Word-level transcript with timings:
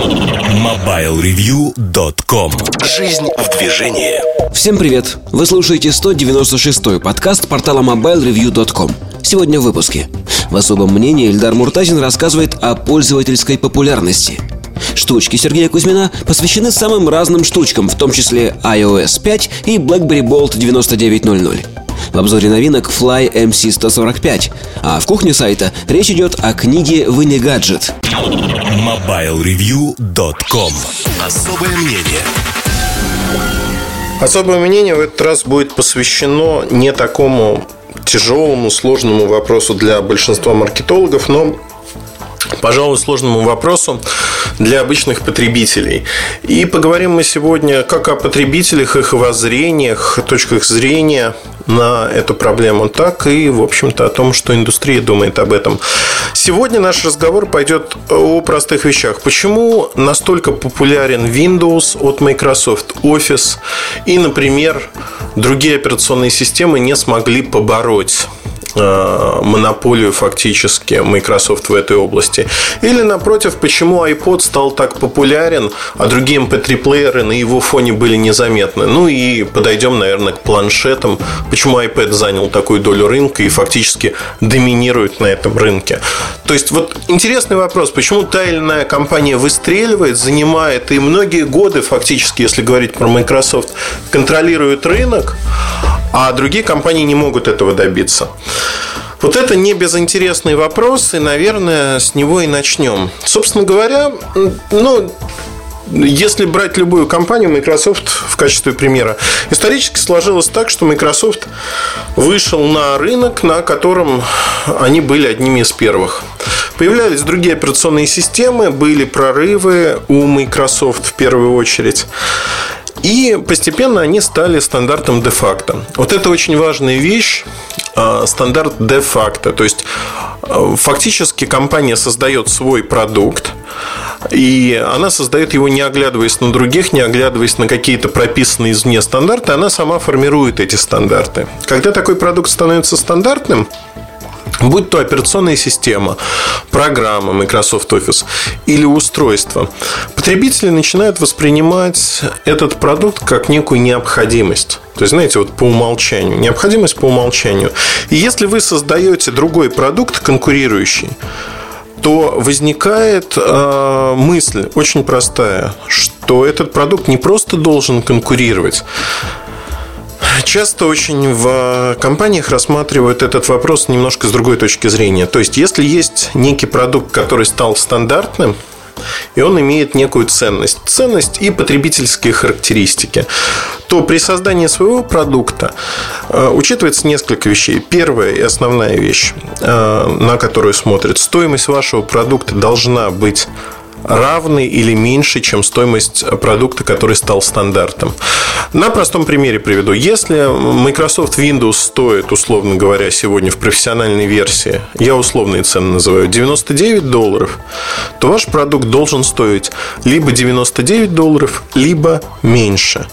MobileReview.com 0.00 2.52
Жизнь 2.96 3.28
в 3.36 3.58
движении. 3.58 4.14
Всем 4.54 4.78
привет! 4.78 5.18
Вы 5.30 5.44
слушаете 5.44 5.90
196-й 5.90 7.00
подкаст 7.00 7.46
портала 7.48 7.82
MobileReview.com 7.82 8.90
Сегодня 9.22 9.60
в 9.60 9.64
выпуске. 9.64 10.08
В 10.50 10.56
особом 10.56 10.94
мнении 10.94 11.28
Эльдар 11.28 11.54
Муртазин 11.54 11.98
рассказывает 11.98 12.54
о 12.62 12.76
пользовательской 12.76 13.58
популярности 13.58 14.40
Штучки 14.94 15.36
Сергея 15.36 15.68
Кузьмина 15.68 16.10
посвящены 16.26 16.70
самым 16.70 17.08
разным 17.08 17.44
штучкам, 17.44 17.88
в 17.88 17.96
том 17.96 18.12
числе 18.12 18.56
iOS 18.62 19.20
5 19.22 19.50
и 19.66 19.78
BlackBerry 19.78 20.22
Bolt 20.22 20.56
9900 20.56 21.80
в 22.12 22.18
обзоре 22.18 22.48
новинок 22.48 22.90
Fly 22.90 23.32
MC145. 23.32 24.50
А 24.82 24.98
в 25.00 25.06
кухне 25.06 25.34
сайта 25.34 25.72
речь 25.88 26.10
идет 26.10 26.36
о 26.40 26.52
книге 26.54 27.08
«Вы 27.08 27.24
не 27.24 27.38
гаджет». 27.38 27.94
MobileReview.com 28.02 30.72
Особое 31.24 31.76
мнение 31.76 32.20
Особое 34.20 34.58
мнение 34.58 34.94
в 34.94 35.00
этот 35.00 35.20
раз 35.20 35.44
будет 35.44 35.74
посвящено 35.74 36.64
не 36.70 36.92
такому 36.92 37.64
тяжелому, 38.04 38.70
сложному 38.70 39.26
вопросу 39.26 39.74
для 39.74 40.02
большинства 40.02 40.52
маркетологов, 40.52 41.28
но 41.28 41.56
пожалуй, 42.60 42.98
сложному 42.98 43.42
вопросу 43.42 44.00
для 44.58 44.80
обычных 44.80 45.22
потребителей. 45.22 46.04
И 46.42 46.64
поговорим 46.64 47.12
мы 47.12 47.24
сегодня 47.24 47.82
как 47.82 48.08
о 48.08 48.16
потребителях, 48.16 48.96
их 48.96 49.12
воззрениях, 49.12 50.18
точках 50.28 50.64
зрения 50.64 51.34
на 51.66 52.08
эту 52.12 52.34
проблему, 52.34 52.88
так 52.88 53.26
и, 53.26 53.48
в 53.48 53.62
общем-то, 53.62 54.06
о 54.06 54.08
том, 54.08 54.32
что 54.32 54.54
индустрия 54.54 55.00
думает 55.00 55.38
об 55.38 55.52
этом. 55.52 55.78
Сегодня 56.34 56.80
наш 56.80 57.04
разговор 57.04 57.46
пойдет 57.46 57.96
о 58.10 58.40
простых 58.40 58.84
вещах. 58.84 59.20
Почему 59.20 59.90
настолько 59.94 60.52
популярен 60.52 61.26
Windows 61.26 61.96
от 62.00 62.20
Microsoft 62.20 62.96
Office 63.02 63.58
и, 64.06 64.18
например, 64.18 64.88
другие 65.36 65.76
операционные 65.76 66.30
системы 66.30 66.80
не 66.80 66.96
смогли 66.96 67.42
побороть 67.42 68.26
Э, 68.76 69.40
монополию 69.42 70.12
фактически 70.12 70.94
Microsoft 70.94 71.68
в 71.68 71.74
этой 71.74 71.96
области. 71.96 72.48
Или, 72.82 73.02
напротив, 73.02 73.56
почему 73.56 74.06
iPod 74.06 74.40
стал 74.40 74.70
так 74.70 74.98
популярен, 74.98 75.72
а 75.98 76.06
другие 76.06 76.40
MP3-плееры 76.40 77.24
на 77.24 77.32
его 77.32 77.60
фоне 77.60 77.92
были 77.92 78.16
незаметны. 78.16 78.86
Ну 78.86 79.08
и 79.08 79.42
подойдем, 79.42 79.98
наверное, 79.98 80.32
к 80.32 80.40
планшетам. 80.40 81.18
Почему 81.50 81.80
iPad 81.80 82.12
занял 82.12 82.48
такую 82.48 82.80
долю 82.80 83.08
рынка 83.08 83.42
и 83.42 83.48
фактически 83.48 84.14
доминирует 84.40 85.20
на 85.20 85.26
этом 85.26 85.58
рынке. 85.58 86.00
То 86.46 86.54
есть, 86.54 86.70
вот 86.70 86.96
интересный 87.08 87.56
вопрос, 87.56 87.90
почему 87.90 88.22
та 88.22 88.44
или 88.44 88.58
иная 88.58 88.84
компания 88.84 89.36
выстреливает, 89.36 90.16
занимает 90.16 90.90
и 90.92 90.98
многие 90.98 91.44
годы 91.44 91.82
фактически, 91.82 92.42
если 92.42 92.62
говорить 92.62 92.94
про 92.94 93.08
Microsoft, 93.08 93.70
контролирует 94.10 94.86
рынок, 94.86 95.36
а 96.12 96.32
другие 96.32 96.64
компании 96.64 97.02
не 97.02 97.14
могут 97.14 97.48
этого 97.48 97.72
добиться. 97.72 98.28
Вот 99.20 99.36
это 99.36 99.54
не 99.54 99.74
безинтересный 99.74 100.54
вопрос, 100.54 101.12
и, 101.12 101.18
наверное, 101.18 101.98
с 101.98 102.14
него 102.14 102.40
и 102.40 102.46
начнем. 102.46 103.10
Собственно 103.24 103.64
говоря, 103.64 104.12
ну, 104.70 105.12
если 105.90 106.44
брать 106.44 106.76
любую 106.76 107.06
компанию, 107.06 107.50
Microsoft 107.50 108.08
в 108.08 108.36
качестве 108.36 108.72
примера, 108.72 109.16
исторически 109.50 109.98
сложилось 109.98 110.48
так, 110.48 110.70
что 110.70 110.84
Microsoft 110.84 111.48
вышел 112.16 112.64
на 112.66 112.98
рынок, 112.98 113.42
на 113.42 113.62
котором 113.62 114.22
они 114.78 115.00
были 115.00 115.26
одними 115.26 115.60
из 115.60 115.72
первых. 115.72 116.22
Появлялись 116.76 117.20
другие 117.22 117.54
операционные 117.54 118.06
системы, 118.06 118.70
были 118.70 119.04
прорывы 119.04 120.00
у 120.08 120.26
Microsoft 120.26 121.06
в 121.06 121.12
первую 121.12 121.54
очередь. 121.54 122.06
И 123.02 123.38
постепенно 123.46 124.00
они 124.02 124.20
стали 124.20 124.60
стандартом 124.60 125.22
де-факто. 125.22 125.84
Вот 125.96 126.12
это 126.12 126.30
очень 126.30 126.56
важная 126.56 126.98
вещь, 126.98 127.44
а, 127.94 128.26
стандарт 128.26 128.74
де-факто. 128.78 129.52
То 129.52 129.64
есть, 129.64 129.84
а, 130.42 130.76
фактически 130.76 131.46
компания 131.46 131.96
создает 131.96 132.48
свой 132.48 132.82
продукт, 132.82 133.52
и 134.30 134.82
она 134.94 135.10
создает 135.10 135.54
его 135.54 135.68
не 135.68 135.80
оглядываясь 135.80 136.40
на 136.40 136.52
других, 136.52 136.92
не 136.92 137.00
оглядываясь 137.00 137.56
на 137.58 137.66
какие-то 137.66 138.08
прописанные 138.08 138.72
извне 138.72 139.00
стандарты, 139.00 139.52
она 139.52 139.70
сама 139.70 139.98
формирует 139.98 140.60
эти 140.60 140.76
стандарты. 140.76 141.46
Когда 141.64 141.90
такой 141.90 142.16
продукт 142.16 142.50
становится 142.50 142.96
стандартным, 142.96 143.66
Будь 144.60 144.90
то 144.90 144.98
операционная 144.98 145.56
система, 145.56 146.16
программа 146.70 147.32
Microsoft 147.32 147.92
Office 147.92 148.24
или 148.66 148.84
устройство, 148.84 149.70
потребители 150.14 150.70
начинают 150.70 151.20
воспринимать 151.20 152.22
этот 152.44 152.76
продукт 152.76 153.24
как 153.24 153.48
некую 153.48 153.80
необходимость. 153.80 154.80
То 154.94 155.02
есть, 155.04 155.10
знаете, 155.10 155.38
вот 155.38 155.52
по 155.52 155.64
умолчанию. 155.64 156.38
Необходимость 156.38 156.96
по 156.96 157.06
умолчанию. 157.06 157.72
И 158.10 158.16
если 158.16 158.46
вы 158.46 158.60
создаете 158.60 159.30
другой 159.30 159.70
продукт, 159.70 160.20
конкурирующий, 160.20 161.08
то 162.02 162.34
возникает 162.36 163.34
э, 163.36 164.14
мысль 164.16 164.68
очень 164.74 165.04
простая, 165.04 165.74
что 165.86 166.46
этот 166.46 166.72
продукт 166.72 167.08
не 167.08 167.16
просто 167.16 167.56
должен 167.56 168.02
конкурировать, 168.02 168.84
Часто 170.44 170.86
очень 170.86 171.32
в 171.32 171.96
компаниях 172.00 172.48
рассматривают 172.48 173.22
этот 173.22 173.48
вопрос 173.48 173.88
немножко 173.88 174.26
с 174.26 174.30
другой 174.30 174.56
точки 174.56 174.88
зрения. 174.88 175.26
То 175.26 175.38
есть, 175.38 175.56
если 175.56 175.84
есть 175.84 176.30
некий 176.34 176.66
продукт, 176.66 177.12
который 177.12 177.46
стал 177.46 177.76
стандартным, 177.76 178.56
и 179.34 179.40
он 179.40 179.58
имеет 179.60 179.94
некую 179.94 180.26
ценность. 180.26 180.78
Ценность 180.84 181.40
и 181.40 181.50
потребительские 181.50 182.32
характеристики. 182.32 183.26
То 183.88 184.02
при 184.02 184.18
создании 184.18 184.66
своего 184.66 185.02
продукта 185.02 185.74
э, 186.28 186.48
учитывается 186.48 187.06
несколько 187.06 187.48
вещей. 187.48 187.80
Первая 187.80 188.32
и 188.32 188.40
основная 188.40 188.96
вещь, 188.96 189.32
э, 189.60 190.16
на 190.20 190.36
которую 190.36 190.74
смотрят, 190.74 191.18
стоимость 191.18 191.68
вашего 191.68 192.02
продукта 192.02 192.54
должна 192.54 193.10
быть 193.10 193.48
равный 194.04 194.66
или 194.66 194.94
меньше, 194.94 195.40
чем 195.40 195.62
стоимость 195.62 196.24
продукта, 196.40 196.84
который 196.84 197.16
стал 197.16 197.42
стандартом. 197.42 198.12
На 198.72 198.90
простом 198.90 199.24
примере 199.24 199.58
приведу. 199.58 199.92
Если 199.92 200.46
Microsoft 200.46 201.38
Windows 201.38 201.74
стоит, 201.74 202.32
условно 202.32 202.76
говоря, 202.76 203.10
сегодня 203.10 203.50
в 203.50 203.56
профессиональной 203.56 204.26
версии, 204.26 204.80
я 204.98 205.14
условные 205.14 205.62
цены 205.62 205.94
называю, 205.94 206.28
99 206.28 207.10
долларов, 207.10 207.58
то 208.20 208.28
ваш 208.28 208.46
продукт 208.46 208.86
должен 208.86 209.24
стоить 209.24 209.70
либо 210.04 210.32
99 210.32 211.14
долларов, 211.14 211.62
либо 211.74 212.20
меньше 212.42 213.06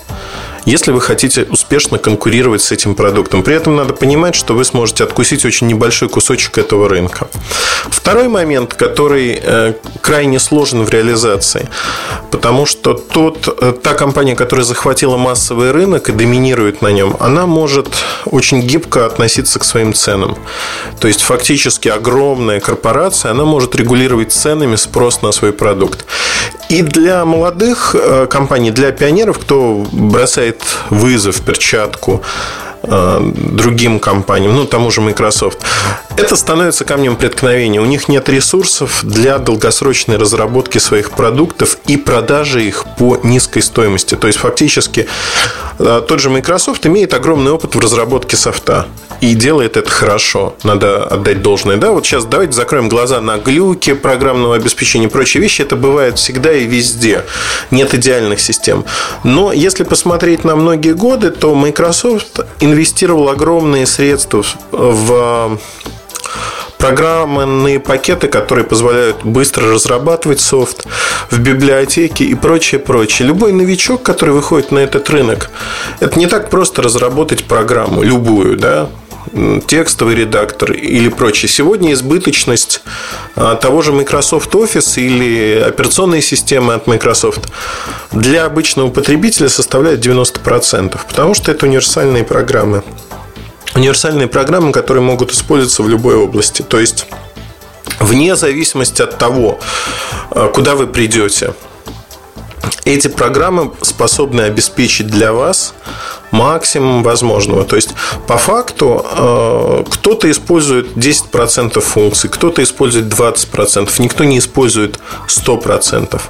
если 0.68 0.92
вы 0.92 1.00
хотите 1.00 1.44
успешно 1.50 1.98
конкурировать 1.98 2.62
с 2.62 2.74
этим 2.74 2.94
продуктом. 2.94 3.42
При 3.42 3.56
этом 3.56 3.78
надо 3.78 3.94
понимать, 3.94 4.36
что 4.36 4.54
вы 4.54 4.66
сможете 4.66 5.06
откусить 5.06 5.46
очень 5.46 5.68
небольшой 5.68 6.10
кусочек 6.10 6.58
этого 6.58 6.90
рынка. 6.90 7.30
Второй 7.90 8.28
момент, 8.28 8.74
который 8.74 9.40
э, 9.42 9.74
крайне 10.02 10.40
сложен 10.40 10.84
в 10.84 10.90
реализации, 10.90 11.70
потому 12.32 12.66
что 12.66 12.94
тот, 12.94 13.48
э, 13.62 13.74
та 13.82 13.94
компания, 13.94 14.36
которая 14.36 14.66
захватила 14.66 15.16
массовый 15.16 15.72
рынок 15.72 16.10
и 16.10 16.12
доминирует 16.12 16.82
на 16.82 16.92
нем, 16.92 17.16
она 17.22 17.46
может 17.46 17.88
очень 18.26 18.62
гибко 18.62 19.06
относиться 19.06 19.60
к 19.60 19.64
своим 19.64 19.94
ценам. 19.94 20.38
То 21.00 21.08
есть 21.08 21.22
фактически 21.22 21.88
огромная 21.88 22.60
корпорация, 22.60 23.32
она 23.32 23.46
может 23.46 23.74
регулировать 23.74 24.34
ценами 24.34 24.76
спрос 24.76 25.22
на 25.22 25.32
свой 25.32 25.54
продукт. 25.54 26.06
И 26.70 26.82
для 26.82 27.24
молодых 27.24 27.96
э, 27.98 28.28
компаний, 28.30 28.72
для 28.72 28.92
пионеров, 28.92 29.40
кто 29.40 29.86
бросает 29.94 30.57
вызов, 30.90 31.42
перчатку 31.42 32.24
другим 32.84 34.00
компаниям, 34.00 34.56
ну, 34.56 34.66
тому 34.66 34.92
же 34.92 35.02
Microsoft, 35.02 35.60
это 36.16 36.36
становится 36.36 36.86
камнем 36.86 37.16
преткновения. 37.16 37.80
У 37.80 37.86
них 37.86 38.08
нет 38.08 38.30
ресурсов 38.30 39.02
для 39.04 39.38
долгосрочной 39.38 40.18
разработки 40.18 40.78
своих 40.78 41.12
продуктов 41.12 41.78
и 41.86 41.98
продажи 41.98 42.64
их 42.64 42.86
по 42.98 43.20
низкой 43.24 43.62
стоимости. 43.62 44.16
То 44.16 44.28
есть, 44.28 44.40
фактически, 44.40 45.08
э, 45.80 46.02
тот 46.08 46.20
же 46.20 46.30
Microsoft 46.30 46.86
имеет 46.88 47.14
огромный 47.14 47.52
опыт 47.52 47.76
в 47.76 47.80
разработке 47.80 48.36
софта 48.36 48.88
и 49.22 49.34
делает 49.34 49.78
это 49.78 49.90
хорошо. 49.90 50.56
Надо 50.64 51.04
отдать 51.04 51.42
должное. 51.42 51.78
Да, 51.78 51.92
вот 51.92 52.06
сейчас 52.06 52.26
давайте 52.26 52.54
закроем 52.54 52.90
глаза 52.90 53.22
на 53.22 53.38
глюки 53.38 53.94
программного 53.94 54.56
обеспечения 54.56 55.06
и 55.06 55.10
прочие 55.10 55.42
вещи. 55.42 55.62
Это 55.62 55.76
бывает 55.76 56.18
всегда 56.18 56.52
и 56.52 56.66
везде. 56.66 57.24
Нет 57.72 57.94
идеальных 57.94 58.40
систем. 58.40 58.86
Но 59.24 59.52
если 59.52 59.84
посмотреть 59.84 60.44
на 60.44 60.56
многие 60.56 60.94
годы, 60.94 61.32
то 61.32 61.54
Microsoft 61.56 62.42
инвестировал 62.68 63.30
огромные 63.30 63.86
средства 63.86 64.44
в 64.72 65.60
программные 66.78 67.80
пакеты, 67.80 68.28
которые 68.28 68.66
позволяют 68.66 69.24
быстро 69.24 69.72
разрабатывать 69.72 70.40
софт 70.40 70.86
в 71.30 71.40
библиотеке 71.40 72.26
и 72.26 72.36
прочее, 72.36 72.80
прочее. 72.80 73.28
Любой 73.28 73.52
новичок, 73.52 74.04
который 74.04 74.34
выходит 74.34 74.72
на 74.72 74.80
этот 74.80 75.10
рынок, 75.10 75.50
это 76.00 76.20
не 76.20 76.28
так 76.28 76.50
просто 76.50 76.82
разработать 76.82 77.46
программу, 77.46 78.04
любую, 78.04 78.58
да, 78.58 78.90
текстовый 79.68 80.16
редактор 80.16 80.72
или 80.72 81.10
прочее. 81.10 81.50
Сегодня 81.50 81.94
избыточность 81.94 82.82
а, 83.36 83.56
того 83.56 83.82
же 83.82 83.92
Microsoft 83.92 84.54
Office 84.54 85.00
или 85.00 85.60
операционной 85.60 86.22
системы 86.22 86.74
от 86.74 86.88
Microsoft 86.88 87.50
для 88.12 88.46
обычного 88.46 88.90
потребителя 88.90 89.50
составляет 89.50 90.06
90%, 90.06 91.00
потому 91.08 91.34
что 91.34 91.52
это 91.52 91.66
универсальные 91.66 92.24
программы. 92.24 92.84
Универсальные 93.76 94.28
программы, 94.28 94.72
которые 94.72 95.04
могут 95.04 95.32
использоваться 95.32 95.84
в 95.84 95.90
любой 95.90 96.16
области. 96.16 96.62
То 96.62 96.80
есть, 96.80 97.06
вне 98.00 98.36
зависимости 98.36 99.02
от 99.02 99.18
того, 99.18 99.60
а, 100.32 100.48
куда 100.50 100.76
вы 100.76 100.88
придете, 100.88 101.54
эти 102.86 103.08
программы 103.08 103.72
способны 103.82 104.42
обеспечить 104.42 105.08
для 105.08 105.34
вас 105.34 105.74
максимум 106.32 107.04
возможного. 107.04 107.64
То 107.64 107.76
есть, 107.76 107.94
по 108.28 108.38
факту, 108.38 109.06
э, 109.10 109.84
кто-то 109.90 110.30
использует 110.30 110.96
10% 110.96 111.86
функций, 111.86 112.30
кто-то 112.30 112.62
использует 112.64 113.06
20%, 113.06 114.00
никто 114.00 114.24
не 114.24 114.40
использует 114.40 115.00
100%. 115.28 116.22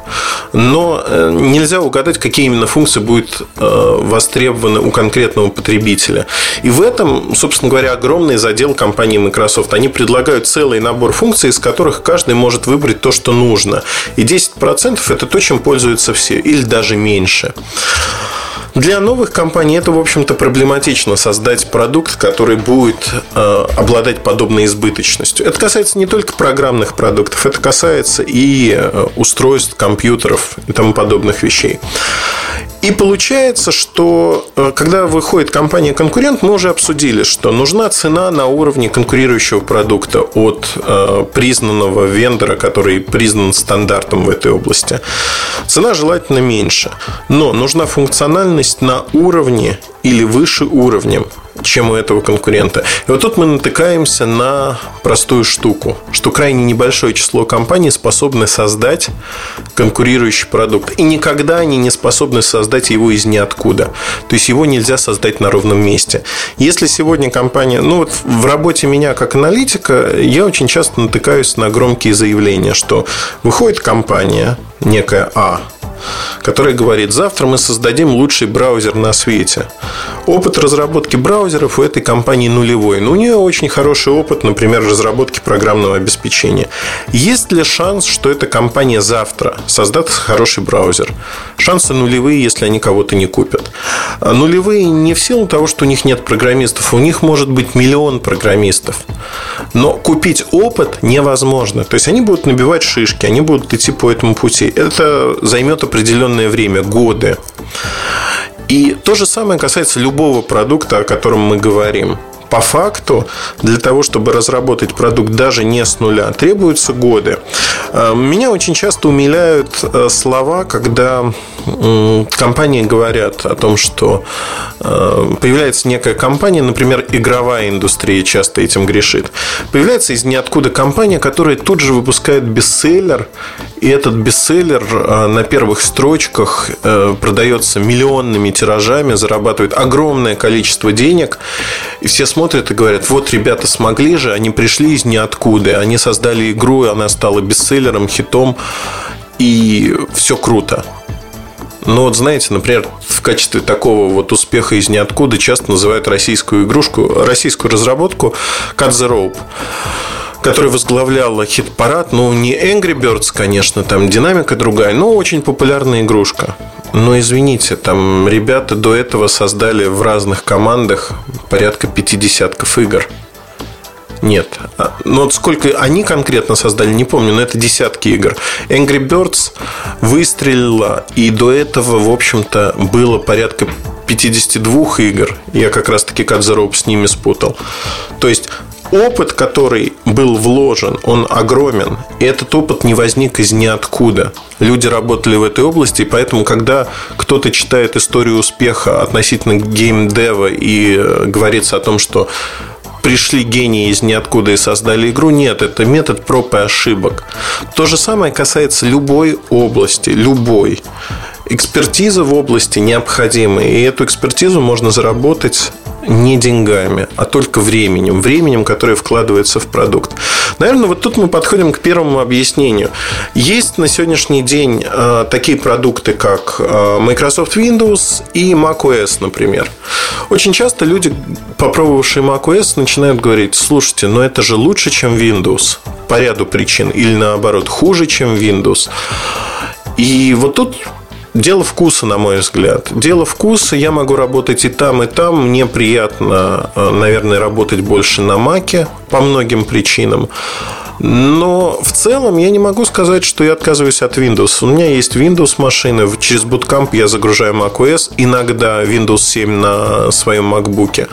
Но 0.53 1.03
э, 1.05 1.31
нельзя 1.31 1.81
угадать, 1.81 2.17
какие 2.19 2.45
именно 2.45 2.67
функции 2.67 2.99
будут 2.99 3.41
э, 3.57 3.97
востребованы 4.01 4.79
у 4.79 4.91
конкретного 4.91 5.49
потребителя. 5.49 6.27
И 6.63 6.69
в 6.69 6.81
этом, 6.81 7.35
собственно 7.35 7.69
говоря, 7.69 7.93
огромный 7.93 8.37
задел 8.37 8.75
компании 8.75 9.17
Microsoft. 9.17 9.73
Они 9.73 9.87
предлагают 9.87 10.47
целый 10.47 10.79
набор 10.79 11.11
функций, 11.11 11.49
из 11.49 11.59
которых 11.59 12.03
каждый 12.03 12.35
может 12.35 12.67
выбрать 12.67 13.01
то, 13.01 13.11
что 13.11 13.31
нужно. 13.31 13.83
И 14.15 14.23
10% 14.23 14.99
это 15.09 15.25
то, 15.25 15.39
чем 15.39 15.59
пользуются 15.59 16.13
все, 16.17 16.39
или 16.39 16.63
даже 16.63 16.95
меньше. 16.97 17.53
Для 18.77 18.99
новых 18.99 19.31
компаний 19.31 19.77
это, 19.77 19.91
в 19.91 19.97
общем-то, 19.97 20.35
проблематично 20.35 21.15
создать 21.15 21.71
продукт, 21.71 22.15
который 22.15 22.57
будет 22.57 23.09
э, 23.33 23.65
обладать 23.75 24.21
подобной 24.21 24.65
избыточностью. 24.65 25.47
Это 25.47 25.59
касается 25.59 25.97
не 25.97 26.05
только 26.05 26.33
программных 26.33 26.95
продуктов, 26.95 27.45
это 27.47 27.59
касается 27.59 28.21
и 28.21 28.73
э, 28.75 29.07
устройств, 29.15 29.75
компьютеров 29.75 30.57
и 30.67 30.73
тому 30.73 30.93
подобных 30.93 31.41
вещей. 31.41 31.79
И 32.81 32.91
получается, 32.91 33.71
что 33.71 34.47
э, 34.55 34.71
когда 34.75 35.07
выходит 35.07 35.51
компания-конкурент, 35.51 36.43
мы 36.43 36.53
уже 36.53 36.69
обсудили, 36.69 37.23
что 37.23 37.51
нужна 37.51 37.89
цена 37.89 38.29
на 38.31 38.45
уровне 38.45 38.87
конкурирующего 38.87 39.59
продукта 39.61 40.21
от 40.21 40.67
э, 40.75 41.25
признанного 41.33 42.05
вендора, 42.05 42.55
который 42.55 42.99
признан 42.99 43.53
стандартом 43.53 44.25
в 44.25 44.29
этой 44.29 44.51
области. 44.51 45.01
Цена 45.67 45.93
желательно 45.93 46.39
меньше, 46.39 46.91
но 47.29 47.51
нужна 47.51 47.85
функциональность 47.85 48.81
на 48.81 49.05
уровне 49.13 49.79
или 50.03 50.23
выше 50.23 50.65
уровнем 50.65 51.25
чем 51.63 51.91
у 51.91 51.95
этого 51.95 52.21
конкурента. 52.21 52.83
И 53.07 53.11
вот 53.11 53.21
тут 53.21 53.37
мы 53.37 53.45
натыкаемся 53.45 54.25
на 54.25 54.79
простую 55.03 55.43
штуку, 55.43 55.97
что 56.11 56.31
крайне 56.31 56.63
небольшое 56.63 57.13
число 57.13 57.45
компаний 57.45 57.91
способны 57.91 58.47
создать 58.47 59.09
конкурирующий 59.75 60.47
продукт. 60.47 60.97
И 60.97 61.03
никогда 61.03 61.57
они 61.57 61.77
не 61.77 61.89
способны 61.89 62.41
создать 62.41 62.89
его 62.89 63.11
из 63.11 63.25
ниоткуда. 63.25 63.85
То 64.27 64.33
есть 64.33 64.49
его 64.49 64.65
нельзя 64.65 64.97
создать 64.97 65.39
на 65.39 65.49
ровном 65.51 65.79
месте. 65.79 66.23
Если 66.57 66.87
сегодня 66.87 67.29
компания... 67.29 67.81
Ну 67.81 67.97
вот 67.97 68.11
в 68.23 68.45
работе 68.45 68.87
меня 68.87 69.13
как 69.13 69.35
аналитика 69.35 70.15
я 70.17 70.45
очень 70.45 70.67
часто 70.67 71.01
натыкаюсь 71.01 71.57
на 71.57 71.69
громкие 71.69 72.13
заявления, 72.13 72.73
что 72.73 73.05
выходит 73.43 73.79
компания, 73.79 74.57
некая 74.81 75.31
А, 75.35 75.61
который 76.41 76.73
говорит, 76.73 77.13
завтра 77.13 77.47
мы 77.47 77.57
создадим 77.57 78.09
лучший 78.09 78.47
браузер 78.47 78.95
на 78.95 79.13
свете. 79.13 79.67
Опыт 80.25 80.57
разработки 80.57 81.15
браузеров 81.15 81.79
у 81.79 81.83
этой 81.83 82.01
компании 82.01 82.49
нулевой, 82.49 82.99
но 82.99 83.11
у 83.11 83.15
нее 83.15 83.35
очень 83.35 83.69
хороший 83.69 84.13
опыт, 84.13 84.43
например, 84.43 84.85
разработки 84.85 85.39
программного 85.43 85.95
обеспечения. 85.95 86.67
Есть 87.11 87.51
ли 87.51 87.63
шанс, 87.63 88.05
что 88.05 88.29
эта 88.29 88.45
компания 88.47 89.01
завтра 89.01 89.57
создаст 89.67 90.09
хороший 90.09 90.63
браузер? 90.63 91.13
Шансы 91.57 91.93
нулевые, 91.93 92.43
если 92.43 92.65
они 92.65 92.79
кого-то 92.79 93.15
не 93.15 93.27
купят. 93.27 93.71
А 94.19 94.33
нулевые 94.33 94.85
не 94.85 95.13
в 95.13 95.19
силу 95.19 95.47
того, 95.47 95.67
что 95.67 95.85
у 95.85 95.87
них 95.87 96.05
нет 96.05 96.25
программистов, 96.25 96.93
у 96.93 96.99
них 96.99 97.21
может 97.21 97.49
быть 97.49 97.75
миллион 97.75 98.19
программистов. 98.19 99.05
Но 99.73 99.93
купить 99.93 100.43
опыт 100.51 101.03
невозможно. 101.03 101.83
То 101.83 101.95
есть 101.95 102.07
они 102.07 102.21
будут 102.21 102.45
набивать 102.45 102.83
шишки, 102.83 103.25
они 103.25 103.41
будут 103.41 103.73
идти 103.73 103.91
по 103.91 104.11
этому 104.11 104.35
пути. 104.35 104.71
Это 104.75 105.35
займет 105.41 105.83
определенное 105.87 106.49
время, 106.49 106.83
годы. 106.83 107.37
И 108.67 108.95
то 109.03 109.15
же 109.15 109.25
самое 109.25 109.59
касается 109.59 109.99
любого 109.99 110.41
продукта, 110.41 110.99
о 110.99 111.03
котором 111.03 111.39
мы 111.39 111.57
говорим 111.57 112.17
по 112.49 112.61
факту 112.61 113.27
для 113.61 113.77
того, 113.77 114.03
чтобы 114.03 114.33
разработать 114.33 114.93
продукт 114.95 115.31
даже 115.31 115.63
не 115.63 115.85
с 115.85 115.99
нуля, 115.99 116.31
требуются 116.31 116.93
годы. 116.93 117.39
Э, 117.93 118.13
меня 118.15 118.51
очень 118.51 118.73
часто 118.73 119.09
умиляют 119.09 119.69
э, 119.83 120.07
слова, 120.09 120.63
когда 120.63 121.31
компании 122.37 122.83
говорят 122.83 123.45
о 123.45 123.55
том, 123.55 123.75
что 123.75 124.23
э, 124.79 125.31
появляется 125.41 125.89
некая 125.89 126.13
компания, 126.13 126.61
например, 126.61 127.05
игровая 127.11 127.69
индустрия 127.69 128.23
часто 128.23 128.61
этим 128.61 128.85
грешит. 128.85 129.31
Появляется 129.71 130.13
из 130.13 130.23
ниоткуда 130.23 130.69
компания, 130.69 131.19
которая 131.19 131.57
тут 131.57 131.81
же 131.81 131.91
выпускает 131.93 132.43
бестселлер, 132.43 133.27
и 133.81 133.89
этот 133.89 134.13
бестселлер 134.13 135.27
на 135.27 135.43
первых 135.43 135.81
строчках 135.81 136.69
продается 137.19 137.79
миллионными 137.79 138.51
тиражами, 138.51 139.15
зарабатывает 139.15 139.73
огромное 139.73 140.35
количество 140.35 140.91
денег, 140.93 141.37
и 141.99 142.07
все 142.07 142.25
смотрят 142.25 142.36
и 142.37 142.73
говорят, 142.73 143.09
вот 143.09 143.31
ребята 143.31 143.67
смогли 143.67 144.15
же, 144.15 144.33
они 144.33 144.51
пришли 144.51 144.93
из 144.93 145.05
ниоткуда, 145.05 145.79
они 145.79 145.97
создали 145.97 146.51
игру, 146.51 146.85
и 146.85 146.89
она 146.89 147.09
стала 147.09 147.41
бестселлером, 147.41 148.07
хитом, 148.07 148.55
и 149.39 149.95
все 150.13 150.37
круто. 150.37 150.85
Но 151.85 152.03
вот 152.03 152.15
знаете, 152.15 152.53
например, 152.53 152.87
в 153.07 153.21
качестве 153.21 153.61
такого 153.61 154.11
вот 154.11 154.31
успеха 154.31 154.75
из 154.75 154.89
ниоткуда 154.89 155.37
часто 155.37 155.71
называют 155.71 156.07
российскую 156.07 156.65
игрушку, 156.65 157.23
российскую 157.25 157.71
разработку 157.71 158.35
Cut 158.75 158.89
the 158.89 159.09
Rope 159.09 159.37
которая 160.43 160.71
возглавляла 160.71 161.45
хит-парад. 161.45 162.13
Ну, 162.13 162.31
не 162.31 162.53
Angry 162.53 162.93
Birds, 162.93 163.33
конечно, 163.33 163.83
там 163.83 164.07
динамика 164.09 164.55
другая, 164.55 164.93
но 164.93 165.13
очень 165.13 165.41
популярная 165.41 166.03
игрушка. 166.03 166.55
Но 166.93 167.19
извините, 167.19 167.75
там 167.75 168.27
ребята 168.27 168.75
до 168.75 168.95
этого 168.95 169.27
создали 169.27 169.85
в 169.85 170.01
разных 170.01 170.43
командах 170.43 171.11
порядка 171.49 171.87
пяти 171.87 172.17
десятков 172.17 172.77
игр. 172.77 173.07
Нет. 174.21 174.59
А, 174.77 174.95
но 175.05 175.23
вот 175.23 175.33
сколько 175.33 175.69
они 175.79 176.03
конкретно 176.03 176.55
создали, 176.55 176.91
не 176.93 177.05
помню, 177.05 177.33
но 177.33 177.41
это 177.41 177.57
десятки 177.57 178.09
игр. 178.09 178.35
Angry 178.69 179.07
Birds 179.07 179.53
выстрелила, 180.01 181.05
и 181.15 181.29
до 181.29 181.51
этого, 181.51 181.99
в 181.99 182.09
общем-то, 182.09 182.75
было 182.77 183.19
порядка 183.19 183.67
52 184.07 184.95
игр. 184.99 185.35
Я 185.53 185.69
как 185.69 185.89
раз-таки 185.89 186.23
Rope 186.23 186.73
с 186.73 186.87
ними 186.87 187.05
спутал. 187.05 187.57
То 188.19 188.27
есть 188.27 188.49
опыт, 188.91 189.33
который 189.33 189.93
был 190.05 190.35
вложен, 190.35 190.97
он 191.03 191.27
огромен. 191.29 191.97
И 192.19 192.25
этот 192.25 192.53
опыт 192.55 192.83
не 192.83 192.93
возник 192.93 193.39
из 193.39 193.51
ниоткуда. 193.51 194.33
Люди 194.59 194.87
работали 194.87 195.35
в 195.35 195.43
этой 195.43 195.63
области, 195.63 196.01
и 196.01 196.05
поэтому, 196.05 196.43
когда 196.43 196.87
кто-то 197.17 197.51
читает 197.51 197.95
историю 197.95 198.37
успеха 198.37 199.01
относительно 199.01 199.55
геймдева 199.55 200.47
и 200.47 200.97
э, 200.97 201.25
говорится 201.25 201.77
о 201.77 201.79
том, 201.79 201.99
что 201.99 202.27
пришли 203.07 203.43
гении 203.43 203.89
из 203.89 204.01
ниоткуда 204.01 204.51
и 204.51 204.57
создали 204.57 205.11
игру. 205.11 205.29
Нет, 205.29 205.61
это 205.61 205.85
метод 205.85 206.25
проб 206.25 206.53
и 206.53 206.57
ошибок. 206.57 207.23
То 207.73 207.85
же 207.85 207.95
самое 207.95 208.33
касается 208.33 208.85
любой 208.85 209.39
области, 209.49 210.09
любой. 210.09 210.81
Экспертиза 211.45 212.25
в 212.25 212.33
области 212.33 212.79
необходима, 212.79 213.63
и 213.63 213.81
эту 213.83 214.03
экспертизу 214.03 214.59
можно 214.59 214.91
заработать 214.91 215.71
не 216.07 216.37
деньгами, 216.37 217.07
а 217.15 217.25
только 217.25 217.59
временем. 217.59 218.21
Временем, 218.21 218.63
которое 218.63 218.95
вкладывается 218.95 219.59
в 219.59 219.67
продукт. 219.67 220.13
Наверное, 220.59 220.87
вот 220.87 221.01
тут 221.01 221.17
мы 221.17 221.27
подходим 221.27 221.71
к 221.71 221.79
первому 221.79 222.19
объяснению. 222.19 222.89
Есть 223.35 223.77
на 223.77 223.87
сегодняшний 223.87 224.41
день 224.41 224.83
э, 224.85 225.25
такие 225.29 225.57
продукты, 225.57 226.13
как 226.13 226.57
э, 226.59 226.99
Microsoft 226.99 227.57
Windows 227.57 228.23
и 228.33 228.53
macOS, 228.53 229.17
например. 229.19 229.69
Очень 230.29 230.53
часто 230.53 230.85
люди, 230.85 231.13
попробовавшие 231.57 232.23
macOS, 232.23 232.73
начинают 232.75 233.21
говорить, 233.21 233.55
слушайте, 233.55 234.07
но 234.07 234.21
это 234.21 234.41
же 234.41 234.55
лучше, 234.55 234.89
чем 234.89 235.15
Windows 235.15 235.77
по 236.07 236.19
ряду 236.19 236.45
причин, 236.45 236.89
или 236.89 237.15
наоборот, 237.15 237.67
хуже, 237.67 238.05
чем 238.05 238.35
Windows. 238.35 238.89
И 239.97 240.33
вот 240.35 240.55
тут 240.55 240.75
Дело 241.37 241.63
вкуса, 241.63 242.07
на 242.07 242.17
мой 242.17 242.39
взгляд. 242.39 242.87
Дело 242.95 243.23
вкуса. 243.23 243.75
Я 243.75 243.91
могу 243.91 244.15
работать 244.15 244.65
и 244.65 244.69
там, 244.69 245.03
и 245.03 245.05
там. 245.05 245.49
Мне 245.49 245.67
приятно, 245.67 246.71
э, 246.75 246.89
наверное, 246.89 247.39
работать 247.39 247.81
больше 247.81 248.23
на 248.23 248.39
маке 248.39 248.87
по 249.11 249.21
многим 249.21 249.63
причинам. 249.63 250.29
Но 250.97 251.79
в 251.83 251.91
целом 251.91 252.37
я 252.37 252.49
не 252.49 252.57
могу 252.57 252.85
сказать, 252.85 253.23
что 253.23 253.43
я 253.43 253.53
отказываюсь 253.53 254.01
от 254.01 254.17
Windows. 254.17 254.63
У 254.63 254.65
меня 254.65 254.89
есть 254.89 255.15
Windows 255.15 255.55
машины. 255.59 256.09
Через 256.19 256.43
Bootcamp 256.43 256.89
я 256.93 257.07
загружаю 257.07 257.53
macOS. 257.53 258.13
Иногда 258.17 258.83
Windows 258.83 259.19
7 259.19 259.51
на 259.51 260.11
своем 260.11 260.55
MacBook. 260.55 261.07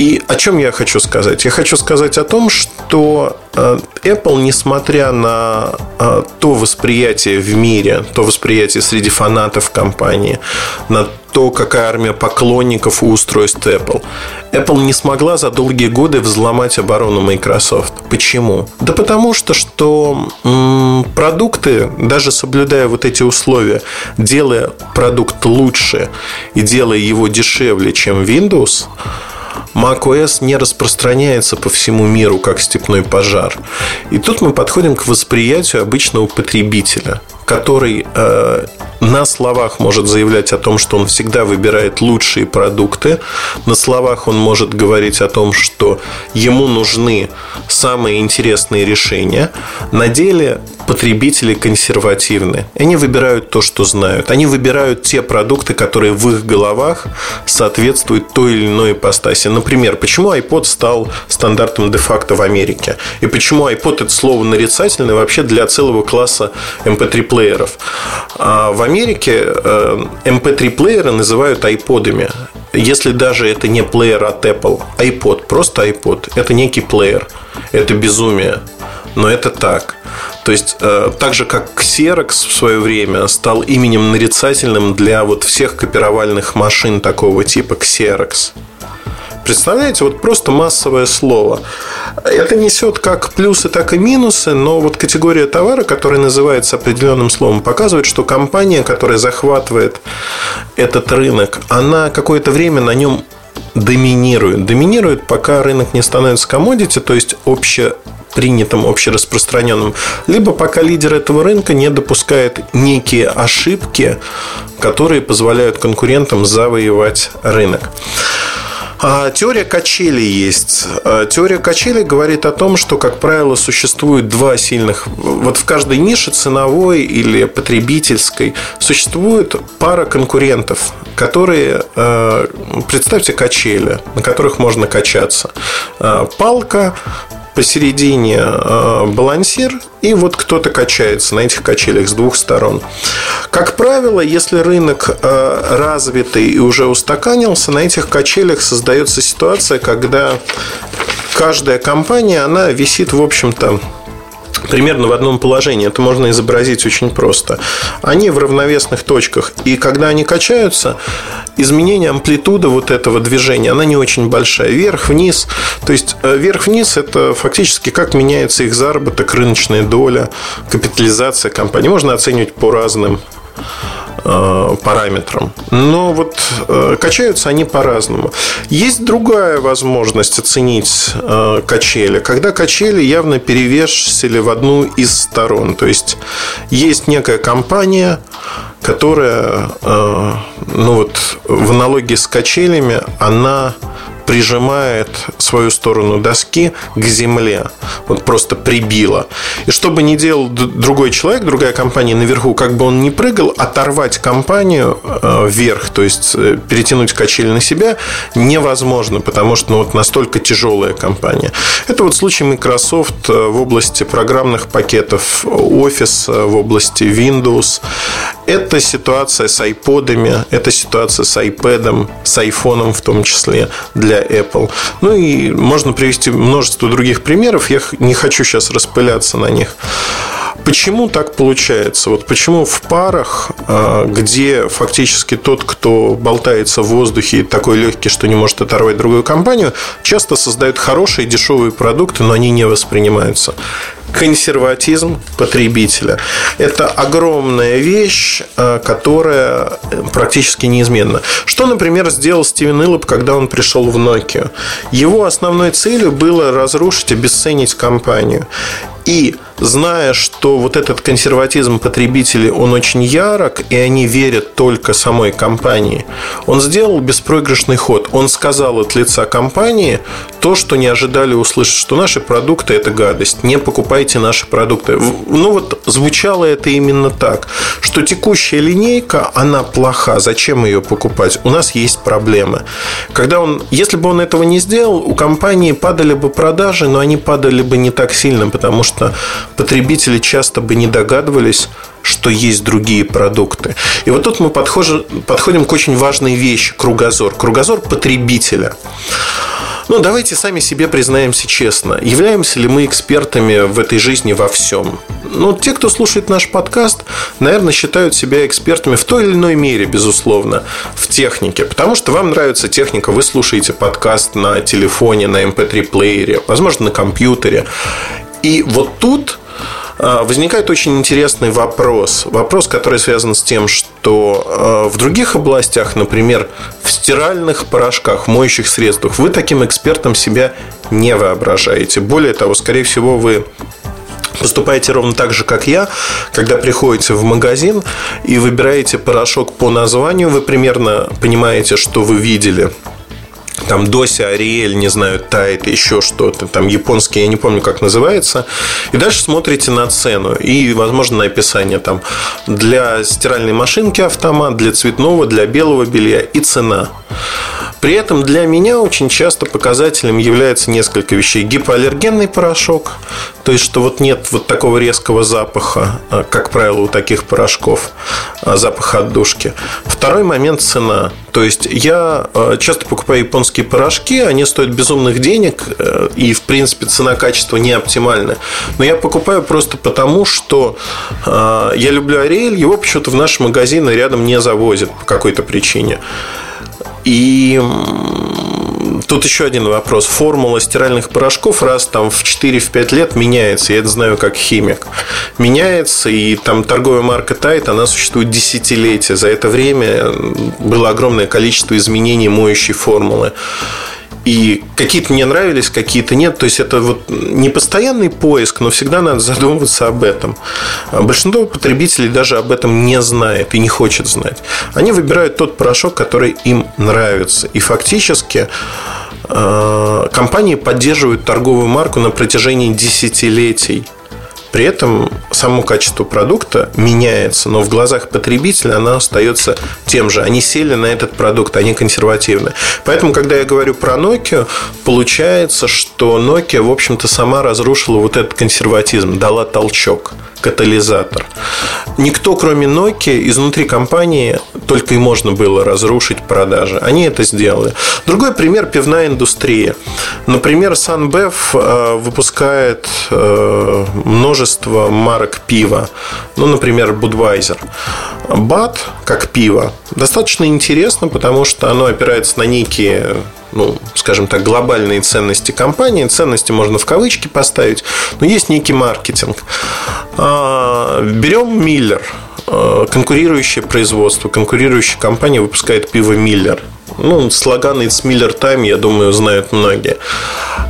И 0.00 0.22
о 0.28 0.36
чем 0.36 0.56
я 0.56 0.72
хочу 0.72 0.98
сказать? 0.98 1.44
Я 1.44 1.50
хочу 1.50 1.76
сказать 1.76 2.16
о 2.16 2.24
том, 2.24 2.48
что 2.48 3.36
э, 3.52 3.78
Apple, 4.02 4.40
несмотря 4.40 5.12
на 5.12 5.74
э, 5.98 6.22
то 6.38 6.54
восприятие 6.54 7.38
в 7.38 7.54
мире, 7.54 8.02
то 8.14 8.22
восприятие 8.22 8.80
среди 8.80 9.10
фанатов 9.10 9.70
компании, 9.70 10.38
на 10.88 11.06
то, 11.32 11.50
какая 11.50 11.90
армия 11.90 12.14
поклонников 12.14 13.02
у 13.02 13.10
устройств 13.10 13.66
Apple. 13.66 14.02
Apple 14.52 14.78
не 14.84 14.94
смогла 14.94 15.36
за 15.36 15.50
долгие 15.50 15.88
годы 15.88 16.20
взломать 16.20 16.78
оборону 16.78 17.20
Microsoft. 17.20 17.92
Почему? 18.08 18.70
Да 18.80 18.94
потому 18.94 19.34
что, 19.34 19.52
что 19.52 20.30
продукты, 21.14 21.90
даже 21.98 22.32
соблюдая 22.32 22.88
вот 22.88 23.04
эти 23.04 23.22
условия, 23.22 23.82
делая 24.16 24.70
продукт 24.94 25.44
лучше 25.44 26.08
и 26.54 26.62
делая 26.62 26.98
его 26.98 27.28
дешевле, 27.28 27.92
чем 27.92 28.22
Windows, 28.22 28.86
macOS 29.74 30.44
не 30.44 30.56
распространяется 30.56 31.56
по 31.56 31.70
всему 31.70 32.06
миру, 32.06 32.38
как 32.38 32.60
степной 32.60 33.02
пожар. 33.02 33.56
И 34.10 34.18
тут 34.18 34.40
мы 34.40 34.52
подходим 34.52 34.96
к 34.96 35.06
восприятию 35.06 35.82
обычного 35.82 36.26
потребителя, 36.26 37.20
который 37.50 38.06
э, 38.14 38.66
на 39.00 39.24
словах 39.24 39.80
может 39.80 40.06
заявлять 40.06 40.52
о 40.52 40.58
том, 40.58 40.78
что 40.78 40.96
он 40.98 41.06
всегда 41.06 41.44
выбирает 41.44 42.00
лучшие 42.00 42.46
продукты. 42.46 43.18
На 43.66 43.74
словах 43.74 44.28
он 44.28 44.36
может 44.36 44.72
говорить 44.72 45.20
о 45.20 45.28
том, 45.28 45.52
что 45.52 45.98
ему 46.32 46.68
нужны 46.68 47.28
самые 47.66 48.20
интересные 48.20 48.84
решения. 48.84 49.50
На 49.90 50.06
деле 50.06 50.60
потребители 50.86 51.54
консервативны. 51.54 52.66
Они 52.78 52.96
выбирают 52.96 53.50
то, 53.50 53.62
что 53.62 53.84
знают. 53.84 54.30
Они 54.30 54.46
выбирают 54.46 55.02
те 55.02 55.22
продукты, 55.22 55.74
которые 55.74 56.12
в 56.12 56.28
их 56.30 56.46
головах 56.46 57.06
соответствуют 57.46 58.32
той 58.32 58.52
или 58.52 58.66
иной 58.66 58.92
ипостаси. 58.92 59.48
Например, 59.48 59.96
почему 59.96 60.32
iPod 60.32 60.64
стал 60.64 61.08
стандартом 61.28 61.90
де-факто 61.90 62.34
в 62.34 62.42
Америке? 62.42 62.96
И 63.22 63.26
почему 63.26 63.68
iPod 63.68 64.02
это 64.04 64.10
слово 64.10 64.44
нарицательное 64.44 65.14
вообще 65.14 65.42
для 65.42 65.66
целого 65.66 66.02
класса 66.02 66.52
MP3-плееров? 66.84 67.39
А 68.38 68.72
в 68.72 68.82
Америке 68.82 69.44
MP3-плееры 70.24 71.10
э, 71.10 71.12
называют 71.12 71.64
айподами. 71.64 72.28
Если 72.72 73.12
даже 73.12 73.48
это 73.48 73.68
не 73.68 73.82
плеер 73.82 74.24
от 74.24 74.44
Apple, 74.44 74.80
iPod, 74.98 75.46
просто 75.46 75.86
iPod, 75.86 76.30
это 76.36 76.54
некий 76.54 76.80
плеер. 76.80 77.26
Это 77.72 77.94
безумие. 77.94 78.60
Но 79.16 79.28
это 79.28 79.50
так. 79.50 79.96
То 80.44 80.52
есть, 80.52 80.76
э, 80.80 81.10
так 81.18 81.34
же, 81.34 81.44
как 81.44 81.70
Xerox 81.76 82.28
в 82.28 82.52
свое 82.52 82.78
время 82.78 83.26
стал 83.28 83.62
именем 83.62 84.12
нарицательным 84.12 84.94
для 84.94 85.24
вот 85.24 85.44
всех 85.44 85.76
копировальных 85.76 86.54
машин 86.54 87.00
такого 87.00 87.44
типа 87.44 87.74
Xerox. 87.74 88.52
Представляете, 89.44 90.04
вот 90.04 90.20
просто 90.20 90.50
массовое 90.50 91.06
слово. 91.06 91.60
Это 92.24 92.56
несет 92.56 92.98
как 92.98 93.32
плюсы, 93.32 93.68
так 93.68 93.92
и 93.92 93.98
минусы, 93.98 94.54
но 94.54 94.80
вот 94.80 94.96
категория 94.96 95.46
товара, 95.46 95.82
которая 95.82 96.20
называется 96.20 96.76
определенным 96.76 97.30
словом, 97.30 97.62
показывает, 97.62 98.06
что 98.06 98.22
компания, 98.24 98.82
которая 98.82 99.18
захватывает 99.18 100.00
этот 100.76 101.10
рынок, 101.12 101.58
она 101.68 102.10
какое-то 102.10 102.50
время 102.50 102.80
на 102.80 102.94
нем 102.94 103.24
доминирует. 103.74 104.66
Доминирует, 104.66 105.26
пока 105.26 105.62
рынок 105.62 105.94
не 105.94 106.02
становится 106.02 106.46
комодити, 106.48 107.00
то 107.00 107.14
есть 107.14 107.36
обще 107.44 107.94
принятым, 108.34 108.86
общераспространенным, 108.86 109.94
либо 110.26 110.52
пока 110.52 110.82
лидер 110.82 111.14
этого 111.14 111.42
рынка 111.42 111.74
не 111.74 111.90
допускает 111.90 112.60
некие 112.72 113.28
ошибки, 113.28 114.18
которые 114.78 115.20
позволяют 115.20 115.78
конкурентам 115.78 116.46
завоевать 116.46 117.30
рынок. 117.42 117.90
А, 119.02 119.30
теория 119.30 119.64
качелей 119.64 120.30
есть. 120.30 120.86
А, 121.04 121.24
теория 121.24 121.58
качелей 121.58 122.02
говорит 122.02 122.44
о 122.44 122.52
том, 122.52 122.76
что, 122.76 122.98
как 122.98 123.18
правило, 123.18 123.54
существует 123.54 124.28
два 124.28 124.56
сильных... 124.56 125.06
Вот 125.06 125.56
в 125.56 125.64
каждой 125.64 125.96
нише 125.96 126.30
ценовой 126.30 127.02
или 127.02 127.44
потребительской 127.44 128.54
существует 128.78 129.56
пара 129.78 130.04
конкурентов, 130.04 130.92
которые... 131.16 131.82
А, 131.96 132.46
представьте 132.88 133.32
качели, 133.32 134.00
на 134.14 134.22
которых 134.22 134.58
можно 134.58 134.86
качаться. 134.86 135.50
Палка, 136.38 136.94
посередине 137.54 138.38
э, 138.38 139.06
балансир, 139.06 139.72
и 140.02 140.14
вот 140.14 140.36
кто-то 140.36 140.70
качается 140.70 141.34
на 141.34 141.40
этих 141.40 141.62
качелях 141.62 142.08
с 142.08 142.12
двух 142.12 142.36
сторон. 142.36 142.82
Как 143.50 143.76
правило, 143.76 144.20
если 144.20 144.58
рынок 144.58 145.18
э, 145.22 145.76
развитый 145.76 146.48
и 146.48 146.58
уже 146.58 146.86
устаканился, 146.86 147.72
на 147.72 147.80
этих 147.80 148.08
качелях 148.08 148.60
создается 148.60 149.20
ситуация, 149.20 149.78
когда 149.78 150.38
каждая 151.34 151.78
компания, 151.78 152.42
она 152.42 152.70
висит, 152.70 153.12
в 153.12 153.22
общем-то, 153.22 153.80
примерно 154.70 155.08
в 155.08 155.12
одном 155.12 155.38
положении. 155.38 155.86
Это 155.86 156.02
можно 156.02 156.30
изобразить 156.30 156.86
очень 156.86 157.10
просто. 157.10 157.58
Они 158.02 158.30
в 158.30 158.38
равновесных 158.38 159.02
точках. 159.02 159.52
И 159.64 159.76
когда 159.76 160.08
они 160.08 160.24
качаются, 160.24 160.96
изменение 161.56 162.10
амплитуды 162.10 162.68
вот 162.68 162.90
этого 162.90 163.20
движения, 163.20 163.72
она 163.72 163.84
не 163.84 163.96
очень 163.96 164.28
большая. 164.28 164.70
Вверх-вниз. 164.70 165.48
То 165.84 165.92
есть, 165.92 166.16
э, 166.22 166.36
вверх-вниз– 166.36 166.96
это 166.96 167.34
фактически 167.34 167.90
как 167.90 168.14
меняется 168.14 168.64
их 168.64 168.74
заработок, 168.74 169.34
рыночная 169.34 169.82
доля, 169.82 170.30
капитализация 170.70 171.50
компании. 171.50 171.88
Можно 171.88 172.12
оценивать 172.14 172.54
по 172.54 172.70
разным 172.70 173.20
параметрам. 174.24 175.52
Но 175.70 176.12
вот 176.12 176.38
э, 176.68 176.96
качаются 177.00 177.48
они 177.48 177.64
по-разному. 177.64 178.32
Есть 178.68 179.04
другая 179.04 179.60
возможность 179.60 180.38
оценить 180.38 181.12
э, 181.14 181.62
качели, 181.66 182.18
когда 182.18 182.52
качели 182.52 183.02
явно 183.02 183.38
перевесили 183.38 184.38
в 184.38 184.48
одну 184.48 184.84
из 184.84 185.18
сторон. 185.18 185.74
То 185.74 185.86
есть 185.86 186.16
есть 186.70 187.08
некая 187.08 187.38
компания, 187.38 188.20
которая, 188.82 189.70
ну 189.82 190.94
вот 190.94 191.38
в 191.44 191.70
аналогии 191.70 192.14
с 192.14 192.26
качелями, 192.26 193.00
она 193.18 193.74
прижимает 194.30 195.08
свою 195.38 195.72
сторону 195.72 196.20
доски 196.20 196.70
к 196.94 197.04
земле. 197.04 197.64
Вот 198.06 198.24
просто 198.24 198.54
прибило. 198.54 199.26
И 199.66 199.72
что 199.72 199.90
бы 199.90 200.04
ни 200.04 200.14
делал 200.14 200.48
другой 200.48 201.10
человек, 201.10 201.42
другая 201.42 201.72
компания 201.72 202.14
наверху, 202.14 202.54
как 202.54 202.76
бы 202.76 202.84
он 202.84 203.02
ни 203.02 203.10
прыгал, 203.10 203.52
оторвать 203.56 204.18
компанию 204.18 205.00
э, 205.02 205.48
вверх, 205.48 205.90
то 205.90 206.02
есть 206.02 206.36
э, 206.36 206.56
перетянуть 206.68 207.12
качели 207.12 207.48
на 207.48 207.60
себя, 207.60 207.96
невозможно, 208.36 209.20
потому 209.20 209.56
что 209.56 209.72
ну, 209.72 209.78
вот 209.78 209.94
настолько 209.94 210.38
тяжелая 210.38 210.92
компания. 210.92 211.50
Это 211.88 212.04
вот 212.04 212.14
случай 212.14 212.44
Microsoft 212.44 213.28
э, 213.28 213.32
в 213.32 213.60
области 213.60 214.04
программных 214.04 214.68
пакетов 214.68 215.44
Office, 215.44 216.46
в 216.46 216.54
области 216.54 217.02
Windows. 217.02 217.80
Это 218.50 218.80
ситуация 218.80 219.46
с 219.46 219.60
iPod'ами, 219.60 220.44
это 220.50 220.72
ситуация 220.72 221.24
с 221.24 221.36
iPad, 221.40 222.08
с 222.24 222.36
iPhone 222.38 222.92
в 222.92 223.00
том 223.00 223.22
числе 223.22 223.68
для 223.94 224.20
Apple. 224.20 224.68
Ну 225.00 225.14
и 225.14 225.52
можно 225.52 225.92
привести 225.92 226.32
множество 226.32 226.88
других 226.88 227.22
примеров. 227.22 227.70
Я 227.70 227.80
не 228.00 228.12
хочу 228.12 228.42
сейчас 228.42 228.70
распыляться 228.70 229.38
на 229.38 229.50
них. 229.50 229.76
Почему 230.64 231.08
так 231.08 231.36
получается? 231.36 232.10
Вот 232.10 232.26
почему 232.26 232.64
в 232.64 232.82
парах, 232.82 233.52
а, 233.68 234.04
где 234.06 234.68
фактически 234.68 235.36
тот, 235.36 235.62
кто 235.62 236.14
болтается 236.14 236.82
в 236.82 236.88
воздухе 236.88 237.44
такой 237.44 237.78
легкий, 237.78 238.08
что 238.08 238.26
не 238.26 238.34
может 238.34 238.60
оторвать 238.60 238.96
другую 238.96 239.22
компанию, 239.22 239.72
часто 240.02 240.34
создают 240.34 240.76
хорошие 240.76 241.24
дешевые 241.24 241.70
продукты, 241.70 242.24
но 242.24 242.32
они 242.32 242.50
не 242.50 242.66
воспринимаются 242.66 243.54
консерватизм 244.12 245.20
потребителя. 245.36 246.18
Это 246.58 246.86
огромная 246.86 247.78
вещь, 247.78 248.42
э, 248.56 248.80
которая 248.84 249.78
практически 250.12 250.66
неизменна. 250.66 251.22
Что, 251.44 251.66
например, 251.66 252.10
сделал 252.10 252.44
Стивен 252.44 252.82
Иллоп, 252.82 253.06
когда 253.06 253.34
он 253.34 253.48
пришел 253.48 253.90
в 253.90 253.96
Nokia? 253.96 254.50
Его 254.92 255.24
основной 255.24 255.70
целью 255.70 256.12
было 256.12 256.52
разрушить, 256.52 257.12
обесценить 257.12 257.74
компанию. 257.74 258.46
И 259.10 259.34
зная, 259.58 260.12
что 260.12 260.56
вот 260.56 260.76
этот 260.76 261.00
консерватизм 261.00 261.80
потребителей, 261.80 262.52
он 262.52 262.72
очень 262.72 263.02
ярок, 263.02 263.60
и 263.68 263.74
они 263.74 264.06
верят 264.06 264.54
только 264.54 264.92
самой 264.92 265.32
компании, 265.32 266.06
он 266.46 266.60
сделал 266.60 267.00
беспроигрышный 267.00 267.74
ход. 267.74 268.08
Он 268.12 268.28
сказал 268.28 268.78
от 268.78 268.94
лица 268.94 269.24
компании 269.24 269.98
то, 270.38 270.54
что 270.54 270.76
не 270.76 270.86
ожидали 270.86 271.34
услышать, 271.34 271.74
что 271.74 271.96
наши 271.96 272.20
продукты– 272.20 272.74
это 272.74 272.92
гадость, 272.92 273.42
не 273.42 273.58
покупайте 273.58 274.20
наши 274.20 274.46
продукты. 274.46 274.96
Ну 275.26 275.50
вот 275.50 275.82
звучало 275.86 276.44
это 276.44 276.70
именно 276.70 277.10
так, 277.10 277.48
что 277.80 278.02
текущая 278.02 278.60
линейка, 278.60 279.32
она 279.34 279.64
плоха, 279.64 280.20
зачем 280.20 280.64
ее 280.64 280.82
покупать? 280.82 281.40
У 281.42 281.50
нас 281.50 281.74
есть 281.74 281.98
проблемы. 281.98 282.62
Когда 283.12 283.40
он, 283.40 283.60
если 283.72 283.96
бы 283.96 284.10
он 284.10 284.20
этого 284.20 284.44
не 284.44 284.60
сделал, 284.60 284.98
у 284.98 285.16
компании 285.16 285.72
падали 285.72 286.14
бы 286.14 286.30
продажи, 286.30 286.88
но 286.88 287.00
они 287.00 287.16
падали 287.16 287.62
бы 287.62 287.76
не 287.76 287.90
так 287.90 288.12
сильно, 288.12 288.48
потому 288.48 288.84
что 288.84 288.99
потребители 289.56 290.18
часто 290.18 290.60
бы 290.60 290.74
не 290.74 290.86
догадывались, 290.86 291.68
что 292.02 292.30
есть 292.30 292.64
другие 292.64 293.04
продукты. 293.04 293.74
И 294.04 294.10
вот 294.10 294.22
тут 294.22 294.40
мы 294.40 294.50
подходим, 294.50 295.04
подходим 295.26 295.64
к 295.64 295.72
очень 295.72 295.96
важной 295.96 296.34
вещи– 296.34 296.74
кругозор. 296.76 297.34
Кругозор 297.34 297.80
потребителя. 297.80 298.74
Ну, 299.90 299.98
давайте 299.98 300.36
сами 300.36 300.60
себе 300.60 300.86
признаемся 300.86 301.48
честно. 301.48 301.98
Являемся 302.00 302.60
ли 302.60 302.68
мы 302.68 302.84
экспертами 302.84 303.66
в 303.66 303.76
этой 303.80 303.98
жизни 303.98 304.32
во 304.32 304.46
всем? 304.46 305.00
Ну, 305.24 305.52
те, 305.52 305.72
кто 305.72 305.88
слушает 305.88 306.28
наш 306.28 306.48
подкаст, 306.48 307.02
наверное, 307.40 307.72
считают 307.72 308.14
себя 308.14 308.46
экспертами 308.46 308.94
в 308.94 309.02
той 309.02 309.24
или 309.24 309.32
иной 309.32 309.56
мере, 309.56 309.86
безусловно, 309.86 310.62
в 310.94 311.08
технике. 311.08 311.64
Потому 311.64 311.96
что 311.96 312.12
вам 312.12 312.30
нравится 312.30 312.68
техника, 312.68 313.10
вы 313.10 313.22
слушаете 313.22 313.72
подкаст 313.72 314.36
на 314.36 314.60
телефоне, 314.60 315.26
на 315.26 315.42
MP3-плеере, 315.42 316.36
эм 316.36 316.42
возможно, 316.46 316.84
на 316.84 316.90
компьютере. 316.92 317.66
И 318.42 318.62
вот 318.62 318.98
тут 318.98 319.38
а, 319.98 320.24
возникает 320.24 320.70
очень 320.70 320.98
интересный 320.98 321.50
вопрос. 321.50 322.24
Вопрос, 322.24 322.68
который 322.68 322.98
связан 322.98 323.34
с 323.34 323.42
тем, 323.42 323.68
что 323.68 324.44
а, 324.46 324.88
в 324.88 324.96
других 324.96 325.36
областях, 325.36 325.94
например, 325.94 326.48
в 326.82 326.90
стиральных 326.90 327.66
порошках, 327.66 328.26
моющих 328.26 328.66
средствах, 328.66 329.18
вы 329.18 329.28
таким 329.28 329.62
экспертом 329.64 330.14
себя 330.14 330.54
не 330.90 331.14
воображаете. 331.14 332.00
Более 332.00 332.32
того, 332.32 332.54
скорее 332.54 332.82
всего, 332.84 333.18
вы 333.18 333.44
поступаете 334.38 334.92
ровно 334.92 335.12
так 335.12 335.34
же, 335.34 335.44
как 335.44 335.66
я, 335.66 335.88
когда 336.32 336.56
приходите 336.56 337.12
в 337.12 337.22
магазин 337.22 337.82
и 338.24 338.38
выбираете 338.38 338.96
порошок 338.96 339.52
по 339.52 339.68
названию, 339.68 340.30
вы 340.30 340.40
примерно 340.40 341.10
понимаете, 341.20 341.76
что 341.76 342.02
вы 342.02 342.16
видели 342.16 342.70
там 343.68 343.86
Дося, 343.86 344.28
Ариэль, 344.28 344.74
не 344.74 344.88
знаю, 344.88 345.20
Тайт, 345.20 345.66
еще 345.66 346.00
что-то, 346.00 346.46
там 346.46 346.68
японский, 346.68 347.20
я 347.20 347.26
не 347.26 347.36
помню, 347.36 347.60
как 347.60 347.80
называется. 347.80 348.46
И 348.92 348.96
дальше 348.96 349.22
смотрите 349.22 349.70
на 349.70 349.86
цену 349.86 350.34
и, 350.34 350.72
возможно, 350.72 351.18
на 351.18 351.24
описание 351.24 351.78
там 351.78 352.00
для 352.46 353.04
стиральной 353.04 353.52
машинки 353.52 354.00
автомат, 354.00 354.56
для 354.56 354.72
цветного, 354.72 355.26
для 355.26 355.46
белого 355.46 355.84
белья 355.84 356.20
и 356.20 356.40
цена. 356.40 356.88
При 357.80 357.94
этом 357.94 358.22
для 358.22 358.44
меня 358.46 358.78
очень 358.78 359.08
часто 359.08 359.46
показателем 359.46 360.18
является 360.18 360.70
несколько 360.70 361.14
вещей. 361.14 361.44
Гипоаллергенный 361.44 362.28
порошок, 362.28 362.92
то 363.42 363.52
есть, 363.52 363.64
что 363.64 363.80
вот 363.80 364.00
нет 364.00 364.28
вот 364.32 364.46
такого 364.46 364.76
резкого 364.76 365.22
запаха, 365.22 366.00
а, 366.10 366.24
как 366.24 366.50
правило, 366.50 366.80
у 366.80 366.88
таких 366.88 367.24
порошков, 367.24 367.92
а, 368.42 368.56
запаха 368.56 368.98
отдушки. 368.98 369.54
Второй 369.84 370.24
момент– 370.24 370.60
цена. 370.62 371.10
То 371.32 371.42
есть, 371.42 371.66
я 371.70 372.28
а, 372.34 372.58
часто 372.58 372.84
покупаю 372.84 373.20
японские 373.20 373.64
порошки, 373.64 374.20
они 374.20 374.44
стоят 374.44 374.70
безумных 374.70 375.20
денег, 375.20 375.64
э, 375.78 376.08
и, 376.16 376.34
в 376.34 376.42
принципе, 376.42 376.86
цена-качество 376.86 377.56
не 377.56 377.72
оптимальная. 377.72 378.36
Но 378.78 378.84
я 378.84 378.94
покупаю 378.94 379.42
просто 379.42 379.76
потому, 379.76 380.24
что 380.24 380.76
я 381.26 381.90
люблю 381.90 382.20
Ариэль, 382.20 382.56
его 382.56 382.76
почему-то 382.76 383.10
в 383.10 383.14
наши 383.14 383.42
магазины 383.42 383.90
рядом 383.90 384.24
не 384.24 384.40
завозят 384.40 384.90
по 384.90 385.04
какой-то 385.04 385.42
причине. 385.42 385.98
И 387.10 387.60
тут 389.08 389.24
еще 389.24 389.44
один 389.44 389.64
вопрос. 389.64 390.06
Формула 390.06 390.60
стиральных 390.60 391.10
порошков 391.10 391.60
раз 391.60 391.86
там 391.86 392.08
в 392.08 392.22
4-5 392.22 392.94
лет 392.94 393.16
меняется. 393.16 393.72
Я 393.72 393.80
это 393.80 393.88
знаю 393.88 394.16
как 394.16 394.36
химик. 394.36 394.86
Меняется, 395.36 396.08
и 396.08 396.36
там 396.36 396.62
торговая 396.62 397.02
марка 397.02 397.34
Тайт, 397.34 397.68
она 397.68 397.86
существует 397.86 398.30
десятилетия. 398.30 399.16
За 399.16 399.26
это 399.26 399.48
время 399.48 400.12
было 400.60 400.90
огромное 400.90 401.26
количество 401.26 401.76
изменений 401.76 402.28
моющей 402.28 402.74
формулы. 402.74 403.32
И 404.24 404.62
какие-то 404.76 405.12
мне 405.12 405.24
нравились, 405.24 405.70
какие-то 405.70 406.14
нет. 406.14 406.38
То 406.38 406.44
есть 406.44 406.60
это 406.60 406.80
вот 406.80 407.08
не 407.08 407.48
постоянный 407.48 408.10
поиск, 408.10 408.60
но 408.60 408.70
всегда 408.70 409.00
надо 409.00 409.20
задумываться 409.20 409.86
об 409.86 410.04
этом. 410.04 410.36
Большинство 410.92 411.46
потребителей 411.46 412.08
даже 412.08 412.36
об 412.36 412.52
этом 412.52 412.84
не 412.84 413.00
знает 413.00 413.54
и 413.54 413.58
не 413.58 413.68
хочет 413.68 414.06
знать. 414.06 414.38
Они 414.74 414.92
выбирают 414.92 415.36
тот 415.36 415.56
порошок, 415.56 415.94
который 415.94 416.36
им 416.44 416.66
нравится. 416.76 417.48
И 417.52 417.60
фактически 417.60 418.48
э, 419.28 420.08
компании 420.12 420.54
поддерживают 420.54 421.24
торговую 421.24 421.68
марку 421.68 422.00
на 422.00 422.10
протяжении 422.10 422.72
десятилетий. 422.72 423.86
При 424.52 424.64
этом 424.64 425.10
само 425.30 425.62
качество 425.62 426.04
продукта 426.04 426.70
меняется, 426.76 427.48
но 427.48 427.60
в 427.60 427.68
глазах 427.68 428.08
потребителя 428.08 428.76
оно 428.76 428.96
остается 428.96 429.56
тем 429.86 430.10
же. 430.10 430.22
Они 430.22 430.40
сели 430.40 430.74
на 430.74 430.86
этот 430.86 431.12
продукт, 431.12 431.56
они 431.56 431.74
консервативны. 431.74 432.52
Поэтому, 432.84 433.12
когда 433.12 433.36
я 433.36 433.44
говорю 433.44 433.74
про 433.74 433.94
Nokia, 433.94 434.46
получается, 434.84 435.68
что 435.68 436.18
Nokia, 436.18 436.62
в 436.62 436.70
общем-то, 436.70 437.06
сама 437.08 437.42
разрушила 437.42 437.98
вот 437.98 438.16
этот 438.16 438.34
консерватизм, 438.34 439.18
дала 439.18 439.44
толчок 439.44 440.14
катализатор. 440.40 441.26
Никто, 441.98 442.34
кроме 442.34 442.66
Nokia, 442.66 443.28
изнутри 443.28 443.64
компании 443.64 444.38
только 444.66 444.94
и 444.94 444.98
можно 444.98 445.32
было 445.32 445.64
разрушить 445.64 446.22
продажи. 446.22 446.78
Они 446.78 447.04
это 447.04 447.24
сделали. 447.24 447.74
Другой 448.06 448.32
пример– 448.32 448.66
пивная 448.72 449.06
индустрия. 449.06 449.74
Например, 450.26 450.72
SunBev 450.72 451.34
э, 451.52 451.96
выпускает 451.96 452.88
э, 453.10 453.84
множество 454.40 454.88
марок 454.88 455.40
пива. 455.46 455.90
Ну, 456.36 456.46
например, 456.46 456.92
Budweiser. 456.92 457.58
Бат, 458.28 458.78
как 459.04 459.28
пиво, 459.28 459.72
достаточно 459.90 460.44
интересно, 460.44 461.08
потому 461.08 461.44
что 461.44 461.70
оно 461.70 461.84
опирается 461.84 462.38
на 462.38 462.44
некие 462.44 463.16
ну, 463.52 463.76
скажем 463.94 464.28
так, 464.28 464.42
глобальные 464.42 465.02
ценности 465.02 465.50
компании. 465.50 466.06
Ценности 466.06 466.52
можно 466.52 466.78
в 466.78 466.86
кавычки 466.86 467.28
поставить, 467.28 467.84
но 468.20 468.26
есть 468.26 468.48
некий 468.48 468.72
маркетинг. 468.72 469.44
А, 470.16 471.02
берем 471.02 471.62
Миллер, 471.62 472.00
а, 472.46 472.86
конкурирующее 472.86 473.62
производство, 473.62 474.28
конкурирующая 474.28 474.98
компания 474.98 475.40
выпускает 475.40 475.90
пиво 475.90 476.12
Миллер. 476.12 476.62
Ну, 476.98 477.30
слоган 477.30 477.82
It's 477.82 478.04
Miller 478.04 478.38
Time, 478.38 478.66
я 478.66 478.76
думаю, 478.76 479.12
знают 479.12 479.52
многие. 479.52 479.98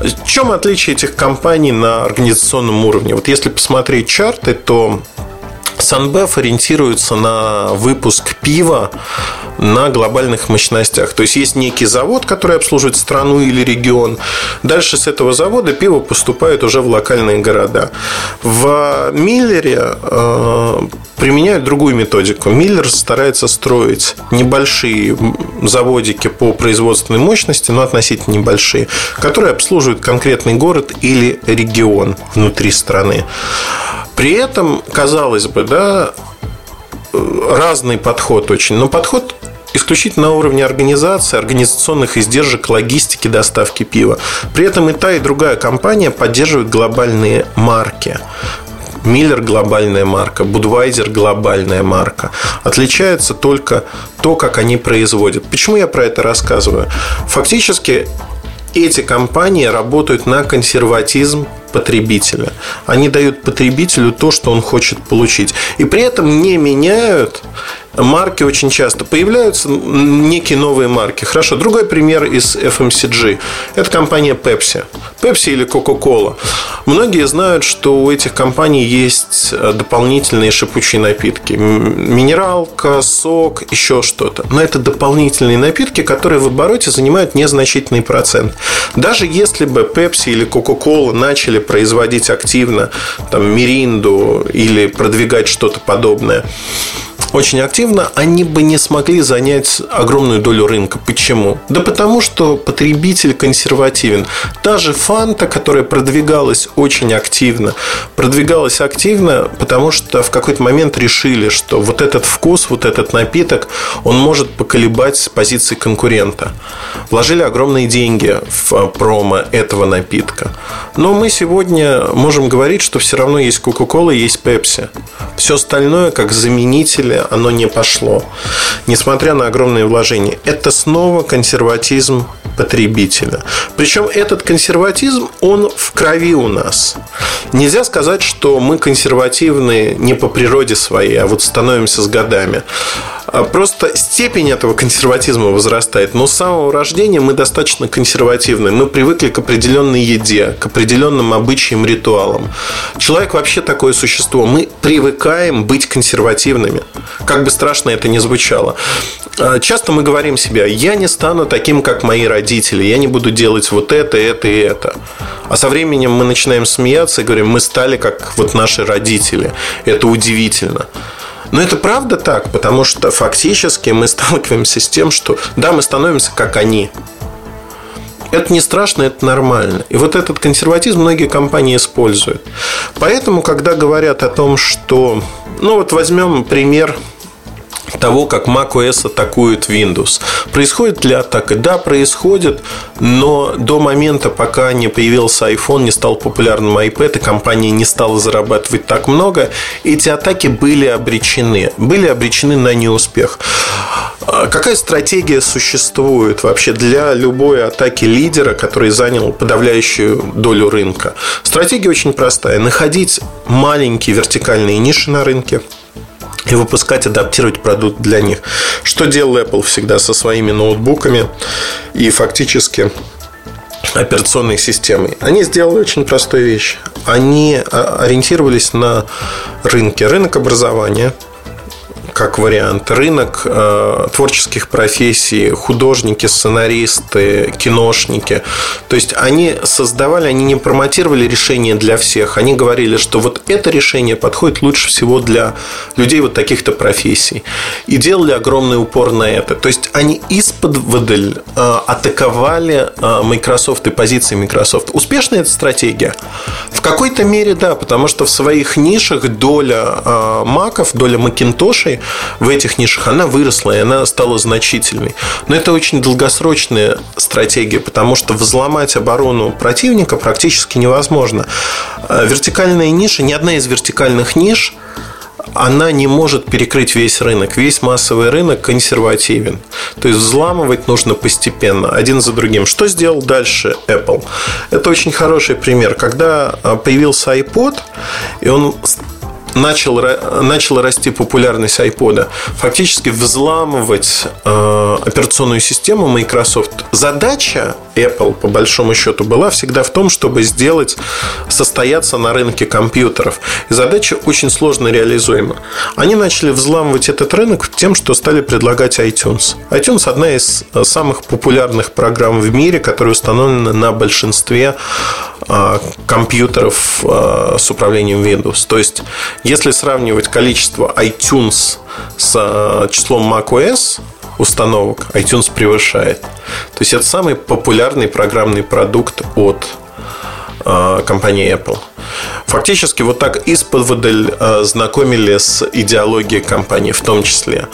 В 0.01 0.27
чем 0.27 0.51
отличие 0.51 0.97
этих 0.97 1.17
компаний 1.17 1.73
на 1.73 2.05
организационном 2.05 2.85
уровне? 2.85 3.15
Вот 3.15 3.29
если 3.29 3.49
посмотреть 3.49 4.09
чарты, 4.09 4.55
то 4.55 5.03
Санбеф 5.81 6.39
ориентируется 6.39 7.17
на 7.17 7.69
выпуск 7.73 8.37
пива 8.37 8.91
на 9.59 9.91
глобальных 9.91 10.49
мощностях. 10.49 11.13
То 11.13 11.23
есть 11.23 11.37
есть 11.37 11.57
некий 11.57 11.87
завод, 11.87 12.25
который 12.25 12.57
обслуживает 12.57 12.97
страну 12.97 13.41
или 13.41 13.63
регион. 13.63 14.19
Дальше 14.63 14.97
с 14.97 15.07
этого 15.07 15.33
завода 15.33 15.73
пиво 15.73 16.01
поступает 16.01 16.65
уже 16.65 16.81
в 16.81 16.89
локальные 16.89 17.39
города. 17.39 17.91
В 18.43 19.11
Миллере 19.13 19.97
э, 20.03 20.81
применяют 21.17 21.65
другую 21.65 21.95
методику. 21.95 22.49
Миллер 22.51 22.89
старается 22.89 23.47
строить 23.49 24.17
небольшие 24.31 25.17
заводики 25.63 26.29
по 26.29 26.53
производственной 26.53 27.19
мощности, 27.19 27.71
но 27.71 27.83
относительно 27.83 28.35
небольшие, 28.35 28.89
которые 29.17 29.53
обслуживают 29.53 30.01
конкретный 30.01 30.55
город 30.55 30.93
или 31.03 31.39
регион 31.47 32.17
внутри 32.35 32.71
страны. 32.71 33.25
При 34.21 34.33
этом, 34.33 34.83
казалось 34.93 35.47
бы, 35.47 35.65
да, 35.65 36.13
разный 37.15 37.97
подход 37.97 38.51
очень, 38.51 38.77
но 38.77 38.87
подход 38.87 39.35
исключительно 39.73 40.27
на 40.27 40.35
уровне 40.35 40.63
организации, 40.63 41.39
организационных 41.39 42.19
издержек, 42.19 42.69
логистики 42.69 43.29
доставки 43.29 43.83
пива. 43.83 44.19
При 44.53 44.67
этом 44.67 44.91
и 44.91 44.93
та, 44.93 45.13
и 45.13 45.21
другая 45.21 45.57
компания 45.57 46.11
поддерживают 46.11 46.69
глобальные 46.69 47.47
марки. 47.57 48.19
Миллер– 49.05 49.41
глобальная 49.43 50.05
марка, 50.05 50.45
Будвайзер– 50.45 51.09
глобальная 51.11 51.83
марка. 51.83 52.31
Отличается 52.63 53.33
только 53.33 53.85
то, 54.21 54.37
как 54.37 54.59
они 54.59 54.77
производят. 54.77 55.47
Почему 55.47 55.77
я 55.77 55.87
про 55.87 56.05
это 56.05 56.23
рассказываю? 56.23 56.91
Фактически 57.27 58.07
эти 58.75 59.01
компании 59.01 59.65
работают 59.65 60.27
на 60.27 60.45
консерватизм 60.45 61.47
потребителя. 61.71 62.53
Они 62.87 63.09
дают 63.09 63.43
потребителю 63.43 64.13
то, 64.13 64.31
что 64.31 64.53
он 64.53 64.63
хочет 64.63 64.99
получить. 65.03 65.55
И 65.79 65.85
при 65.85 66.03
этом 66.03 66.43
не 66.43 66.57
меняют 66.57 67.43
марки 68.03 68.43
очень 68.43 68.71
часто. 68.71 69.05
Появляются 69.05 69.69
некие 69.69 70.59
новые 70.59 70.89
марки. 70.89 71.25
Хорошо, 71.25 71.57
другой 71.57 71.87
пример 71.87 72.25
из 72.25 72.57
FMCG. 72.57 73.39
Это 73.75 73.91
компания 73.91 74.35
Pepsi. 74.35 74.85
Pepsi 75.21 75.53
или 75.53 75.67
Coca-Cola. 75.67 76.37
Многие 76.87 77.27
знают, 77.27 77.65
что 77.65 78.03
у 78.03 78.11
этих 78.11 78.35
компаний 78.35 78.85
есть 78.85 79.51
э, 79.53 79.73
дополнительные 79.75 80.51
шипучие 80.51 81.01
напитки. 81.01 81.53
Минералка, 81.55 83.03
сок, 83.03 83.71
еще 83.71 84.03
что-то. 84.03 84.45
Но 84.51 84.61
это 84.61 84.79
дополнительные 84.79 85.59
напитки, 85.59 86.03
которые 86.03 86.39
в 86.41 86.47
обороте 86.47 86.91
занимают 86.91 87.35
незначительный 87.35 88.03
процент. 88.03 88.55
Даже 88.97 89.27
если 89.27 89.67
бы 89.67 89.83
Pepsi 89.95 90.33
или 90.33 90.47
Coca-Cola 90.47 91.13
начали 91.13 91.59
производить 91.59 92.31
активно 92.31 92.91
там, 93.31 93.45
миринду 93.45 94.47
или 94.53 94.87
продвигать 94.87 95.49
что-то 95.49 95.81
подобное, 95.81 96.45
очень 97.33 97.61
активно, 97.61 98.11
они 98.15 98.45
бы 98.45 98.63
не 98.63 98.79
смогли 98.79 99.21
занять 99.21 99.81
огромную 99.91 100.41
долю 100.41 100.67
рынка. 100.67 100.99
Почему? 100.99 101.59
Да 101.69 101.81
потому 101.81 102.21
что 102.21 102.57
потребитель 102.57 103.35
консервативен. 103.35 104.27
Та 104.63 104.79
же 104.79 104.93
фанта, 104.93 105.47
которая 105.47 105.85
продвигалась 105.85 106.69
очень 106.77 107.13
активно, 107.13 107.75
продвигалась 108.17 108.81
активно, 108.81 109.49
потому 109.59 109.91
что 109.91 110.23
в 110.23 110.31
какой-то 110.31 110.63
момент 110.63 110.99
решили, 110.99 111.49
что 111.49 111.81
вот 111.81 112.03
этот 112.03 112.25
вкус, 112.25 112.69
вот 112.71 112.85
этот 112.85 113.13
напиток, 113.13 113.69
он 114.05 114.17
может 114.17 114.51
поколебать 114.51 115.17
с 115.17 115.29
позиции 115.29 115.75
конкурента. 115.75 116.53
Вложили 117.11 117.43
огромные 117.43 117.87
деньги 117.87 118.37
в 118.49 118.87
промо 118.89 119.39
этого 119.53 119.85
напитка. 119.85 120.51
Но 120.97 121.15
мы 121.15 121.31
сегодня 121.31 122.05
можем 122.13 122.49
говорить, 122.49 122.83
что 122.83 122.99
все 122.99 123.17
равно 123.17 123.39
есть 123.39 123.61
и 124.11 124.19
есть 124.19 124.41
Pepsi. 124.45 124.89
Все 125.37 125.55
остальное, 125.55 126.11
как 126.11 126.33
заменители, 127.11 127.27
оно 127.31 127.51
не 127.51 127.67
пошло. 127.67 128.23
Несмотря 128.87 129.35
на 129.35 129.47
огромные 129.47 129.85
вложения. 129.85 130.39
Это 130.45 130.71
снова 130.71 131.23
консерватизм 131.23 132.27
потребителя. 132.57 133.41
Причем 133.77 134.07
этот 134.07 134.43
консерватизм, 134.43 135.29
он 135.41 135.71
в 135.75 135.93
крови 135.93 136.35
у 136.35 136.49
нас. 136.49 136.97
Нельзя 137.53 137.85
сказать, 137.85 138.23
что 138.23 138.61
мы 138.61 138.79
консервативны 138.79 139.97
не 139.99 140.15
по 140.15 140.29
природе 140.29 140.77
своей, 140.77 141.17
а 141.17 141.27
вот 141.27 141.43
становимся 141.43 142.03
с 142.03 142.07
годами. 142.09 142.63
А 143.33 143.45
просто 143.45 143.97
степень 143.97 144.51
этого 144.51 144.75
консерватизма 144.75 145.51
возрастает. 145.51 146.15
Но 146.15 146.27
с 146.27 146.33
самого 146.33 146.73
рождения 146.73 147.21
мы 147.21 147.33
достаточно 147.33 147.87
консервативны. 147.87 148.73
Мы 148.73 148.87
привыкли 148.87 149.29
к 149.29 149.39
определенной 149.39 150.03
еде, 150.03 150.57
к 150.59 150.67
определенным 150.67 151.33
обычаям, 151.33 151.87
ритуалам. 151.87 152.49
Человек 152.99 153.35
вообще 153.35 153.61
такое 153.61 153.93
существо. 153.93 154.47
Мы 154.47 154.69
привыкаем 154.83 155.65
быть 155.65 155.87
консервативными. 155.87 156.83
Как 157.25 157.45
бы 157.45 157.51
страшно 157.51 157.91
это 157.91 158.09
ни 158.09 158.19
звучало. 158.19 158.75
А, 159.39 159.61
часто 159.61 159.93
мы 159.93 160.03
говорим 160.03 160.37
себе, 160.37 160.69
я 160.73 160.97
не 160.97 161.09
стану 161.09 161.47
таким, 161.47 161.83
как 161.83 162.03
мои 162.03 162.27
родители, 162.27 162.83
я 162.83 162.99
не 162.99 163.07
буду 163.07 163.31
делать 163.31 163.71
вот 163.71 163.93
это, 163.93 164.19
это 164.19 164.49
и 164.49 164.59
это. 164.59 164.97
А 165.49 165.57
со 165.57 165.69
временем 165.69 166.11
мы 166.13 166.25
начинаем 166.25 166.67
смеяться 166.67 167.23
и 167.23 167.25
говорим, 167.25 167.49
мы 167.49 167.61
стали 167.61 167.97
как 167.97 168.33
вот 168.37 168.55
наши 168.55 168.85
родители. 168.85 169.53
Это 169.85 170.09
удивительно. 170.09 170.87
Но 171.53 171.61
это 171.61 171.77
правда 171.77 172.17
так, 172.17 172.51
потому 172.51 172.85
что 172.85 173.11
фактически 173.11 173.91
мы 173.91 174.09
сталкиваемся 174.09 174.81
с 174.81 174.89
тем, 174.89 175.11
что 175.11 175.39
да, 175.57 175.73
мы 175.73 175.83
становимся 175.83 176.31
как 176.35 176.57
они. 176.57 176.91
Это 178.31 178.53
не 178.53 178.61
страшно, 178.61 179.03
это 179.03 179.27
нормально. 179.27 179.85
И 179.89 179.97
вот 179.97 180.15
этот 180.15 180.39
консерватизм 180.39 181.01
многие 181.01 181.27
компании 181.27 181.77
используют. 181.77 182.47
Поэтому, 183.01 183.43
когда 183.43 183.75
говорят 183.75 184.23
о 184.23 184.29
том, 184.29 184.57
что... 184.57 185.23
Ну, 185.61 185.75
вот 185.75 185.93
возьмем 185.93 186.45
пример 186.45 186.97
того, 187.99 188.27
как 188.27 188.47
macOS 188.47 189.07
атакует 189.07 189.69
Windows. 189.69 190.21
Происходит 190.53 191.05
ли 191.05 191.15
атака? 191.15 191.55
Да, 191.55 191.79
происходит, 191.79 192.63
но 192.99 193.55
до 193.59 193.81
момента, 193.81 194.31
пока 194.31 194.73
не 194.73 194.89
появился 194.89 195.51
iPhone, 195.51 195.83
не 195.83 195.91
стал 195.91 196.17
популярным 196.17 196.77
iPad, 196.79 197.19
и 197.19 197.21
компания 197.21 197.71
не 197.71 197.85
стала 197.85 198.19
зарабатывать 198.19 198.87
так 198.87 199.09
много, 199.09 199.51
эти 199.85 200.09
атаки 200.09 200.47
были 200.47 200.87
обречены. 200.87 201.73
Были 201.77 202.07
обречены 202.07 202.57
на 202.57 202.75
неуспех. 202.75 203.39
А 204.27 204.47
какая 204.47 204.77
стратегия 204.77 205.41
существует 205.41 206.43
вообще 206.43 206.73
для 206.73 207.15
любой 207.15 207.65
атаки 207.65 208.05
лидера, 208.05 208.55
который 208.55 208.91
занял 208.91 209.33
подавляющую 209.33 210.33
долю 210.35 210.71
рынка? 210.71 211.15
Стратегия 211.43 211.89
очень 211.89 212.13
простая. 212.13 212.59
Находить 212.59 213.21
маленькие 213.47 214.17
вертикальные 214.17 214.79
ниши 214.79 215.11
на 215.11 215.25
рынке– 215.25 215.61
и 216.47 216.55
выпускать, 216.55 217.07
адаптировать 217.07 217.63
продукт 217.63 218.01
для 218.01 218.21
них. 218.21 218.39
Что 218.83 219.07
делал 219.07 219.39
Apple 219.39 219.63
всегда 219.63 219.99
со 219.99 220.15
своими 220.15 220.53
ноутбуками 220.53 221.29
и 221.95 222.11
фактически 222.11 222.91
операционной 223.95 224.59
системой. 224.59 225.17
Они 225.21 225.43
сделали 225.43 225.81
очень 225.81 226.05
простую 226.05 226.45
вещь. 226.45 226.79
Они 227.07 227.61
а, 227.71 227.99
ориентировались 228.01 228.73
на 228.73 229.07
рынке. 229.65 230.07
Рынок 230.07 230.37
образования– 230.37 231.15
как 232.13 232.39
вариант. 232.39 232.91
Рынок 232.91 233.43
э, 233.45 234.09
творческих 234.13 234.69
профессий, 234.69 235.51
художники, 235.51 236.27
сценаристы, 236.27 237.53
киношники. 237.59 238.43
То 238.89 238.97
есть 238.97 239.15
они 239.17 239.55
создавали, 239.65 240.29
они 240.29 240.45
не 240.45 240.57
промотировали 240.57 241.27
решение 241.27 241.75
для 241.75 241.97
всех. 241.97 242.39
Они 242.39 242.55
говорили, 242.55 242.97
что 242.97 243.21
вот 243.21 243.43
это 243.49 243.71
решение 243.71 244.17
подходит 244.17 244.63
лучше 244.63 244.89
всего 244.89 245.21
для 245.21 245.55
людей 245.97 246.21
вот 246.21 246.35
таких-то 246.35 246.73
профессий. 246.73 247.43
И 247.87 247.97
делали 247.97 248.33
огромный 248.33 248.77
упор 248.77 249.13
на 249.13 249.25
это. 249.25 249.55
То 249.55 249.69
есть 249.69 249.91
они 249.93 250.21
из-под 250.29 250.77
выдаль 250.77 251.37
э, 251.57 251.79
атаковали 251.87 252.91
э, 252.97 253.23
Microsoft 253.23 253.87
и 253.87 253.91
позиции 253.91 254.35
Microsoft. 254.35 254.91
Успешная 254.93 255.41
эта 255.41 255.51
стратегия? 255.51 256.15
В 256.71 256.81
какой-то 256.81 257.25
мере 257.25 257.55
да, 257.55 257.75
потому 257.75 258.09
что 258.09 258.25
в 258.25 258.31
своих 258.31 258.77
нишах 258.77 259.29
доля 259.29 260.01
э, 260.05 260.43
маков, 260.45 260.93
доля 260.95 261.19
макинтошей 261.19 262.00
в 262.39 262.49
этих 262.49 262.79
нишах, 262.79 263.09
она 263.09 263.27
выросла, 263.27 263.77
и 263.77 263.81
она 263.81 264.05
стала 264.07 264.39
значительной. 264.39 265.15
Но 265.49 265.57
это 265.57 265.73
очень 265.73 266.03
долгосрочная 266.03 266.99
стратегия, 267.17 267.81
потому 267.81 268.17
что 268.17 268.35
взломать 268.35 268.97
оборону 268.97 269.53
противника 269.53 270.17
практически 270.17 270.79
невозможно. 270.79 271.47
А 272.09 272.25
вертикальная 272.25 272.91
ниша, 272.91 273.23
ни 273.23 273.33
одна 273.33 273.55
из 273.55 273.67
вертикальных 273.67 274.37
ниш 274.37 274.75
она 275.55 275.93
не 275.93 276.07
может 276.07 276.47
перекрыть 276.47 276.95
весь 276.95 277.21
рынок. 277.21 277.57
Весь 277.57 277.83
массовый 277.83 278.31
рынок 278.31 278.61
консервативен. 278.61 279.59
То 280.01 280.09
есть 280.09 280.21
взламывать 280.21 280.89
нужно 280.89 281.15
постепенно, 281.15 281.91
один 281.91 282.21
за 282.21 282.33
другим. 282.33 282.67
Что 282.67 282.89
сделал 282.89 283.23
дальше 283.23 283.77
Apple? 283.87 284.25
Это 284.71 284.91
очень 284.91 285.13
хороший 285.13 285.57
пример. 285.57 285.95
Когда 285.95 286.59
а, 286.63 286.77
появился 286.77 287.37
iPod, 287.37 287.79
и 288.41 288.49
он 288.49 288.75
начал, 289.55 290.01
начала 290.43 290.83
расти 290.83 291.11
популярность 291.11 291.81
iPod, 291.81 292.29
фактически 292.57 293.09
взламывать 293.09 294.27
э, 294.45 294.97
операционную 295.07 295.61
систему 295.61 296.07
Microsoft. 296.09 296.85
Задача 296.93 297.77
Apple, 297.95 298.35
по 298.35 298.49
большому 298.49 298.95
счету, 298.95 299.25
была 299.25 299.51
всегда 299.51 299.83
в 299.83 299.91
том, 299.91 300.11
чтобы 300.11 300.43
сделать 300.43 300.97
состояться 301.49 302.19
на 302.19 302.33
рынке 302.33 302.67
компьютеров. 302.67 303.41
И 303.69 303.75
задача 303.75 304.17
очень 304.27 304.51
сложно 304.51 304.89
реализуема. 304.89 305.57
Они 305.97 306.15
начали 306.15 306.51
взламывать 306.51 307.09
этот 307.09 307.35
рынок 307.35 307.69
тем, 307.69 307.95
что 307.95 308.15
стали 308.15 308.41
предлагать 308.41 308.99
iTunes. 308.99 309.57
iTunes 309.71 310.09
одна 310.09 310.31
из 310.31 310.65
самых 310.85 311.25
популярных 311.25 311.93
программ 311.93 312.41
в 312.41 312.55
мире, 312.55 312.79
которая 312.79 313.13
установлена 313.13 313.73
на 313.73 313.93
большинстве 313.93 314.77
э, 315.49 315.79
компьютеров 316.07 317.01
э, 317.03 317.57
с 317.59 317.71
управлением 317.71 318.23
Windows. 318.23 318.67
То 318.67 318.79
есть 318.79 319.03
если 319.45 319.71
сравнивать 319.71 320.29
количество 320.29 320.93
iTunes 320.97 321.79
с 322.17 322.35
э, 322.35 322.89
числом 322.91 323.33
macOS 323.33 324.01
установок, 324.39 325.07
iTunes 325.15 325.51
превышает. 325.53 326.21
То 326.21 326.81
есть 326.81 326.95
это 326.95 327.05
самый 327.05 327.35
популярный 327.35 328.09
программный 328.09 328.63
продукт 328.63 329.23
от 329.37 329.67
э, 330.65 331.03
компании 331.07 331.55
Apple. 331.55 331.79
Фактически 332.47 333.03
вот 333.03 333.19
так 333.19 333.49
из-под 333.49 334.05
э, 334.05 334.65
знакомили 334.65 335.39
с 335.39 335.67
идеологией 335.73 336.43
компании 336.43 336.93
в 336.93 337.01
том 337.01 337.23
числе. 337.23 337.69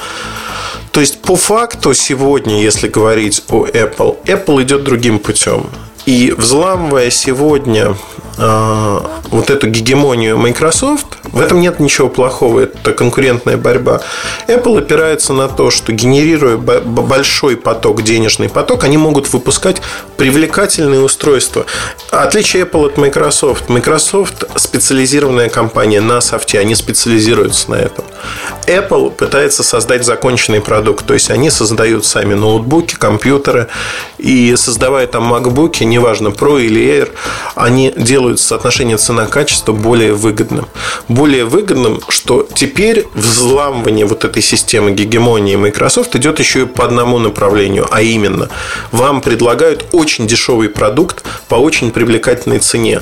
То 0.93 1.01
есть 1.01 1.21
по 1.21 1.37
факту 1.37 1.95
сегодня, 1.95 2.63
если 2.63 2.89
говорить 2.89 3.43
о 3.49 3.67
Apple, 3.67 4.17
Apple 4.25 4.63
идет 4.63 4.85
другим 4.85 5.19
путем. 5.19 5.69
И 6.07 6.33
взламывая 6.37 7.11
сегодня 7.11 7.97
вот 8.37 9.51
эту 9.51 9.69
гегемонию 9.69 10.37
Microsoft, 10.37 11.07
в 11.25 11.41
этом 11.41 11.61
нет 11.61 11.81
ничего 11.81 12.09
плохого, 12.09 12.61
это 12.61 12.93
конкурентная 12.93 13.57
борьба. 13.57 14.03
Apple 14.47 14.79
опирается 14.79 15.33
на 15.33 15.49
то, 15.49 15.71
что 15.71 15.93
генерируя 15.93 16.57
большой 16.57 17.57
поток, 17.57 18.03
денежный 18.03 18.49
поток, 18.49 18.85
они 18.85 18.99
могут 18.99 19.33
выпускать 19.33 19.81
привлекательные 20.17 21.01
устройства. 21.01 21.65
Отличие 22.11 22.65
Apple 22.65 22.87
от 22.87 22.99
Microsoft. 22.99 23.69
Microsoft 23.69 24.45
специализированная 24.57 25.49
компания 25.49 26.01
на 26.01 26.21
софте, 26.21 26.59
они 26.59 26.75
специализируются 26.75 27.71
на 27.71 27.77
этом. 27.77 28.05
Apple 28.67 29.11
пытается 29.11 29.63
создать 29.63 30.05
законченный 30.05 30.61
продукт, 30.61 31.07
то 31.07 31.15
есть 31.15 31.31
они 31.31 31.51
создают 31.51 32.05
сами 32.05 32.35
ноутбуки, 32.35 32.95
компьютеры, 32.97 33.69
и 34.19 34.55
создавая 34.57 35.07
там 35.07 35.33
MacBook, 35.33 35.83
неважно, 35.85 36.29
Pro 36.29 36.61
или 36.63 36.83
Air, 36.83 37.11
они 37.55 37.93
делают 37.97 38.26
соотношение 38.35 38.97
цена-качество 38.97 39.73
более 39.73 40.15
выгодным. 40.15 40.67
Более 41.09 41.45
выгодным, 41.45 42.01
что 42.09 42.47
теперь 42.55 43.07
взламывание 43.15 44.07
вот 44.07 44.25
этой 44.25 44.43
системы 44.43 44.93
гегемонии 44.93 45.57
Microsoft 45.57 46.15
идет 46.17 46.39
еще 46.39 46.63
и 46.63 46.67
по 46.67 46.85
одному 46.85 47.19
направлению, 47.19 47.87
а 47.91 48.03
именно 48.03 48.49
вам 48.93 49.21
предлагают 49.21 49.87
очень 49.93 50.27
дешевый 50.27 50.69
продукт 50.69 51.25
по 51.49 51.55
очень 51.55 51.91
привлекательной 51.91 52.59
цене. 52.59 53.01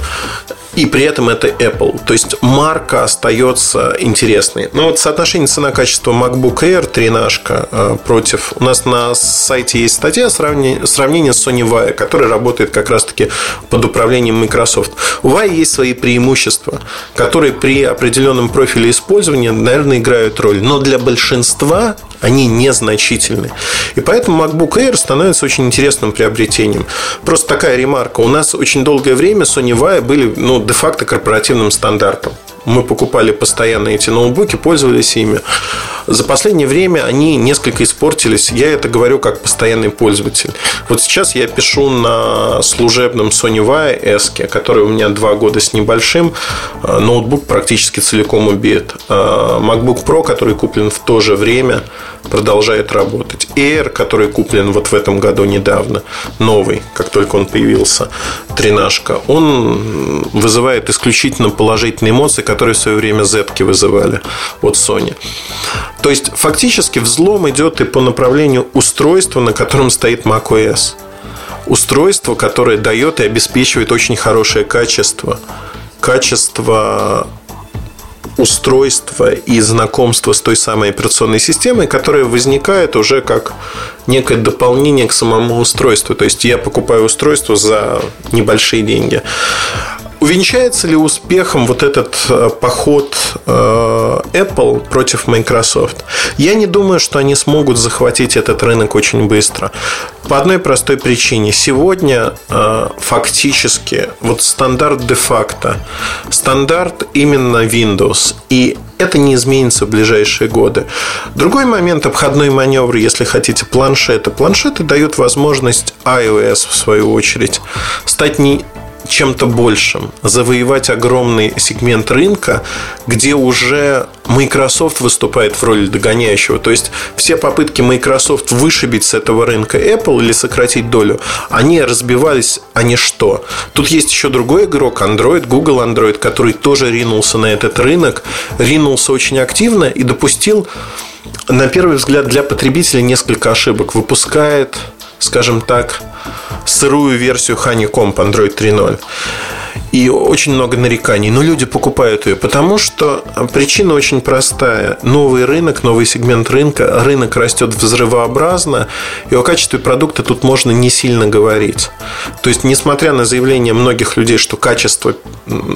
И 0.77 0.87
при 0.87 1.03
этом 1.03 1.29
это 1.29 1.49
Apple. 1.49 2.01
То 2.05 2.13
есть 2.13 2.37
марка 2.43 3.05
остается 3.05 3.97
интересной. 3.99 4.69
Но 4.73 4.85
вот 4.87 4.99
соотношение 4.99 5.47
цена-качество 5.47 6.13
MacBook 6.13 6.63
Air 6.63 6.87
13 6.87 7.41
э, 7.49 7.97
против... 8.05 8.53
У 8.57 8.65
нас 8.65 8.85
на 8.85 9.15
сайте 9.15 9.81
есть 9.81 9.95
статья 9.95 10.31
сравнение, 10.31 10.87
сравнение 10.87 11.33
с 11.33 11.47
Sony 11.47 11.69
Vaio, 11.69 11.93
которая 11.93 12.29
работает 12.29 12.71
как 12.71 12.91
раз-таки 12.91 13.29
под 13.71 13.85
управлением 13.85 14.37
Microsoft. 14.37 14.93
У 15.23 15.29
Vaio 15.29 15.55
есть 15.55 15.73
свои 15.73 15.95
преимущества, 15.95 16.81
которые 17.15 17.53
при 17.53 17.85
определенном 17.85 18.49
профиле 18.49 18.91
использования, 18.91 19.53
наверное, 19.53 19.99
играют 19.99 20.41
роль. 20.41 20.63
Но 20.63 20.79
для 20.79 20.99
большинства 20.99 21.97
они 22.21 22.47
незначительны. 22.47 23.51
И 23.97 24.01
поэтому 24.01 24.43
MacBook 24.43 24.77
Air 24.77 24.97
становится 24.97 25.45
очень 25.45 25.67
интересным 25.67 26.13
приобретением. 26.13 26.87
Просто 27.25 27.49
такая 27.49 27.77
ремарка. 27.77 28.21
У 28.21 28.29
нас 28.29 28.55
очень 28.55 28.83
долгое 28.83 29.15
время 29.15 29.43
Sony 29.45 29.79
Vaio 29.79 30.01
были 30.01 30.33
ну, 30.37 30.61
де-факто 30.65 31.05
корпоративным 31.05 31.71
стандартом. 31.71 32.33
Мы 32.65 32.83
покупали 32.83 33.31
постоянно 33.31 33.91
эти 33.91 34.09
ноутбуки, 34.09 34.57
пользовались 34.57 35.17
ими. 35.17 35.41
За 36.07 36.25
последнее 36.25 36.67
время 36.67 37.05
они 37.05 37.37
несколько 37.37 37.85
испортились. 37.85 38.51
Я 38.51 38.73
это 38.73 38.89
говорю 38.89 39.19
как 39.19 39.41
постоянный 39.41 39.91
пользователь. 39.91 40.51
Вот 40.89 41.03
сейчас 41.03 41.35
я 41.35 41.47
пишу 41.47 41.91
на 41.91 42.63
служебном 42.63 43.29
Sony 43.29 43.65
Vaio 43.65 44.03
S, 44.03 44.33
который 44.51 44.83
у 44.83 44.89
меня 44.89 45.11
два 45.11 45.35
года 45.35 45.61
с 45.61 45.75
небольшим. 45.75 46.33
Ноутбук 46.83 47.47
практически 47.47 48.01
целиком 48.01 48.49
убит. 48.49 48.95
MacBook 49.09 50.05
Pro, 50.05 50.23
который 50.23 50.55
куплен 50.55 50.91
в 50.91 50.99
то 51.01 51.21
же 51.21 51.37
время, 51.37 51.83
продолжает 52.31 52.93
работать. 52.93 53.49
Air, 53.57 53.89
который 53.89 54.29
куплен 54.29 54.73
вот 54.73 54.89
в 54.89 54.95
этом 54.95 55.21
году 55.21 55.45
недавно, 55.45 56.03
новый, 56.39 56.83
как 56.95 57.11
только 57.11 57.37
он 57.37 57.47
появился, 57.47 58.09
тренажка, 58.57 59.21
он 59.27 60.23
вызывает 60.33 60.91
исключительно 60.91 61.51
положительные 61.51 62.11
эмоции, 62.11 62.43
которые 62.43 62.75
в 62.75 62.79
свое 62.79 62.97
время 62.97 63.25
z 63.25 63.47
вызывали 63.61 64.21
от 64.63 64.75
Sony. 64.75 65.15
То 66.03 66.11
есть, 66.11 66.31
фактически 66.35 66.99
взлом 66.99 67.49
идет 67.49 67.81
и 67.81 67.85
по 67.85 68.01
направлению 68.01 68.67
устройства, 68.75 69.41
на 69.41 69.53
котором 69.53 69.91
стоит 69.91 70.27
macOS. 70.27 70.95
Устройство, 71.67 72.35
которое 72.35 72.77
дает 72.77 73.21
и 73.21 73.25
обеспечивает 73.25 73.91
очень 73.93 74.17
хорошее 74.17 74.65
качество. 74.65 75.41
Качество 76.01 77.27
устройство 78.37 79.33
и 79.33 79.61
знакомство 79.61 80.33
с 80.33 80.41
той 80.41 80.57
самой 80.57 80.91
операционной 80.91 81.41
системой, 81.41 81.87
которая 81.87 82.25
возникает 82.25 82.97
уже 82.97 83.21
как 83.21 83.53
некое 84.07 84.37
дополнение 84.37 85.07
к 85.07 85.13
самому 85.13 85.59
устройству. 85.59 86.15
То 86.15 86.25
есть 86.25 86.45
я 86.45 86.59
покупаю 86.59 87.05
устройство 87.05 87.57
за 87.57 88.03
небольшие 88.33 88.83
деньги. 88.83 89.23
Увенчается 90.25 90.87
ли 90.89 90.97
успехом 90.97 91.67
вот 91.67 91.83
этот 91.83 92.17
э, 92.31 92.49
поход 92.59 93.15
э, 93.45 93.51
Apple 94.33 94.81
против 94.89 95.27
Microsoft? 95.27 96.03
Я 96.39 96.55
не 96.55 96.67
думаю, 96.67 96.99
что 96.99 97.19
они 97.19 97.35
смогут 97.35 97.77
захватить 97.77 98.39
этот 98.39 98.63
рынок 98.63 98.95
очень 98.95 99.27
быстро. 99.27 99.71
По 100.27 100.39
одной 100.39 100.59
простой 100.59 100.97
причине. 100.97 101.53
Сегодня 101.53 102.33
э, 102.49 102.89
фактически 102.97 104.09
вот 104.23 104.41
стандарт 104.41 105.07
де-факто, 105.07 105.77
стандарт 106.31 107.07
именно 107.13 107.67
Windows. 107.67 108.35
И 108.49 108.79
это 108.97 109.19
не 109.19 109.35
изменится 109.35 109.85
в 109.85 109.91
ближайшие 109.91 110.49
годы. 110.49 110.87
Другой 111.35 111.67
момент, 111.67 112.07
обходной 112.07 112.49
маневр, 112.49 112.97
если 112.97 113.25
хотите, 113.25 113.67
планшеты. 113.67 114.31
Планшеты 114.31 114.85
дают 114.85 115.19
возможность 115.19 115.93
iOS, 116.07 116.67
в 116.71 116.75
свою 116.75 117.13
очередь, 117.13 117.61
стать 118.07 118.39
не 118.39 118.65
чем-то 119.09 119.47
большим, 119.47 120.11
завоевать 120.23 120.91
огромный 120.91 121.53
сегмент 121.57 122.11
рынка, 122.11 122.63
где 123.07 123.35
уже 123.35 124.09
Microsoft 124.27 125.01
выступает 125.01 125.55
в 125.55 125.63
роли 125.63 125.87
догоняющего. 125.87 126.59
То 126.59 126.71
есть 126.71 126.91
все 127.17 127.37
попытки 127.37 127.83
Microsoft 127.83 128.51
вышибить 128.53 129.05
с 129.05 129.15
этого 129.15 129.47
рынка 129.47 129.79
Apple 129.79 130.21
или 130.21 130.33
сократить 130.33 130.91
долю, 130.91 131.21
они 131.51 131.83
разбивались, 131.83 132.61
а 132.73 132.83
не 132.83 132.97
что. 132.97 133.45
Тут 133.73 133.89
есть 133.89 134.11
еще 134.11 134.29
другой 134.29 134.65
игрок, 134.65 135.03
Android, 135.03 135.47
Google 135.47 135.81
Android, 135.81 136.19
который 136.19 136.53
тоже 136.53 136.91
ринулся 136.91 137.39
на 137.39 137.47
этот 137.47 137.79
рынок, 137.79 138.25
ринулся 138.59 139.13
очень 139.13 139.39
активно 139.39 139.85
и 139.85 140.03
допустил, 140.03 140.67
на 141.49 141.69
первый 141.69 141.97
взгляд, 141.97 142.27
для 142.27 142.43
потребителя 142.43 143.01
несколько 143.01 143.51
ошибок. 143.51 143.95
Выпускает, 143.95 144.79
скажем 145.25 145.61
так, 145.61 146.03
сырую 146.67 147.19
версию 147.19 147.57
Honeycomb 147.57 148.15
Android 148.15 148.55
3.0 148.57 149.01
и 149.93 150.09
очень 150.09 150.53
много 150.53 150.77
нареканий. 150.77 151.31
Но 151.31 151.43
люди 151.43 151.67
покупают 151.67 152.27
ее, 152.27 152.37
потому 152.37 152.79
что 152.79 153.25
причина 153.53 153.95
очень 153.95 154.21
простая. 154.21 154.99
Новый 155.03 155.45
рынок, 155.45 155.83
новый 155.83 156.07
сегмент 156.07 156.51
рынка, 156.51 157.03
рынок 157.05 157.37
растет 157.37 157.75
взрывообразно, 157.75 158.89
и 159.31 159.35
о 159.35 159.43
качестве 159.43 159.79
продукта 159.79 160.23
тут 160.23 160.43
можно 160.43 160.71
не 160.71 160.91
сильно 160.91 161.27
говорить. 161.27 161.91
То 162.43 162.49
есть, 162.49 162.65
несмотря 162.65 163.13
на 163.13 163.25
заявление 163.25 163.73
многих 163.73 164.17
людей, 164.17 164.39
что 164.39 164.57
качество 164.57 165.15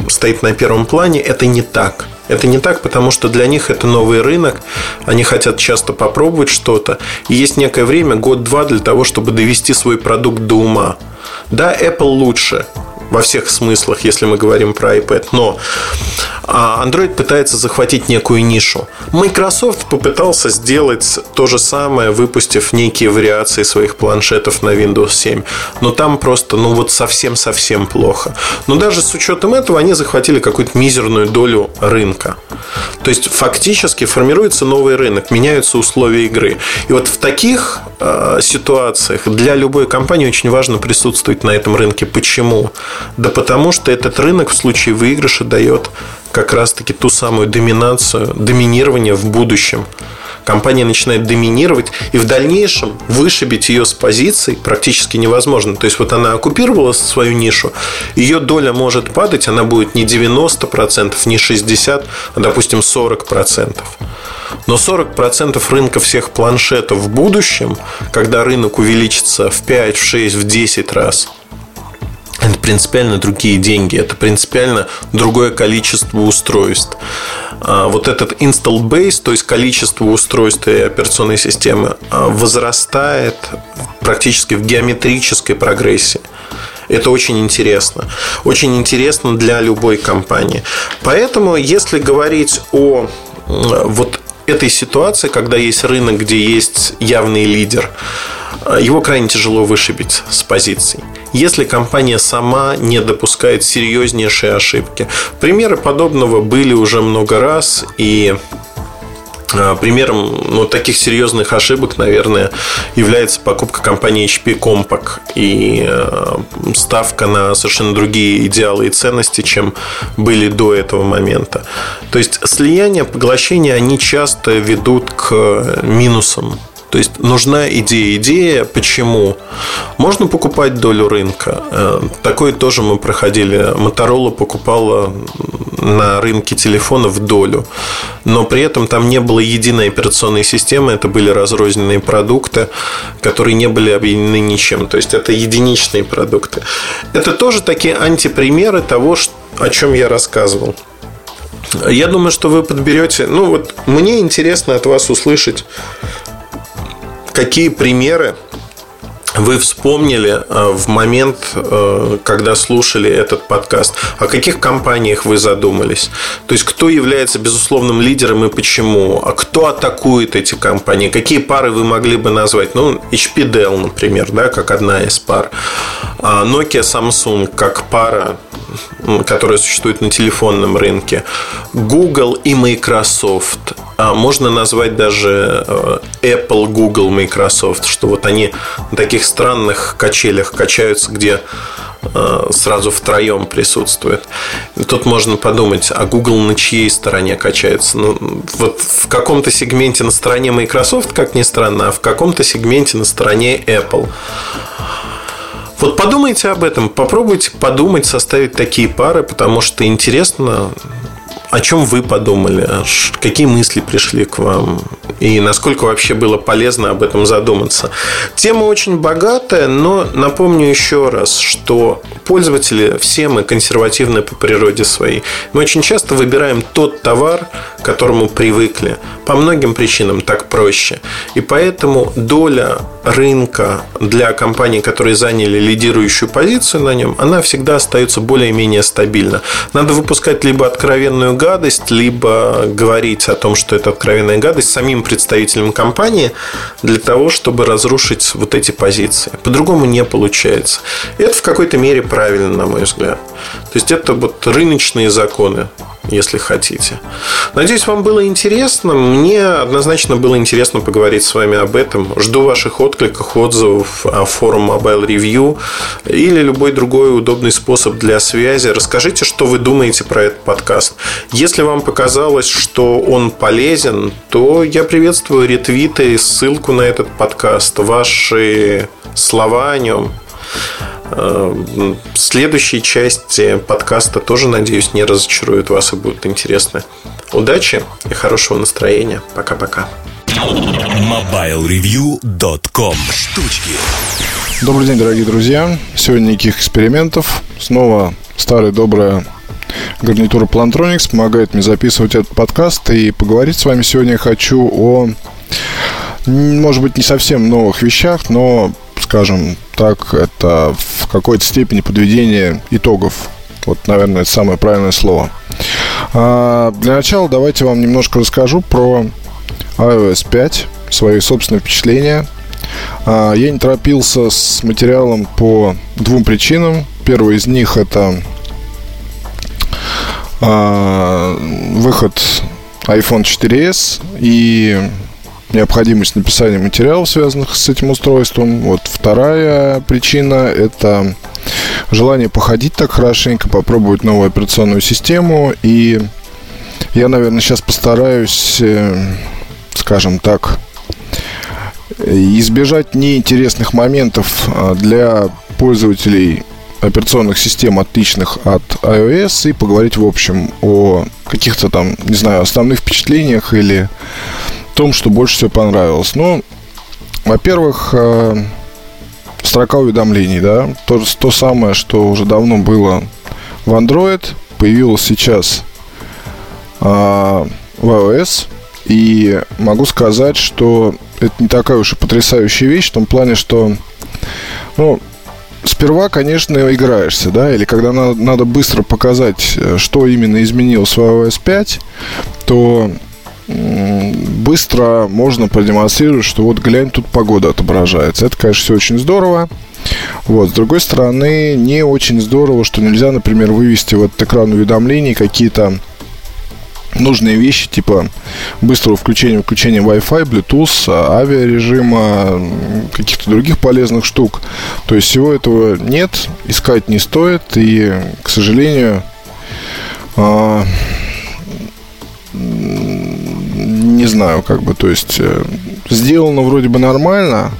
стоит 0.08 0.42
на 0.42 0.52
первом 0.52 0.86
плане, 0.86 1.20
это 1.20 1.46
не 1.46 1.62
так. 1.62 2.06
Это 2.28 2.46
не 2.46 2.58
так, 2.58 2.82
потому 2.82 3.10
что 3.10 3.28
для 3.28 3.46
них 3.46 3.70
это 3.70 3.86
новый 3.86 4.20
рынок, 4.20 4.60
они 5.06 5.24
хотят 5.24 5.56
часто 5.56 5.94
попробовать 5.94 6.50
что-то, 6.50 6.98
и 7.30 7.34
есть 7.34 7.56
некое 7.56 7.86
время, 7.86 8.16
год-два 8.16 8.64
для 8.64 8.80
того, 8.80 9.04
чтобы 9.04 9.32
довести 9.32 9.72
свой 9.72 9.96
продукт 9.96 10.42
до 10.42 10.56
ума. 10.56 10.98
Да, 11.50 11.74
Apple 11.74 12.02
лучше, 12.04 12.66
во 13.10 13.22
всех 13.22 13.50
смыслах, 13.50 14.00
если 14.00 14.26
мы 14.26 14.36
говорим 14.36 14.74
про 14.74 14.96
iPad. 14.96 15.28
Но 15.32 15.58
а, 16.50 16.82
Android 16.84 17.14
пытается 17.14 17.56
захватить 17.56 18.08
некую 18.08 18.44
нишу. 18.44 18.88
Microsoft 19.12 19.86
попытался 19.86 20.48
сделать 20.48 21.18
то 21.34 21.46
же 21.46 21.58
самое, 21.58 22.10
выпустив 22.10 22.72
некие 22.72 23.10
вариации 23.10 23.62
своих 23.62 23.96
планшетов 23.96 24.62
на 24.62 24.70
Windows 24.70 25.10
7. 25.10 25.42
Но 25.80 25.90
там 25.90 26.16
просто, 26.18 26.56
ну 26.56 26.72
вот 26.72 26.90
совсем-совсем 26.90 27.86
плохо. 27.86 28.34
Но 28.66 28.76
даже 28.76 29.02
с 29.02 29.14
учетом 29.14 29.52
этого 29.52 29.78
они 29.78 29.92
захватили 29.92 30.38
какую-то 30.38 30.76
мизерную 30.78 31.26
долю 31.28 31.70
рынка. 31.80 32.36
То 33.02 33.10
есть 33.10 33.30
фактически 33.30 34.06
формируется 34.06 34.64
новый 34.64 34.96
рынок, 34.96 35.30
меняются 35.30 35.76
условия 35.76 36.24
игры. 36.26 36.56
И 36.88 36.92
вот 36.92 37.08
в 37.08 37.18
таких 37.18 37.80
э, 38.00 38.38
ситуациях 38.40 39.28
для 39.28 39.54
любой 39.54 39.86
компании 39.86 40.26
очень 40.26 40.50
важно 40.50 40.78
присутствовать 40.78 41.44
на 41.44 41.50
этом 41.50 41.76
рынке. 41.76 42.06
Почему? 42.06 42.70
Да 43.16 43.28
потому 43.30 43.72
что 43.72 43.90
этот 43.90 44.18
рынок 44.20 44.50
в 44.50 44.54
случае 44.54 44.94
выигрыша 44.94 45.44
дает 45.44 45.90
как 46.32 46.52
раз-таки 46.52 46.92
ту 46.92 47.08
самую 47.08 47.46
доминацию, 47.46 48.34
доминирование 48.34 49.14
в 49.14 49.26
будущем. 49.26 49.86
Компания 50.44 50.86
начинает 50.86 51.26
доминировать, 51.26 51.92
и 52.12 52.16
в 52.16 52.24
дальнейшем 52.24 52.98
вышибить 53.06 53.68
ее 53.68 53.84
с 53.84 53.92
позиций 53.92 54.56
практически 54.56 55.18
невозможно. 55.18 55.76
То 55.76 55.84
есть, 55.84 55.98
вот 55.98 56.14
она 56.14 56.32
оккупировала 56.32 56.92
свою 56.92 57.32
нишу, 57.32 57.72
ее 58.16 58.40
доля 58.40 58.72
может 58.72 59.12
падать, 59.12 59.46
она 59.46 59.64
будет 59.64 59.94
не 59.94 60.06
90%, 60.06 61.14
не 61.26 61.36
60%, 61.36 62.04
а, 62.34 62.40
допустим, 62.40 62.78
40%. 62.78 63.82
Но 64.66 64.76
40% 64.76 65.62
рынка 65.70 66.00
всех 66.00 66.30
планшетов 66.30 66.98
в 66.98 67.08
будущем, 67.10 67.76
когда 68.10 68.42
рынок 68.42 68.78
увеличится 68.78 69.50
в 69.50 69.62
5, 69.62 69.96
в 69.96 70.02
6, 70.02 70.34
в 70.34 70.44
10 70.44 70.92
раз, 70.92 71.28
это 72.40 72.58
принципиально 72.58 73.18
другие 73.18 73.58
деньги, 73.58 73.96
это 73.96 74.14
принципиально 74.14 74.86
другое 75.12 75.50
количество 75.50 76.20
устройств. 76.20 76.96
А, 77.60 77.88
вот 77.88 78.06
этот 78.08 78.40
install 78.40 78.82
base, 78.82 79.20
то 79.22 79.32
есть 79.32 79.42
количество 79.42 80.04
устройств 80.04 80.68
и 80.68 80.80
операционной 80.80 81.36
системы, 81.36 81.96
а, 82.10 82.28
возрастает 82.28 83.36
практически 84.00 84.54
в 84.54 84.64
геометрической 84.64 85.56
прогрессии. 85.56 86.20
Это 86.88 87.10
очень 87.10 87.38
интересно. 87.40 88.08
Очень 88.44 88.76
интересно 88.76 89.36
для 89.36 89.60
любой 89.60 89.98
компании. 89.98 90.62
Поэтому, 91.02 91.56
если 91.56 91.98
говорить 91.98 92.60
о 92.72 93.08
вот 93.46 94.20
этой 94.46 94.70
ситуации, 94.70 95.28
когда 95.28 95.56
есть 95.56 95.84
рынок, 95.84 96.18
где 96.18 96.38
есть 96.38 96.94
явный 97.00 97.44
лидер, 97.44 97.90
его 98.76 99.00
крайне 99.00 99.28
тяжело 99.28 99.64
вышибить 99.64 100.22
с 100.30 100.42
позиций, 100.42 101.00
если 101.32 101.64
компания 101.64 102.18
сама 102.18 102.76
не 102.76 103.00
допускает 103.00 103.62
серьезнейшие 103.64 104.54
ошибки. 104.54 105.08
Примеры 105.40 105.76
подобного 105.76 106.40
были 106.40 106.74
уже 106.74 107.00
много 107.00 107.40
раз, 107.40 107.84
и 107.96 108.36
а, 109.54 109.76
Примером 109.76 110.44
ну, 110.50 110.66
таких 110.66 110.96
серьезных 110.96 111.52
ошибок, 111.52 111.96
наверное, 111.96 112.50
является 112.96 113.40
покупка 113.40 113.82
компании 113.82 114.26
HP 114.26 114.58
Compaq 114.58 115.20
и 115.34 115.86
э, 115.88 116.36
ставка 116.74 117.26
на 117.26 117.54
совершенно 117.54 117.94
другие 117.94 118.46
идеалы 118.46 118.88
и 118.88 118.90
ценности, 118.90 119.40
чем 119.40 119.72
были 120.16 120.48
до 120.48 120.74
этого 120.74 121.02
момента. 121.02 121.64
То 122.10 122.18
есть 122.18 122.40
слияние, 122.46 123.04
поглощение, 123.04 123.74
они 123.74 123.98
часто 123.98 124.52
ведут 124.52 125.12
к 125.12 125.80
минусам 125.82 126.58
То 126.90 126.98
есть 126.98 127.18
нужна 127.18 127.68
идея. 127.68 128.16
Идея 128.16 128.64
почему? 128.64 129.36
Можно 129.98 130.26
покупать 130.26 130.80
долю 130.80 131.08
рынка. 131.08 131.62
Э, 131.70 132.00
такое 132.22 132.52
тоже 132.52 132.82
мы 132.82 132.98
проходили. 132.98 133.74
Моторола 133.76 134.30
покупала 134.30 135.12
на 135.76 136.20
рынке 136.20 136.56
телефонов 136.56 137.20
долю. 137.20 137.66
Но 138.24 138.44
при 138.44 138.62
этом 138.62 138.86
там 138.86 139.08
не 139.08 139.20
было 139.20 139.40
единой 139.40 139.88
операционной 139.88 140.44
системы. 140.44 140.92
Это 140.92 141.08
были 141.08 141.30
разрозненные 141.30 142.00
продукты, 142.00 142.68
которые 143.20 143.54
не 143.54 143.68
были 143.68 143.90
объединены 143.90 144.40
ничем. 144.40 144.86
То 144.86 144.96
есть 144.96 145.14
это 145.14 145.32
единичные 145.32 146.04
продукты. 146.04 146.62
Это 147.12 147.32
тоже 147.32 147.62
такие 147.62 147.96
антипримеры 147.96 148.80
того, 148.82 149.16
о 149.58 149.68
чем 149.68 149.92
я 149.92 150.08
рассказывал. 150.08 150.74
Я 151.88 152.06
думаю, 152.06 152.30
что 152.30 152.48
вы 152.48 152.62
подберете. 152.62 153.26
Ну, 153.26 153.46
вот 153.46 153.74
мне 153.86 154.20
интересно 154.20 154.74
от 154.74 154.86
вас 154.86 155.10
услышать, 155.10 155.64
какие 157.38 157.68
примеры 157.68 158.34
вы 159.36 159.58
вспомнили 159.58 160.42
э, 160.48 160.72
в 160.72 160.88
момент, 160.88 161.36
э, 161.54 162.18
когда 162.24 162.56
слушали 162.56 163.08
этот 163.08 163.46
подкаст? 163.46 163.94
О 164.18 164.26
каких 164.26 164.58
компаниях 164.58 165.24
вы 165.24 165.38
задумались? 165.38 166.10
То 166.48 166.54
есть, 166.54 166.64
кто 166.64 166.88
является 166.88 167.38
безусловным 167.38 168.00
лидером 168.00 168.44
и 168.44 168.48
почему? 168.48 169.22
А 169.24 169.34
кто 169.34 169.66
атакует 169.66 170.34
эти 170.34 170.56
компании? 170.56 171.10
Какие 171.10 171.38
пары 171.38 171.70
вы 171.70 171.84
могли 171.84 172.16
бы 172.16 172.30
назвать? 172.30 172.74
Ну, 172.74 173.00
HP 173.12 173.48
Dell, 173.48 173.76
например, 173.76 174.32
да, 174.32 174.48
как 174.48 174.72
одна 174.72 175.04
из 175.04 175.20
пар. 175.20 175.50
А 176.18 176.44
Nokia 176.44 176.82
Samsung 176.82 177.46
как 177.54 177.84
пара 177.84 178.36
которая 179.26 179.58
существует 179.58 180.00
на 180.00 180.10
телефонном 180.10 180.76
рынке, 180.76 181.24
Google 181.72 182.34
и 182.34 182.54
Microsoft. 182.54 183.74
А 183.98 184.14
можно 184.14 184.48
назвать 184.48 184.94
даже 184.94 185.64
э, 185.66 185.98
Apple, 186.22 186.68
Google, 186.68 187.10
Microsoft, 187.10 187.84
что 187.84 188.06
вот 188.06 188.26
они 188.26 188.54
на 188.92 188.96
таких 188.96 189.24
странных 189.24 189.96
качелях 189.98 190.52
качаются, 190.52 191.10
где 191.10 191.40
э, 192.02 192.46
сразу 192.52 192.92
втроем 192.92 193.46
присутствует. 193.46 194.22
И 194.76 194.84
тут 194.84 195.04
можно 195.04 195.36
подумать, 195.36 195.90
а 195.92 196.06
Google 196.06 196.38
на 196.38 196.54
чьей 196.54 196.88
стороне 196.90 197.34
качается? 197.34 197.98
Ну, 197.98 198.44
вот 198.58 198.80
в 198.80 199.08
каком-то 199.08 199.50
сегменте 199.50 200.04
на 200.04 200.12
стороне 200.12 200.52
Microsoft, 200.52 201.12
как 201.12 201.34
ни 201.34 201.42
странно, 201.42 201.88
а 201.88 201.90
в 201.90 201.98
каком-то 201.98 202.44
сегменте 202.44 202.98
на 202.98 203.04
стороне 203.04 203.58
Apple. 203.58 204.08
Вот 205.80 205.96
подумайте 205.96 206.50
об 206.50 206.62
этом, 206.62 206.88
попробуйте 206.88 207.50
подумать, 207.50 208.06
составить 208.06 208.52
такие 208.52 208.88
пары, 208.88 209.24
потому 209.24 209.60
что 209.60 209.84
интересно, 209.84 210.70
о 211.50 211.60
чем 211.60 211.84
вы 211.84 212.02
подумали, 212.02 212.68
какие 213.20 213.46
мысли 213.46 213.80
пришли 213.80 214.24
к 214.24 214.38
вам 214.38 214.80
и 215.20 215.40
насколько 215.40 215.84
вообще 215.84 216.14
было 216.14 216.36
полезно 216.36 216.90
об 216.90 217.02
этом 217.02 217.26
задуматься. 217.26 217.90
Тема 218.34 218.64
очень 218.64 218.98
богатая, 218.98 219.66
но 219.68 220.06
напомню 220.14 220.68
еще 220.68 221.08
раз, 221.08 221.38
что 221.38 222.02
пользователи 222.24 222.98
все 223.00 223.28
мы 223.28 223.42
консервативны 223.42 224.22
по 224.22 224.34
природе 224.34 224.84
своей. 224.84 225.22
Мы 225.52 225.62
очень 225.62 225.82
часто 225.82 226.14
выбираем 226.14 226.62
тот 226.62 227.02
товар, 227.02 227.48
к 227.78 227.82
которому 227.82 228.28
привыкли. 228.28 228.96
По 229.24 229.34
многим 229.34 229.74
причинам 229.74 230.20
так 230.20 230.48
проще. 230.48 231.00
И 231.34 231.40
поэтому 231.40 232.12
доля 232.16 232.78
рынка 233.04 233.82
для 234.00 234.32
компаний, 234.32 234.80
которые 234.80 235.16
заняли 235.16 235.58
лидирующую 235.58 236.28
позицию 236.28 236.84
на 236.84 236.94
нем, 236.94 237.16
она 237.18 237.40
всегда 237.42 237.76
остается 237.76 238.20
более-менее 238.20 238.82
стабильна. 238.82 239.42
Надо 239.72 239.94
выпускать 239.94 240.44
либо 240.44 240.66
откровенную 240.66 241.34
гадость, 241.38 241.90
либо 241.90 242.64
говорить 242.66 243.28
о 243.28 243.34
том, 243.34 243.54
что 243.54 243.76
это 243.76 243.90
откровенная 243.90 244.36
гадость 244.38 244.70
самим 244.70 245.02
представителям 245.02 245.72
компании 245.72 246.32
для 246.82 246.98
того, 246.98 247.30
чтобы 247.30 247.64
разрушить 247.64 248.34
вот 248.34 248.54
эти 248.54 248.72
позиции. 248.72 249.32
По-другому 249.42 249.86
не 249.86 250.04
получается. 250.04 250.80
И 251.16 251.22
это 251.22 251.34
в 251.34 251.42
какой-то 251.42 251.78
мере 251.78 252.02
правильно, 252.02 252.48
на 252.48 252.66
мой 252.66 252.82
взгляд. 252.82 253.18
То 253.72 253.78
есть 253.78 253.90
это 253.90 254.12
вот 254.12 254.46
рыночные 254.46 255.10
законы 255.10 255.68
если 256.08 256.38
хотите. 256.38 257.00
Надеюсь, 257.54 257.86
вам 257.86 258.02
было 258.02 258.26
интересно. 258.26 258.94
Мне 258.94 259.44
однозначно 259.44 260.16
было 260.16 260.36
интересно 260.36 260.80
поговорить 260.80 261.22
с 261.22 261.34
вами 261.34 261.56
об 261.56 261.76
этом. 261.76 262.12
Жду 262.16 262.42
ваших 262.42 262.80
откликов, 262.80 263.36
отзывов 263.36 264.06
о 264.06 264.24
форум 264.24 264.70
Mobile 264.70 265.06
Review 265.06 265.58
или 266.06 266.40
любой 266.40 266.72
другой 266.72 267.16
удобный 267.16 267.52
способ 267.52 267.94
для 267.94 268.20
связи. 268.20 268.68
Расскажите, 268.68 269.24
что 269.24 269.46
вы 269.46 269.58
думаете 269.58 270.04
про 270.04 270.24
этот 270.24 270.40
подкаст. 270.40 270.94
Если 271.32 271.62
вам 271.62 271.80
показалось, 271.80 272.48
что 272.48 272.98
он 273.00 273.30
полезен, 273.30 274.12
то 274.30 274.62
я 274.62 274.84
приветствую 274.84 275.48
ретвиты 275.48 276.16
ссылку 276.18 276.72
на 276.72 276.82
этот 276.82 277.08
подкаст, 277.08 277.78
ваши 277.78 278.88
слова 279.14 279.72
о 279.72 279.78
нем. 279.78 280.12
Э, 281.10 281.94
следующие 282.14 282.80
части 282.80 283.58
подкаста 283.58 284.20
тоже, 284.20 284.48
надеюсь, 284.48 284.94
не 284.94 285.02
разочаруют 285.04 285.68
вас 285.70 285.92
и 285.92 285.96
будут 285.96 286.26
интересны. 286.26 286.82
Удачи 287.32 287.82
и 288.08 288.14
хорошего 288.14 288.58
настроения. 288.58 289.20
Пока-пока. 289.34 289.88
MobileReview.com 290.26 292.94
Штучки 293.12 293.70
Добрый 294.62 294.86
день, 294.86 294.98
дорогие 294.98 295.24
друзья. 295.24 295.76
Сегодня 295.94 296.32
никаких 296.32 296.58
экспериментов. 296.58 297.42
Снова 297.58 298.12
старая 298.36 298.72
добрая 298.72 299.24
гарнитура 300.02 300.46
Plantronics 300.46 301.10
помогает 301.10 301.54
мне 301.54 301.62
записывать 301.62 302.14
этот 302.14 302.34
подкаст. 302.34 302.90
И 302.90 303.10
поговорить 303.10 303.56
с 303.56 303.64
вами 303.64 303.82
сегодня 303.82 304.12
я 304.12 304.18
хочу 304.18 304.68
о, 304.70 305.08
может 306.26 306.82
быть, 306.82 306.96
не 306.96 307.02
совсем 307.02 307.48
новых 307.48 307.82
вещах, 307.82 308.30
но 308.30 308.72
скажем 309.00 309.56
так, 309.78 310.12
это 310.12 310.74
в 310.76 311.06
какой-то 311.06 311.44
степени 311.44 311.80
подведение 311.80 312.60
итогов. 312.70 313.28
Вот, 313.64 313.78
наверное, 313.86 314.22
это 314.22 314.30
самое 314.30 314.58
правильное 314.58 314.90
слово. 314.90 315.30
А 316.12 316.72
для 316.72 316.96
начала 316.96 317.28
давайте 317.28 317.64
вам 317.64 317.80
немножко 317.80 318.18
расскажу 318.18 318.60
про 318.60 319.06
iOS 319.78 320.26
5, 320.28 320.66
свои 320.90 321.20
собственные 321.20 321.60
впечатления. 321.60 322.26
А, 323.06 323.34
я 323.34 323.52
не 323.52 323.58
торопился 323.60 324.30
с 324.30 324.64
материалом 324.64 325.28
по 325.36 325.76
двум 325.94 326.24
причинам. 326.24 326.84
Первый 327.04 327.36
из 327.36 327.46
них 327.46 327.76
это 327.76 328.20
а, 330.40 331.36
выход 331.74 332.20
iPhone 332.88 333.22
4s 333.22 334.02
и 334.18 334.90
необходимость 335.52 336.16
написания 336.16 336.58
материалов, 336.58 337.08
связанных 337.08 337.56
с 337.56 337.68
этим 337.68 337.90
устройством. 337.90 338.60
Вот 338.60 338.82
вторая 338.84 339.80
причина– 339.80 340.34
это 340.34 341.14
желание 341.90 342.28
походить 342.28 342.74
так 342.74 342.92
хорошенько, 342.92 343.48
попробовать 343.48 344.04
новую 344.04 344.28
операционную 344.28 344.80
систему. 344.80 345.54
И 345.62 346.00
я, 346.94 347.08
наверное, 347.08 347.40
сейчас 347.40 347.60
постараюсь, 347.60 348.58
э, 348.60 349.14
скажем 349.74 350.18
так, 350.18 350.58
избежать 352.06 352.94
неинтересных 352.94 353.72
моментов 353.72 354.48
а, 354.48 354.74
для 354.74 355.28
пользователей 355.56 356.44
операционных 356.80 357.38
систем, 357.38 357.78
отличных 357.78 358.38
от 358.44 358.62
iOS, 358.82 359.50
и 359.50 359.52
поговорить, 359.52 359.96
в 359.96 360.06
общем, 360.06 360.52
о 360.62 361.04
каких-то 361.24 361.70
там, 361.70 361.96
не 362.04 362.14
знаю, 362.14 362.42
основных 362.42 362.78
впечатлениях 362.80 363.52
или 363.52 363.88
том, 364.78 364.92
что 364.92 365.10
больше 365.10 365.34
всего 365.34 365.50
понравилось. 365.50 366.14
Ну, 366.14 366.40
во-первых, 367.24 367.90
э, 367.94 368.44
строка 369.42 369.76
уведомлений, 369.76 370.38
да, 370.38 370.72
то, 370.86 371.02
то 371.18 371.32
самое, 371.32 371.74
что 371.74 372.08
уже 372.08 372.24
давно 372.24 372.58
было 372.58 373.02
в 373.66 373.74
Android, 373.74 374.24
появилось 374.56 375.02
сейчас 375.02 375.64
э, 376.80 376.84
в 376.84 377.48
iOS, 377.84 378.46
и 378.84 379.40
могу 379.58 379.84
сказать, 379.84 380.36
что 380.36 380.94
это 381.18 381.34
не 381.40 381.48
такая 381.48 381.78
уж 381.78 381.94
и 381.94 381.96
потрясающая 381.96 382.68
вещь 382.68 382.90
в 382.90 382.92
том 382.92 383.06
плане, 383.06 383.34
что, 383.34 383.72
ну, 384.76 385.00
сперва, 385.64 386.08
конечно, 386.08 386.72
играешься, 386.72 387.30
да, 387.30 387.52
или 387.52 387.64
когда 387.64 387.90
надо, 387.90 388.14
надо 388.14 388.44
быстро 388.44 388.84
показать, 388.84 389.54
э, 389.56 389.76
что 389.76 390.06
именно 390.06 390.40
изменилось 390.40 390.96
в 390.96 391.00
iOS 391.00 391.40
5, 391.42 391.80
то 392.46 392.92
быстро 393.48 395.08
можно 395.08 395.48
продемонстрировать, 395.48 396.24
что 396.24 396.42
вот 396.42 396.58
глянь, 396.58 396.90
тут 396.90 397.06
погода 397.06 397.50
отображается. 397.50 398.26
Это, 398.26 398.36
конечно, 398.36 398.62
все 398.62 398.74
очень 398.74 398.98
здорово. 398.98 399.48
Вот. 400.26 400.50
С 400.50 400.52
другой 400.52 400.80
стороны, 400.80 401.54
не 401.56 401.82
очень 401.82 402.20
здорово, 402.20 402.64
что 402.64 402.82
нельзя, 402.82 403.10
например, 403.10 403.52
вывести 403.52 403.94
в 403.94 404.04
этот 404.04 404.22
экран 404.22 404.52
уведомлений 404.52 405.14
какие-то 405.14 405.78
нужные 406.94 407.36
вещи, 407.36 407.68
типа 407.68 408.08
быстрого 408.60 408.96
включения, 408.96 409.42
включения 409.42 409.80
Wi-Fi, 409.80 410.24
Bluetooth, 410.24 410.88
авиарежима, 410.88 412.40
каких-то 412.92 413.30
других 413.30 413.58
полезных 413.58 414.04
штук. 414.04 414.42
То 414.86 414.94
есть 414.94 415.08
всего 415.08 415.32
этого 415.32 415.76
нет, 415.76 416.28
искать 416.46 416.88
не 416.88 416.98
стоит, 416.98 417.42
и, 417.56 417.92
к 418.22 418.28
сожалению, 418.28 419.02
а, 420.16 420.64
не 423.98 424.06
знаю, 424.06 424.42
как 424.42 424.62
бы, 424.62 424.74
то 424.74 424.88
есть 424.88 425.16
э, 425.18 425.44
сделано 425.90 426.42
вроде 426.42 426.68
бы 426.68 426.78
нормально, 426.78 427.50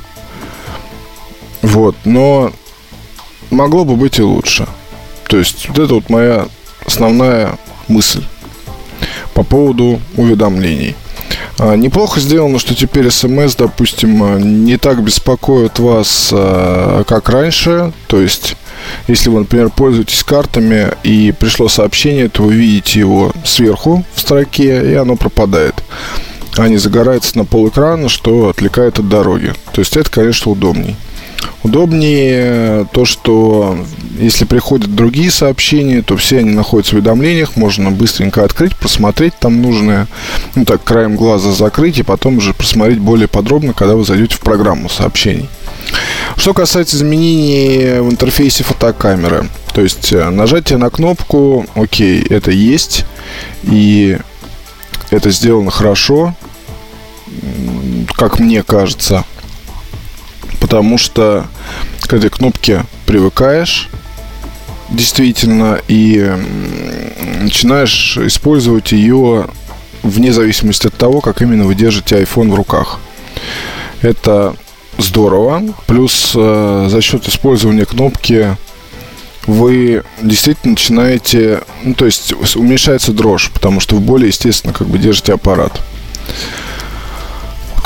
вот, 1.62 1.96
но 2.04 2.52
могло 3.50 3.84
бы 3.84 3.96
быть 3.96 4.18
и 4.18 4.22
лучше. 4.22 4.66
То 5.28 5.36
есть 5.36 5.68
вот 5.68 5.78
это 5.78 5.94
вот 5.94 6.08
моя 6.08 6.46
основная 6.86 7.58
мысль 7.88 8.24
по 9.34 9.42
поводу 9.42 10.00
уведомлений. 10.16 10.94
А, 11.58 11.74
неплохо 11.74 12.20
сделано, 12.20 12.58
что 12.58 12.74
теперь 12.74 13.10
смс, 13.10 13.56
допустим, 13.56 14.64
не 14.64 14.76
так 14.76 15.02
беспокоит 15.02 15.78
вас, 15.78 16.30
а, 16.32 17.02
как 17.04 17.28
раньше. 17.28 17.92
То 18.06 18.20
есть, 18.20 18.56
если 19.08 19.28
вы, 19.28 19.40
например, 19.40 19.70
пользуетесь 19.70 20.22
картами 20.22 20.92
и 21.02 21.32
пришло 21.32 21.68
сообщение, 21.68 22.28
то 22.28 22.44
вы 22.44 22.54
видите 22.54 23.00
его 23.00 23.32
сверху 23.44 24.04
в 24.14 24.20
строке, 24.20 24.92
и 24.92 24.94
оно 24.94 25.16
пропадает. 25.16 25.74
Не 26.58 26.76
загорается 26.76 27.38
на 27.38 27.44
пол 27.44 27.68
экрана, 27.68 28.08
что 28.08 28.48
отвлекает 28.48 28.98
от 28.98 29.08
дороги. 29.08 29.54
То 29.72 29.80
есть, 29.80 29.96
это, 29.96 30.10
конечно, 30.10 30.50
удобней. 30.52 30.96
Удобнее 31.62 32.86
то, 32.92 33.04
что 33.04 33.76
если 34.18 34.44
приходят 34.44 34.94
другие 34.94 35.30
сообщения, 35.30 36.02
то 36.02 36.16
все 36.16 36.38
они 36.38 36.50
находятся 36.50 36.94
в 36.94 36.98
уведомлениях, 36.98 37.56
можно 37.56 37.90
быстренько 37.90 38.44
открыть, 38.44 38.76
просмотреть 38.76 39.34
там 39.38 39.60
нужное, 39.60 40.06
ну 40.54 40.64
так, 40.64 40.82
краем 40.84 41.16
глаза 41.16 41.52
закрыть 41.52 41.98
и 41.98 42.02
потом 42.02 42.38
уже 42.38 42.54
просмотреть 42.54 42.98
более 42.98 43.28
подробно, 43.28 43.72
когда 43.72 43.96
вы 43.96 44.04
зайдете 44.04 44.36
в 44.36 44.40
программу 44.40 44.88
сообщений. 44.88 45.48
Что 46.36 46.54
касается 46.54 46.96
изменений 46.96 48.00
в 48.00 48.10
интерфейсе 48.10 48.62
фотокамеры, 48.64 49.48
то 49.74 49.80
есть 49.80 50.12
э, 50.12 50.28
нажатие 50.30 50.78
на 50.78 50.90
кнопку, 50.90 51.66
окей, 51.74 52.22
это 52.22 52.50
есть, 52.50 53.04
и 53.64 54.18
это 55.10 55.30
сделано 55.30 55.70
хорошо, 55.70 56.34
как 58.16 58.38
мне 58.38 58.62
кажется, 58.62 59.24
потому 60.60 60.98
что 60.98 61.46
к 62.02 62.12
этой 62.12 62.30
кнопке 62.30 62.84
привыкаешь 63.06 63.88
действительно 64.90 65.80
и 65.88 66.34
начинаешь 67.40 68.16
использовать 68.16 68.92
ее 68.92 69.48
вне 70.02 70.32
зависимости 70.32 70.86
от 70.86 70.94
того, 70.94 71.20
как 71.20 71.42
именно 71.42 71.64
вы 71.64 71.74
держите 71.74 72.22
iPhone 72.22 72.50
в 72.50 72.54
руках. 72.54 72.98
Это 74.00 74.56
здорово. 74.96 75.62
Плюс 75.86 76.32
э, 76.34 76.86
за 76.88 77.00
счет 77.02 77.28
использования 77.28 77.84
кнопки 77.84 78.56
вы 79.46 80.04
действительно 80.20 80.72
начинаете, 80.72 81.62
ну, 81.82 81.94
то 81.94 82.04
есть 82.04 82.32
уменьшается 82.56 83.12
дрожь, 83.12 83.50
потому 83.52 83.80
что 83.80 83.96
вы 83.96 84.00
более 84.00 84.28
естественно 84.28 84.72
как 84.72 84.86
бы 84.88 84.98
держите 84.98 85.32
аппарат. 85.32 85.80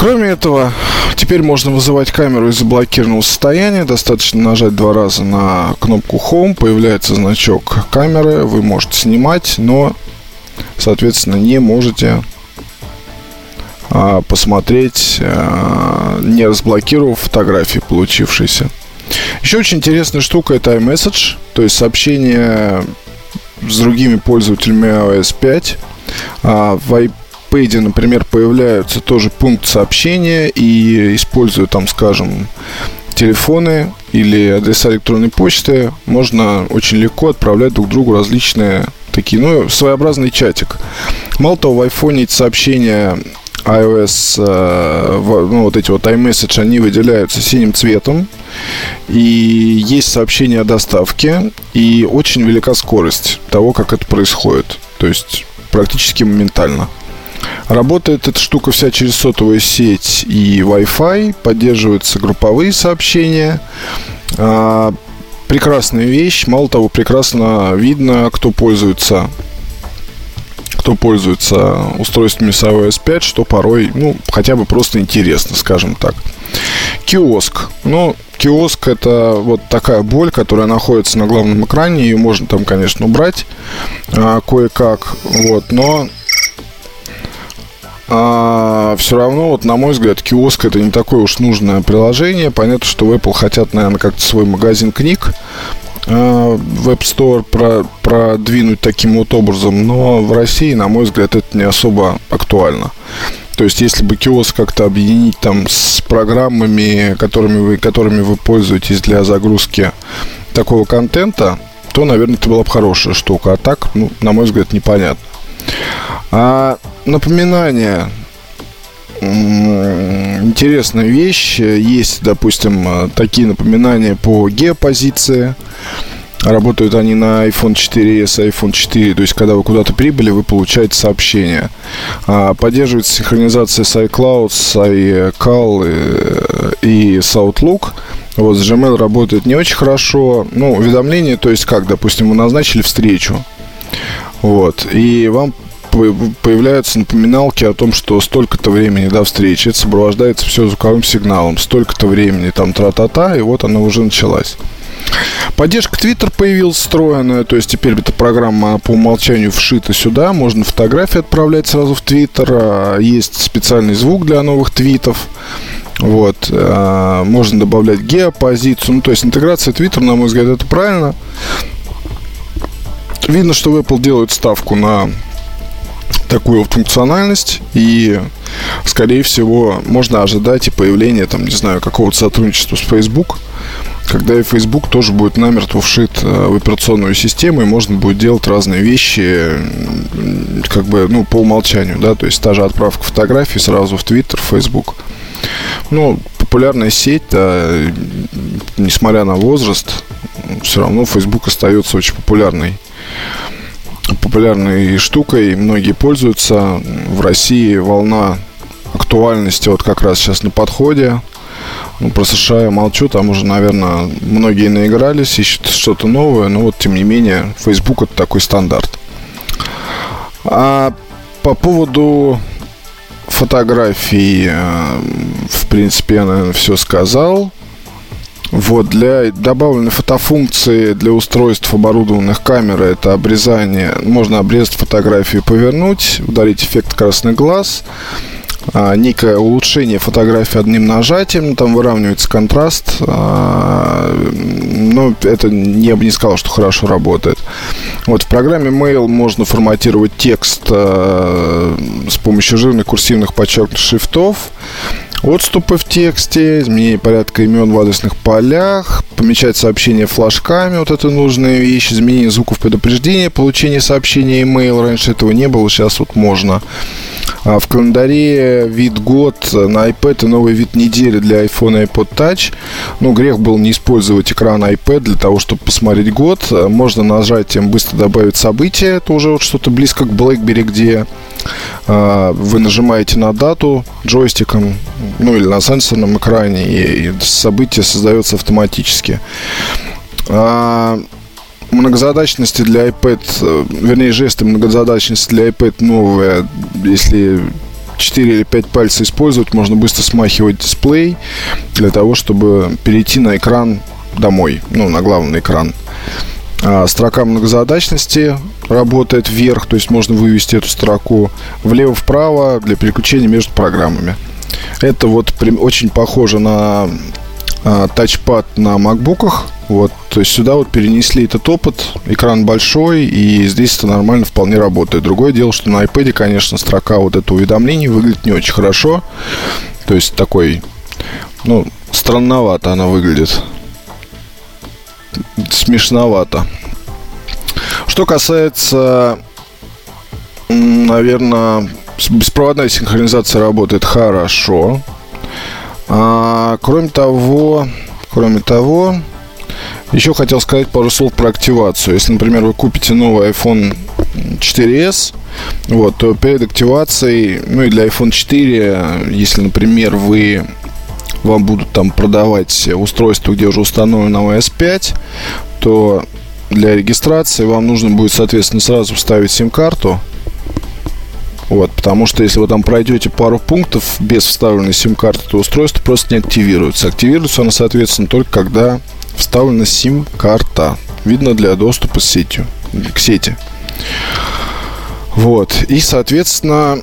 Кроме 0.02 0.30
этого, 0.30 0.72
теперь 1.14 1.42
можно 1.42 1.70
вызывать 1.70 2.10
камеру 2.10 2.48
из 2.48 2.58
заблокированного 2.58 3.20
состояния. 3.20 3.84
Достаточно 3.84 4.42
нажать 4.42 4.74
два 4.74 4.92
раза 4.92 5.22
на 5.22 5.76
кнопку 5.78 6.16
Home, 6.16 6.56
появляется 6.56 7.14
значок 7.14 7.86
камеры, 7.92 8.44
вы 8.44 8.62
можете 8.62 8.98
снимать, 8.98 9.54
но, 9.58 9.94
соответственно, 10.76 11.36
не 11.36 11.60
можете 11.60 12.24
а, 13.90 14.22
посмотреть, 14.22 15.18
а, 15.20 16.18
не 16.20 16.48
разблокировав 16.48 17.20
фотографии 17.20 17.78
получившиеся. 17.78 18.70
Еще 19.40 19.58
очень 19.58 19.76
интересная 19.76 20.20
штука 20.20 20.54
это 20.54 20.74
iMessage, 20.74 21.36
то 21.52 21.62
есть 21.62 21.76
сообщение 21.76 22.84
с 23.60 23.78
другими 23.78 24.16
пользователями 24.16 24.88
iOS 24.88 25.32
5. 25.38 25.78
А, 26.42 26.76
в 26.84 27.08
iPad, 27.52 27.80
например, 27.80 28.24
появляются 28.24 29.00
тоже 29.00 29.30
пункт 29.30 29.66
сообщения 29.66 30.48
и 30.48 31.14
используя 31.14 31.66
там, 31.66 31.86
скажем, 31.86 32.48
телефоны 33.14 33.92
или 34.12 34.48
адреса 34.48 34.90
электронной 34.90 35.28
почты, 35.28 35.92
можно 36.06 36.66
очень 36.70 36.98
легко 36.98 37.28
отправлять 37.28 37.74
друг 37.74 37.88
другу 37.88 38.14
различные 38.14 38.86
такие, 39.12 39.40
ну, 39.40 39.68
своеобразный 39.68 40.30
чатик. 40.30 40.78
Мало 41.38 41.56
того, 41.56 41.74
в 41.74 41.82
iPhone 41.82 42.22
эти 42.22 42.32
сообщения 42.32 43.18
iOS, 43.64 44.42
э, 44.44 45.20
ну, 45.22 45.64
вот 45.64 45.76
эти 45.76 45.90
вот 45.90 46.06
iMessage, 46.06 46.60
они 46.60 46.80
выделяются 46.80 47.40
синим 47.42 47.74
цветом. 47.74 48.26
И 49.08 49.18
есть 49.86 50.10
сообщение 50.10 50.60
о 50.60 50.64
доставке. 50.64 51.52
И 51.74 52.08
очень 52.10 52.42
велика 52.42 52.74
скорость 52.74 53.40
того, 53.50 53.72
как 53.72 53.92
это 53.92 54.06
происходит. 54.06 54.78
То 54.98 55.06
есть 55.06 55.44
практически 55.70 56.24
моментально. 56.24 56.88
Работает 57.68 58.28
эта 58.28 58.38
штука 58.38 58.70
вся 58.70 58.90
через 58.90 59.14
сотовую 59.16 59.60
сеть 59.60 60.24
и 60.28 60.60
Wi-Fi. 60.60 61.34
Поддерживаются 61.42 62.18
групповые 62.18 62.72
сообщения. 62.72 63.60
А, 64.38 64.92
прекрасная 65.48 66.06
вещь. 66.06 66.46
Мало 66.46 66.68
того, 66.68 66.88
прекрасно 66.88 67.72
видно, 67.74 68.30
кто 68.32 68.50
пользуется 68.50 69.28
кто 70.82 70.96
пользуется 70.96 71.76
устройствами 71.98 72.50
с 72.50 72.64
iOS 72.64 73.00
5, 73.04 73.22
что 73.22 73.44
порой, 73.44 73.92
ну, 73.94 74.16
хотя 74.32 74.56
бы 74.56 74.64
просто 74.64 74.98
интересно, 74.98 75.54
скажем 75.54 75.94
так. 75.94 76.16
Киоск. 77.04 77.68
Ну, 77.84 78.16
киоск 78.36 78.88
это 78.88 79.34
вот 79.36 79.60
такая 79.70 80.02
боль, 80.02 80.32
которая 80.32 80.66
находится 80.66 81.18
на 81.18 81.26
главном 81.26 81.64
экране. 81.64 82.02
Ее 82.02 82.16
можно 82.16 82.48
там, 82.48 82.64
конечно, 82.64 83.06
убрать 83.06 83.46
а, 84.08 84.40
кое-как. 84.40 85.14
Вот, 85.22 85.70
но 85.70 86.08
а, 88.08 88.96
все 88.98 89.16
равно, 89.16 89.50
вот, 89.50 89.64
на 89.64 89.76
мой 89.76 89.92
взгляд, 89.92 90.22
киоск 90.22 90.64
это 90.64 90.80
не 90.80 90.90
такое 90.90 91.20
уж 91.20 91.38
нужное 91.38 91.82
приложение. 91.82 92.50
Понятно, 92.50 92.86
что 92.86 93.06
в 93.06 93.12
Apple 93.12 93.32
хотят, 93.32 93.74
наверное, 93.74 93.98
как-то 93.98 94.20
свой 94.20 94.44
магазин 94.44 94.92
книг 94.92 95.32
Э, 96.06 96.56
в 96.56 96.88
App 96.88 97.00
Store 97.00 97.42
про, 97.44 97.84
продвинуть 98.02 98.80
таким 98.80 99.16
вот 99.16 99.32
образом, 99.34 99.86
но 99.86 100.20
в 100.20 100.32
России, 100.32 100.74
на 100.74 100.88
мой 100.88 101.04
взгляд, 101.04 101.36
это 101.36 101.56
не 101.56 101.64
особо 101.64 102.18
актуально. 102.28 102.90
То 103.56 103.64
есть, 103.64 103.80
если 103.80 104.02
бы 104.02 104.16
киоск 104.16 104.56
как-то 104.56 104.86
объединить 104.86 105.38
там 105.38 105.68
с 105.68 106.00
программами, 106.00 107.14
которыми 107.18 107.58
вы, 107.58 107.76
которыми 107.76 108.22
вы 108.22 108.36
пользуетесь 108.36 109.00
для 109.00 109.22
загрузки 109.22 109.92
такого 110.54 110.84
контента, 110.84 111.58
то, 111.92 112.04
наверное, 112.04 112.36
это 112.36 112.48
была 112.48 112.64
бы 112.64 112.70
хорошая 112.70 113.14
штука. 113.14 113.52
А 113.52 113.56
так, 113.56 113.94
ну, 113.94 114.10
на 114.20 114.32
мой 114.32 114.46
взгляд, 114.46 114.72
непонятно. 114.72 115.24
А 116.30 116.78
напоминание 117.04 118.08
интересная 119.20 121.06
вещь. 121.06 121.60
Есть, 121.60 122.22
допустим, 122.22 123.10
такие 123.14 123.46
напоминания 123.46 124.16
по 124.16 124.48
геопозиции. 124.48 125.54
Работают 126.42 126.96
они 126.96 127.14
на 127.14 127.46
iPhone 127.46 127.74
4s, 127.74 128.50
iPhone 128.50 128.72
4. 128.72 129.14
То 129.14 129.22
есть, 129.22 129.32
когда 129.32 129.54
вы 129.54 129.62
куда-то 129.62 129.92
прибыли, 129.92 130.30
вы 130.30 130.42
получаете 130.42 130.96
сообщение. 130.96 131.70
А, 132.26 132.54
поддерживается 132.54 133.12
синхронизация 133.12 133.84
с 133.84 133.94
iCloud, 133.94 134.50
с 134.50 134.74
iCal 134.74 135.84
э, 135.86 136.72
и 136.82 137.20
с 137.20 137.36
Outlook. 137.36 137.90
Вот 138.36 138.56
с 138.56 138.68
Gmail 138.68 138.96
работает 138.96 139.46
не 139.46 139.54
очень 139.54 139.76
хорошо. 139.76 140.44
Ну, 140.50 140.72
уведомление, 140.72 141.36
то 141.36 141.48
есть 141.48 141.64
как, 141.64 141.86
допустим, 141.86 142.28
вы 142.28 142.34
назначили 142.34 142.82
встречу. 142.82 143.44
Вот. 144.40 144.84
И 144.92 145.28
вам 145.28 145.54
появляются 145.92 146.98
напоминалки 146.98 147.64
о 147.64 147.74
том, 147.74 147.92
что 147.92 148.20
столько-то 148.20 148.70
времени 148.70 149.08
до 149.08 149.24
встречи. 149.24 149.68
Это 149.68 149.78
сопровождается 149.78 150.46
все 150.46 150.66
звуковым 150.66 151.02
сигналом. 151.02 151.58
Столько-то 151.58 152.06
времени 152.06 152.50
там 152.50 152.72
тра-та-та, 152.72 153.36
и 153.36 153.40
вот 153.40 153.64
она 153.64 153.80
уже 153.80 154.02
началась. 154.02 154.56
Поддержка 155.56 155.96
Twitter 155.96 156.32
появилась 156.34 156.76
встроенная, 156.76 157.44
то 157.44 157.56
есть 157.56 157.70
теперь 157.70 157.94
эта 157.94 158.12
программа 158.12 158.78
по 158.78 158.92
умолчанию 158.92 159.50
вшита 159.50 159.92
сюда, 159.92 160.32
можно 160.32 160.64
фотографии 160.64 161.18
отправлять 161.18 161.66
сразу 161.66 161.94
в 161.94 162.02
Twitter, 162.02 162.46
а, 162.48 162.98
есть 162.98 163.40
специальный 163.40 163.94
звук 163.94 164.24
для 164.24 164.42
новых 164.42 164.70
твитов, 164.70 165.28
вот, 165.98 166.48
а, 166.50 167.24
можно 167.24 167.60
добавлять 167.60 168.00
геопозицию, 168.00 168.96
ну, 168.96 169.00
то 169.02 169.10
есть 169.10 169.24
интеграция 169.24 169.74
Twitter, 169.74 170.00
на 170.00 170.14
мой 170.14 170.28
взгляд, 170.28 170.46
это 170.46 170.64
правильно. 170.66 171.14
Видно, 173.28 173.54
что 173.54 173.78
Apple 173.78 174.00
делают 174.00 174.30
ставку 174.30 174.74
на 174.74 175.10
такую 176.28 176.64
функциональность 176.64 177.60
и 177.74 178.20
скорее 178.84 179.22
всего 179.22 179.82
можно 179.86 180.22
ожидать 180.22 180.68
и 180.68 180.70
появления 180.70 181.26
там 181.26 181.44
не 181.44 181.50
знаю 181.50 181.80
какого-то 181.80 182.16
сотрудничества 182.16 182.76
с 182.76 182.80
Facebook 182.80 183.38
когда 184.08 184.38
и 184.38 184.42
Facebook 184.42 184.90
тоже 184.90 185.12
будет 185.12 185.36
намертво 185.36 185.80
вшит 185.80 186.10
э, 186.22 186.46
в 186.48 186.56
операционную 186.56 187.14
систему, 187.14 187.62
и 187.62 187.64
можно 187.64 187.96
будет 187.96 188.18
делать 188.18 188.46
разные 188.46 188.82
вещи, 188.82 189.52
как 190.68 190.84
бы, 190.84 191.06
ну, 191.08 191.24
по 191.24 191.36
умолчанию, 191.36 191.98
да, 191.98 192.14
то 192.14 192.26
есть 192.26 192.42
та 192.42 192.52
же 192.52 192.64
отправка 192.64 193.02
фотографий 193.04 193.58
сразу 193.58 193.96
в 193.96 194.04
Twitter, 194.04 194.36
в 194.36 194.44
Facebook. 194.44 194.96
Ну, 195.90 196.18
популярная 196.38 196.90
сеть, 196.90 197.22
да, 197.30 197.70
несмотря 198.76 199.24
на 199.24 199.34
возраст, 199.34 200.04
все 200.62 200.80
равно 200.80 201.04
Facebook 201.06 201.48
остается 201.48 201.96
очень 201.96 202.14
популярной 202.14 202.74
популярной 204.20 204.96
штукой, 204.98 205.54
многие 205.56 205.92
пользуются. 205.92 206.80
В 207.08 207.20
России 207.20 207.76
волна 207.76 208.38
актуальности 208.94 209.68
вот 209.68 209.82
как 209.82 210.02
раз 210.02 210.18
сейчас 210.18 210.42
на 210.42 210.50
подходе. 210.50 211.20
Ну, 212.00 212.10
про 212.10 212.24
США 212.24 212.62
я 212.62 212.70
молчу, 212.70 213.08
там 213.08 213.28
уже, 213.28 213.46
наверное, 213.46 214.10
многие 214.20 214.68
наигрались, 214.68 215.38
ищут 215.38 215.66
что-то 215.66 216.08
новое, 216.08 216.48
но 216.48 216.60
вот, 216.60 216.76
тем 216.78 216.94
не 216.94 217.04
менее, 217.04 217.54
Facebook 217.56 218.02
это 218.02 218.14
такой 218.14 218.40
стандарт. 218.40 218.98
А 220.44 220.92
по 221.42 221.54
поводу 221.54 222.40
фотографий, 223.28 224.46
э, 224.48 225.00
в 225.48 225.66
принципе, 225.66 226.16
я, 226.16 226.24
наверное, 226.24 226.52
все 226.52 226.76
сказал. 226.76 227.52
Вот, 228.52 228.88
для 228.88 229.32
добавленной 229.32 229.90
фотофункции 229.90 230.92
для 230.92 231.10
устройств, 231.10 231.72
оборудованных 231.72 232.42
камерой, 232.42 232.92
это 232.92 233.14
обрезание. 233.14 233.94
Можно 234.02 234.38
обрезать 234.38 234.74
фотографию, 234.74 235.42
повернуть, 235.42 236.20
удалить 236.26 236.62
эффект 236.62 236.94
красный 236.94 237.32
глаз 237.32 237.82
а, 238.72 238.94
некое 238.94 239.36
улучшение 239.36 239.98
фотографии 239.98 240.58
одним 240.58 240.86
нажатием, 240.86 241.56
там 241.56 241.74
выравнивается 241.74 242.28
контраст, 242.28 242.96
а, 243.00 244.14
но 244.32 245.14
это 245.22 245.48
я 245.48 245.96
бы 245.96 246.04
не 246.04 246.10
сказал, 246.10 246.36
что 246.36 246.50
хорошо 246.50 246.86
работает. 246.86 247.38
Вот 248.06 248.24
в 248.24 248.26
программе 248.26 248.70
Mail 248.70 249.06
можно 249.06 249.44
форматировать 249.44 250.12
текст 250.16 250.62
а, 250.70 251.76
с 252.08 252.16
помощью 252.18 252.58
жирных 252.58 252.86
курсивных 252.86 253.32
подчеркнутых 253.32 253.78
шрифтов, 253.78 254.50
отступы 255.22 255.76
в 255.76 255.84
тексте, 255.84 256.60
изменение 256.60 256.98
порядка 256.98 257.44
имен 257.44 257.70
в 257.70 257.78
адресных 257.78 258.16
полях, 258.16 259.04
помечать 259.14 259.56
сообщения 259.56 260.06
флажками, 260.06 260.78
вот 260.78 260.90
это 260.90 261.10
нужная 261.10 261.58
вещь, 261.58 261.92
изменение 261.92 262.30
звуков 262.30 262.58
предупреждения, 262.58 263.30
получение 263.30 263.80
сообщения 263.80 264.42
email, 264.42 264.82
раньше 264.82 265.12
этого 265.12 265.30
не 265.30 265.46
было, 265.46 265.70
сейчас 265.70 266.00
вот 266.00 266.16
можно. 266.16 266.60
А 267.44 267.58
в 267.58 267.66
календаре 267.66 268.68
вид 268.68 268.98
год 269.00 269.36
на 269.52 269.88
iPad 269.88 270.24
и 270.24 270.28
новый 270.28 270.54
вид 270.54 270.74
недели 270.74 271.18
для 271.18 271.44
iPhone 271.44 271.82
и 271.82 271.86
iPod 271.86 272.08
Touch. 272.14 272.52
Ну, 273.00 273.12
грех 273.12 273.38
был 273.38 273.58
не 273.58 273.70
использовать 273.72 274.30
экран 274.32 274.62
iPad 274.64 275.00
для 275.00 275.16
того, 275.16 275.38
чтобы 275.38 275.62
посмотреть 275.64 276.12
год. 276.12 276.50
Можно 276.50 277.02
нажатием 277.02 277.70
быстро 277.70 277.96
добавить 277.96 278.36
события. 278.36 278.96
Это 278.96 279.12
уже 279.12 279.30
вот 279.30 279.42
что-то 279.42 279.70
близко 279.70 280.04
к 280.04 280.08
BlackBerry, 280.08 280.62
где 280.62 281.06
а, 281.86 282.32
вы 282.32 282.60
нажимаете 282.60 283.18
на 283.18 283.32
дату 283.32 283.84
джойстиком, 284.06 284.74
ну 285.18 285.36
или 285.36 285.46
на 285.46 285.60
сенсорном 285.60 286.16
экране, 286.18 286.66
и 286.66 287.12
событие 287.20 287.82
создается 287.82 288.36
автоматически. 288.36 289.20
Многозадачности 291.72 292.62
для 292.62 292.88
iPad, 292.88 293.20
э, 293.40 293.64
вернее, 293.70 294.12
жесты 294.12 294.44
многозадачности 294.44 295.30
для 295.30 295.48
iPad 295.48 295.76
новые. 295.80 296.46
Если 296.84 297.40
4 297.96 298.34
или 298.34 298.42
5 298.44 298.66
пальцев 298.66 299.02
использовать, 299.02 299.54
можно 299.54 299.74
быстро 299.74 300.02
смахивать 300.02 300.58
дисплей 300.58 301.16
для 301.74 301.90
того, 301.90 302.14
чтобы 302.14 302.76
перейти 302.84 303.20
на 303.20 303.36
экран 303.36 303.80
домой, 304.18 304.60
ну, 304.70 304.90
на 304.90 305.00
главный 305.00 305.40
экран. 305.40 305.72
А 306.62 306.86
строка 306.86 307.24
многозадачности 307.24 308.36
работает 308.68 309.30
вверх, 309.30 309.66
то 309.66 309.76
есть 309.76 309.90
можно 309.90 310.14
вывести 310.14 310.56
эту 310.56 310.68
строку 310.68 311.30
влево-вправо 311.64 312.60
для 312.60 312.76
переключения 312.76 313.28
между 313.28 313.50
программами. 313.52 314.14
Это 314.80 315.06
вот 315.06 315.32
очень 315.58 315.88
похоже 315.88 316.38
на 316.38 316.88
а, 317.64 317.88
тачпад 317.88 318.46
на 318.56 318.78
макбуках. 318.78 319.46
Вот, 319.68 319.92
то 320.10 320.20
есть 320.20 320.32
сюда 320.32 320.54
вот 320.54 320.70
перенесли 320.70 321.24
этот 321.24 321.48
опыт, 321.48 321.92
экран 322.06 322.44
большой, 322.44 323.04
и 323.04 323.46
здесь 323.46 323.78
это 323.78 323.86
нормально 323.86 324.26
вполне 324.26 324.58
работает. 324.58 325.04
Другое 325.04 325.32
дело, 325.32 325.52
что 325.52 325.70
на 325.70 325.82
iPad, 325.84 326.12
конечно, 326.12 326.58
строка 326.58 326.98
вот 326.98 327.16
это 327.16 327.32
уведомлений 327.32 327.88
выглядит 327.88 328.26
не 328.26 328.32
очень 328.32 328.52
хорошо. 328.52 329.02
То 329.86 329.94
есть 329.94 330.14
такой, 330.14 330.62
ну, 331.44 331.66
странновато 331.90 332.72
она 332.72 332.86
выглядит. 332.86 333.40
Смешновато. 335.50 336.46
Что 337.86 338.06
касается, 338.06 339.18
наверное, 340.48 341.68
беспроводная 342.10 342.68
синхронизация 342.68 343.40
работает 343.40 343.84
хорошо. 343.84 344.80
А, 345.88 346.58
кроме 346.60 346.88
того, 346.88 347.68
кроме 348.10 348.40
того, 348.40 348.96
еще 349.92 350.14
хотел 350.14 350.40
сказать 350.40 350.68
пару 350.68 350.90
слов 350.90 351.12
про 351.12 351.28
активацию. 351.28 351.94
Если, 351.94 352.12
например, 352.12 352.44
вы 352.44 352.54
купите 352.54 352.94
новый 352.94 353.30
iPhone 353.30 353.76
4s, 354.40 355.14
вот, 355.68 355.96
то 355.96 356.14
перед 356.14 356.42
активацией, 356.42 357.40
ну 357.46 357.62
и 357.62 357.70
для 357.70 357.86
iPhone 357.86 358.10
4, 358.10 359.08
если, 359.10 359.42
например, 359.42 359.96
вы 359.96 360.46
вам 361.22 361.44
будут 361.44 361.70
там 361.70 361.90
продавать 361.90 362.68
устройство, 362.68 363.32
где 363.32 363.46
уже 363.46 363.60
установлено 363.60 364.32
OS 364.32 364.52
5, 364.56 364.94
то 365.60 366.04
для 366.50 366.74
регистрации 366.74 367.44
вам 367.44 367.66
нужно 367.66 367.90
будет, 367.90 368.12
соответственно, 368.12 368.60
сразу 368.60 368.94
вставить 368.94 369.30
сим-карту, 369.30 370.00
вот, 371.48 371.70
потому 371.72 372.06
что 372.06 372.22
если 372.22 372.38
вы 372.38 372.48
там 372.48 372.62
пройдете 372.62 373.10
пару 373.10 373.38
пунктов 373.38 373.96
без 374.00 374.24
вставленной 374.24 374.72
сим-карты, 374.72 375.22
то 375.28 375.38
устройство 375.38 375.82
просто 375.82 376.14
не 376.14 376.20
активируется. 376.20 376.88
Активируется 376.88 377.42
оно, 377.42 377.50
соответственно, 377.50 378.08
только 378.08 378.30
когда 378.30 378.80
вставлена 379.16 379.66
сим-карта. 379.66 380.76
Видно 381.04 381.34
для 381.34 381.54
доступа 381.56 382.00
с 382.00 382.04
сетью, 382.04 382.46
к 382.94 382.98
сети. 382.98 383.36
Вот. 385.14 385.64
И, 385.68 385.80
соответственно, 385.80 386.78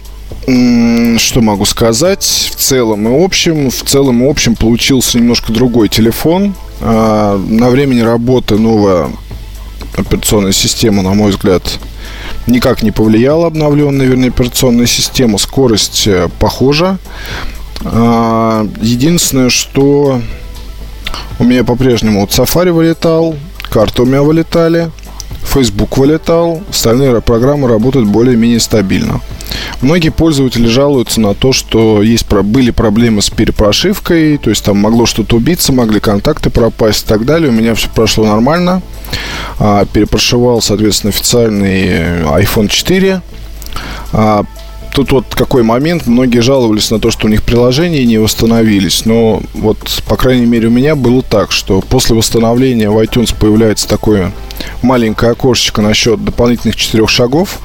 что 1.18 1.42
могу 1.42 1.66
сказать? 1.66 2.24
В 2.24 2.56
целом 2.56 3.08
и 3.08 3.24
общем, 3.24 3.70
в 3.70 3.84
целом 3.84 4.24
и 4.24 4.30
общем 4.30 4.56
получился 4.56 5.18
немножко 5.18 5.52
другой 5.52 5.90
телефон. 5.90 6.56
А, 6.82 7.38
на 7.38 7.70
времени 7.70 8.02
работы 8.02 8.58
новая 8.58 9.10
операционная 9.96 10.52
система, 10.52 11.02
на 11.02 11.14
мой 11.14 11.32
взгляд, 11.32 11.64
никак 12.50 12.84
не 12.84 12.92
повлияла 12.92 13.48
обновленная, 13.48 14.06
вернее, 14.06 14.30
операционная 14.30 14.86
система. 14.86 15.38
Скорость 15.38 16.08
э, 16.08 16.30
похожа. 16.40 16.98
А, 17.84 18.68
единственное, 18.82 19.50
что 19.50 20.22
у 21.40 21.44
меня 21.44 21.64
по-прежнему 21.64 22.22
вот 22.22 22.32
Safari 22.32 22.72
вылетал, 22.72 23.36
карты 23.70 24.02
у 24.02 24.06
меня 24.06 24.22
вылетали, 24.22 24.92
Facebook 25.44 25.98
вылетал, 25.98 26.62
остальные 26.70 27.22
программы 27.22 27.68
работают 27.68 28.08
более-менее 28.08 28.60
стабильно. 28.60 29.22
Многие 29.82 30.10
пользователи 30.10 30.68
жалуются 30.68 31.22
на 31.22 31.34
то, 31.34 31.54
что 31.54 32.02
есть, 32.02 32.28
были 32.28 32.72
проблемы 32.72 33.22
с 33.22 33.30
перепрошивкой, 33.30 34.38
то 34.38 34.50
есть 34.50 34.64
там 34.64 34.78
могло 34.78 35.06
что-то 35.06 35.38
убиться, 35.38 35.74
могли 35.74 36.00
контакты 36.00 36.50
пропасть 36.50 37.06
и 37.06 37.08
так 37.08 37.26
далее. 37.26 37.50
У 37.50 37.54
меня 37.54 37.76
все 37.76 37.90
прошло 37.90 38.26
нормально. 38.26 38.82
А, 39.60 39.86
перепрошивал, 39.86 40.62
соответственно, 40.62 41.10
официальный 41.10 42.22
iPhone 42.24 42.68
4. 42.68 43.22
Тут 45.00 45.14
вот 45.14 45.34
какой 45.34 45.64
момент, 45.64 46.08
многие 46.08 46.42
жаловались 46.42 46.92
на 46.92 47.00
то, 47.00 47.10
что 47.10 47.28
у 47.28 47.30
них 47.30 47.42
приложения 47.42 48.06
не 48.06 48.18
восстановились, 48.18 49.06
но 49.06 49.42
вот, 49.54 49.78
по 50.10 50.18
крайней 50.18 50.46
мере, 50.46 50.68
у 50.68 50.72
меня 50.72 50.94
было 50.98 51.22
так, 51.22 51.54
что 51.54 51.80
после 51.80 52.18
восстановления 52.18 52.90
в 52.90 53.00
iTunes 53.00 53.34
появляется 53.34 53.88
такое 53.88 54.34
маленькое 54.82 55.32
окошечко 55.32 55.82
насчет 55.82 56.22
дополнительных 56.22 56.76
четырех 56.76 57.10
шагов, 57.10 57.60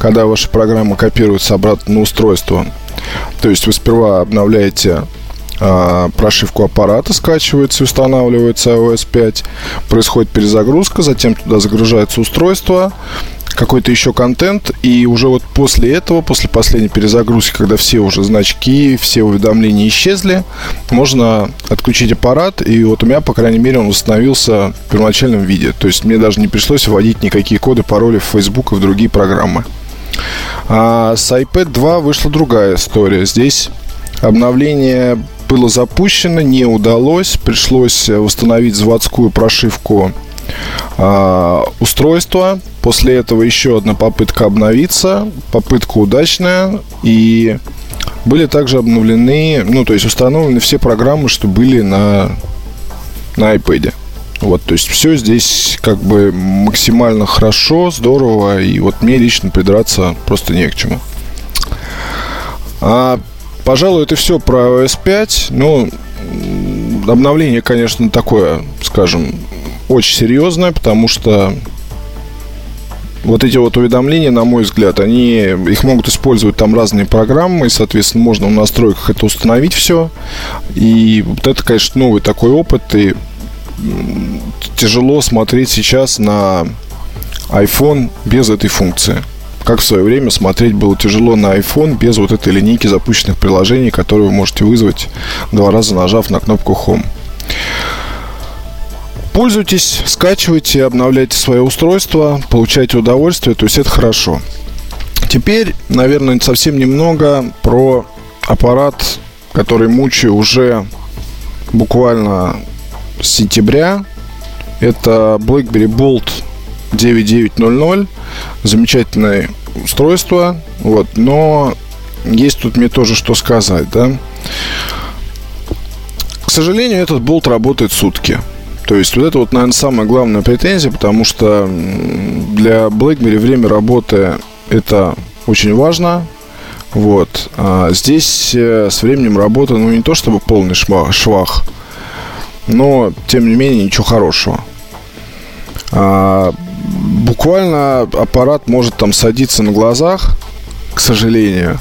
когда 0.00 0.26
ваша 0.26 0.48
программа 0.48 0.96
копируется 0.96 1.54
обратно 1.54 1.94
на 1.94 2.00
устройство. 2.00 2.66
То 3.40 3.48
есть 3.48 3.64
вы 3.68 3.72
сперва 3.72 4.20
обновляете 4.20 5.02
а, 5.60 6.08
прошивку 6.16 6.64
аппарата, 6.64 7.12
скачивается 7.12 7.84
и 7.84 7.86
устанавливается 7.86 8.70
iOS 8.70 9.06
5, 9.08 9.44
происходит 9.88 10.32
перезагрузка, 10.32 11.02
затем 11.02 11.36
туда 11.36 11.60
загружается 11.60 12.20
устройство, 12.20 12.92
какой-то 13.54 13.90
еще 13.90 14.12
контент, 14.12 14.70
и 14.82 15.06
уже 15.06 15.28
вот 15.28 15.42
после 15.42 15.92
этого, 15.92 16.20
после 16.20 16.48
последней 16.48 16.88
перезагрузки, 16.88 17.56
когда 17.56 17.76
все 17.76 17.98
уже 17.98 18.22
значки, 18.24 18.96
все 18.96 19.22
уведомления 19.22 19.88
исчезли, 19.88 20.44
можно 20.90 21.50
отключить 21.68 22.12
аппарат, 22.12 22.66
и 22.66 22.84
вот 22.84 23.02
у 23.02 23.06
меня, 23.06 23.20
по 23.20 23.34
крайней 23.34 23.58
мере, 23.58 23.78
он 23.78 23.88
восстановился 23.88 24.72
в 24.86 24.90
первоначальном 24.90 25.42
виде. 25.42 25.72
То 25.78 25.86
есть 25.86 26.04
мне 26.04 26.18
даже 26.18 26.40
не 26.40 26.48
пришлось 26.48 26.88
вводить 26.88 27.22
никакие 27.22 27.58
коды, 27.58 27.82
пароли 27.82 28.18
в 28.18 28.24
Facebook 28.24 28.72
и 28.72 28.76
в 28.76 28.80
другие 28.80 29.10
программы. 29.10 29.64
А 30.68 31.14
с 31.16 31.32
iPad 31.32 31.66
2 31.66 32.00
вышла 32.00 32.30
другая 32.30 32.76
история. 32.76 33.26
Здесь 33.26 33.70
обновление 34.20 35.18
было 35.48 35.68
запущено, 35.68 36.40
не 36.40 36.64
удалось. 36.64 37.36
Пришлось 37.36 38.08
восстановить 38.08 38.74
заводскую 38.74 39.30
прошивку 39.30 40.12
а, 40.98 41.64
устройства. 41.80 42.60
После 42.80 43.16
этого 43.16 43.42
еще 43.42 43.78
одна 43.78 43.94
попытка 43.94 44.46
обновиться. 44.46 45.28
Попытка 45.50 45.98
удачная. 45.98 46.80
И 47.02 47.58
были 48.24 48.46
также 48.46 48.78
обновлены, 48.78 49.64
ну, 49.64 49.84
то 49.84 49.92
есть 49.92 50.04
установлены 50.04 50.60
все 50.60 50.78
программы, 50.78 51.28
что 51.28 51.48
были 51.48 51.80
на, 51.80 52.30
на 53.36 53.54
iPad. 53.54 53.92
Вот, 54.40 54.62
то 54.62 54.72
есть 54.72 54.88
все 54.88 55.16
здесь 55.16 55.78
как 55.80 55.98
бы 55.98 56.32
максимально 56.32 57.26
хорошо, 57.26 57.90
здорово, 57.92 58.60
и 58.60 58.80
вот 58.80 59.00
мне 59.00 59.16
лично 59.16 59.50
придраться 59.50 60.16
просто 60.26 60.52
не 60.52 60.68
к 60.68 60.74
чему. 60.74 60.98
А 62.80 63.20
Пожалуй, 63.64 64.02
это 64.02 64.16
все 64.16 64.38
про 64.38 64.82
iOS 64.82 64.98
5. 65.02 65.46
Ну, 65.50 65.88
обновление, 67.06 67.62
конечно, 67.62 68.10
такое, 68.10 68.62
скажем, 68.82 69.34
очень 69.92 70.16
серьезное, 70.16 70.72
потому 70.72 71.08
что 71.08 71.54
вот 73.24 73.44
эти 73.44 73.56
вот 73.56 73.76
уведомления, 73.76 74.30
на 74.30 74.44
мой 74.44 74.64
взгляд, 74.64 74.98
они, 75.00 75.38
их 75.38 75.84
могут 75.84 76.08
использовать 76.08 76.56
там 76.56 76.74
разные 76.74 77.06
программы, 77.06 77.66
и, 77.66 77.70
соответственно, 77.70 78.24
можно 78.24 78.48
в 78.48 78.50
настройках 78.50 79.10
это 79.10 79.26
установить 79.26 79.74
все. 79.74 80.10
И 80.74 81.22
вот 81.24 81.46
это, 81.46 81.62
конечно, 81.62 82.00
новый 82.00 82.20
такой 82.20 82.50
опыт, 82.50 82.94
и 82.94 83.14
тяжело 84.76 85.20
смотреть 85.20 85.70
сейчас 85.70 86.18
на 86.18 86.66
iPhone 87.50 88.10
без 88.24 88.50
этой 88.50 88.68
функции. 88.68 89.22
Как 89.64 89.80
в 89.80 89.84
свое 89.84 90.02
время 90.02 90.30
смотреть 90.30 90.74
было 90.74 90.96
тяжело 90.96 91.36
на 91.36 91.54
iPhone 91.54 91.96
без 91.96 92.18
вот 92.18 92.32
этой 92.32 92.52
линейки 92.52 92.88
запущенных 92.88 93.38
приложений, 93.38 93.90
которые 93.90 94.28
вы 94.28 94.34
можете 94.34 94.64
вызвать 94.64 95.08
два 95.52 95.70
раза 95.70 95.94
нажав 95.94 96.30
на 96.30 96.40
кнопку 96.40 96.76
Home. 96.86 97.04
Пользуйтесь, 99.32 100.02
скачивайте, 100.06 100.84
обновляйте 100.84 101.36
свое 101.36 101.62
устройство, 101.62 102.40
получайте 102.50 102.98
удовольствие, 102.98 103.54
то 103.54 103.64
есть 103.64 103.78
это 103.78 103.88
хорошо. 103.88 104.40
Теперь, 105.28 105.74
наверное, 105.88 106.38
совсем 106.40 106.78
немного 106.78 107.52
про 107.62 108.04
аппарат, 108.42 109.18
который 109.52 109.88
мучаю 109.88 110.34
уже 110.34 110.86
буквально 111.72 112.56
с 113.20 113.28
сентября. 113.28 114.04
Это 114.80 115.38
BlackBerry 115.40 115.86
Bolt 115.86 116.28
9900. 116.92 118.08
Замечательное 118.64 119.48
устройство. 119.82 120.60
Вот, 120.80 121.06
но 121.16 121.74
есть 122.24 122.60
тут 122.60 122.76
мне 122.76 122.88
тоже 122.88 123.14
что 123.14 123.34
сказать, 123.34 123.88
да. 123.90 124.18
К 126.44 126.50
сожалению, 126.50 126.98
этот 126.98 127.22
болт 127.22 127.46
работает 127.46 127.92
сутки. 127.92 128.38
То 128.86 128.96
есть 128.96 129.16
вот 129.16 129.26
это 129.26 129.38
вот, 129.38 129.52
наверное, 129.52 129.72
самая 129.72 130.06
главная 130.06 130.42
претензия, 130.42 130.90
потому 130.90 131.24
что 131.24 131.68
для 131.68 132.86
BlackBerry 132.86 133.38
время 133.38 133.68
работы 133.68 134.34
это 134.68 135.14
очень 135.46 135.74
важно. 135.74 136.26
Вот. 136.92 137.50
А 137.56 137.90
здесь 137.92 138.54
э, 138.54 138.88
с 138.90 139.02
временем 139.02 139.38
работы, 139.38 139.74
ну, 139.74 139.90
не 139.90 140.02
то 140.02 140.14
чтобы 140.14 140.40
полный 140.40 140.74
швах, 140.74 141.64
но, 142.66 143.12
тем 143.26 143.48
не 143.48 143.54
менее, 143.54 143.84
ничего 143.84 144.04
хорошего. 144.04 144.60
А, 145.90 146.52
буквально 147.26 148.02
аппарат 148.02 148.68
может 148.68 148.94
там 148.96 149.12
садиться 149.12 149.62
на 149.62 149.72
глазах, 149.72 150.36
к 150.94 151.00
сожалению 151.00 151.78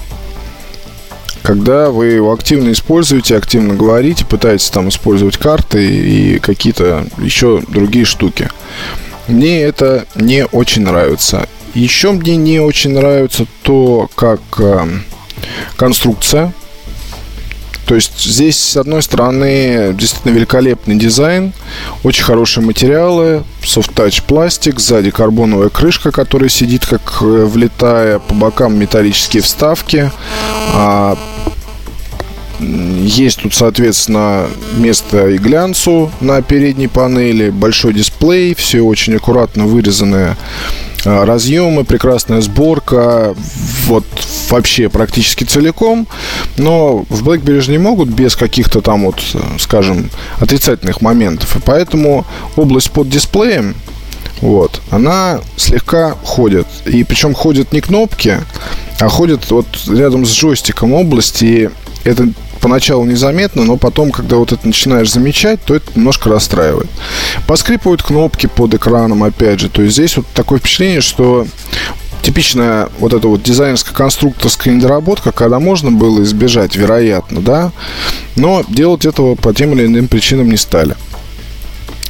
когда 1.41 1.89
вы 1.89 2.07
его 2.07 2.31
активно 2.31 2.71
используете, 2.71 3.37
активно 3.37 3.75
говорите, 3.75 4.25
пытаетесь 4.25 4.69
там 4.69 4.89
использовать 4.89 5.37
карты 5.37 5.83
и 5.83 6.39
какие-то 6.39 7.05
еще 7.17 7.61
другие 7.67 8.05
штуки. 8.05 8.49
Мне 9.27 9.61
это 9.61 10.05
не 10.15 10.45
очень 10.45 10.83
нравится. 10.83 11.47
Еще 11.73 12.11
мне 12.11 12.35
не 12.35 12.59
очень 12.59 12.91
нравится 12.91 13.45
то, 13.63 14.09
как 14.15 14.41
э, 14.57 14.85
конструкция 15.77 16.53
то 17.85 17.95
есть 17.95 18.19
здесь, 18.21 18.57
с 18.57 18.77
одной 18.77 19.01
стороны, 19.01 19.93
действительно 19.93 20.33
великолепный 20.33 20.95
дизайн, 20.95 21.51
очень 22.03 22.23
хорошие 22.23 22.63
материалы, 22.63 23.43
soft-touch 23.63 24.23
пластик, 24.27 24.79
сзади 24.79 25.11
карбоновая 25.11 25.69
крышка, 25.69 26.11
которая 26.11 26.49
сидит 26.49 26.85
как 26.85 27.17
э, 27.21 27.25
влетая, 27.25 28.19
по 28.19 28.33
бокам 28.33 28.77
металлические 28.77 29.41
вставки. 29.43 30.11
А, 30.73 31.17
есть 32.59 33.41
тут, 33.41 33.53
соответственно, 33.53 34.47
место 34.77 35.29
и 35.29 35.37
глянцу 35.37 36.11
на 36.21 36.41
передней 36.41 36.87
панели, 36.87 37.49
большой 37.49 37.93
дисплей, 37.93 38.53
все 38.55 38.81
очень 38.81 39.15
аккуратно 39.15 39.65
вырезанное 39.65 40.37
разъемы, 41.03 41.83
прекрасная 41.83 42.41
сборка, 42.41 43.35
вот 43.87 44.05
вообще 44.49 44.89
практически 44.89 45.43
целиком. 45.43 46.07
Но 46.57 47.05
в 47.09 47.27
BlackBerry 47.27 47.61
же 47.61 47.71
не 47.71 47.77
могут 47.77 48.09
без 48.09 48.35
каких-то 48.35 48.81
там 48.81 49.05
вот, 49.05 49.21
скажем, 49.59 50.09
отрицательных 50.39 51.01
моментов. 51.01 51.55
И 51.55 51.59
поэтому 51.59 52.25
область 52.55 52.91
под 52.91 53.09
дисплеем, 53.09 53.75
вот, 54.41 54.81
она 54.89 55.39
слегка 55.55 56.15
ходит. 56.23 56.67
И 56.85 57.03
причем 57.03 57.33
ходят 57.33 57.71
не 57.71 57.81
кнопки, 57.81 58.39
а 58.99 59.07
ходят 59.07 59.49
вот 59.51 59.67
рядом 59.87 60.25
с 60.25 60.31
джойстиком 60.31 60.93
области. 60.93 61.45
И 61.45 61.69
это 62.03 62.29
поначалу 62.61 63.03
незаметно, 63.05 63.63
но 63.63 63.77
потом, 63.77 64.11
когда 64.11 64.37
вот 64.37 64.51
это 64.51 64.65
начинаешь 64.65 65.11
замечать, 65.11 65.59
то 65.63 65.75
это 65.75 65.91
немножко 65.95 66.29
расстраивает. 66.29 66.89
Поскрипывают 67.47 68.03
кнопки 68.03 68.47
под 68.47 68.73
экраном, 68.73 69.23
опять 69.23 69.59
же. 69.59 69.69
То 69.69 69.81
есть 69.81 69.95
здесь 69.95 70.15
вот 70.17 70.25
такое 70.33 70.59
впечатление, 70.59 71.01
что 71.01 71.45
типичная 72.21 72.89
вот 72.99 73.13
эта 73.13 73.27
вот 73.27 73.41
дизайнерско-конструкторская 73.41 74.75
недоработка, 74.75 75.31
когда 75.31 75.59
можно 75.59 75.91
было 75.91 76.21
избежать, 76.23 76.75
вероятно, 76.75 77.41
да, 77.41 77.71
но 78.35 78.63
делать 78.69 79.05
этого 79.05 79.35
по 79.35 79.53
тем 79.53 79.73
или 79.73 79.87
иным 79.87 80.07
причинам 80.07 80.49
не 80.49 80.57
стали. 80.57 80.95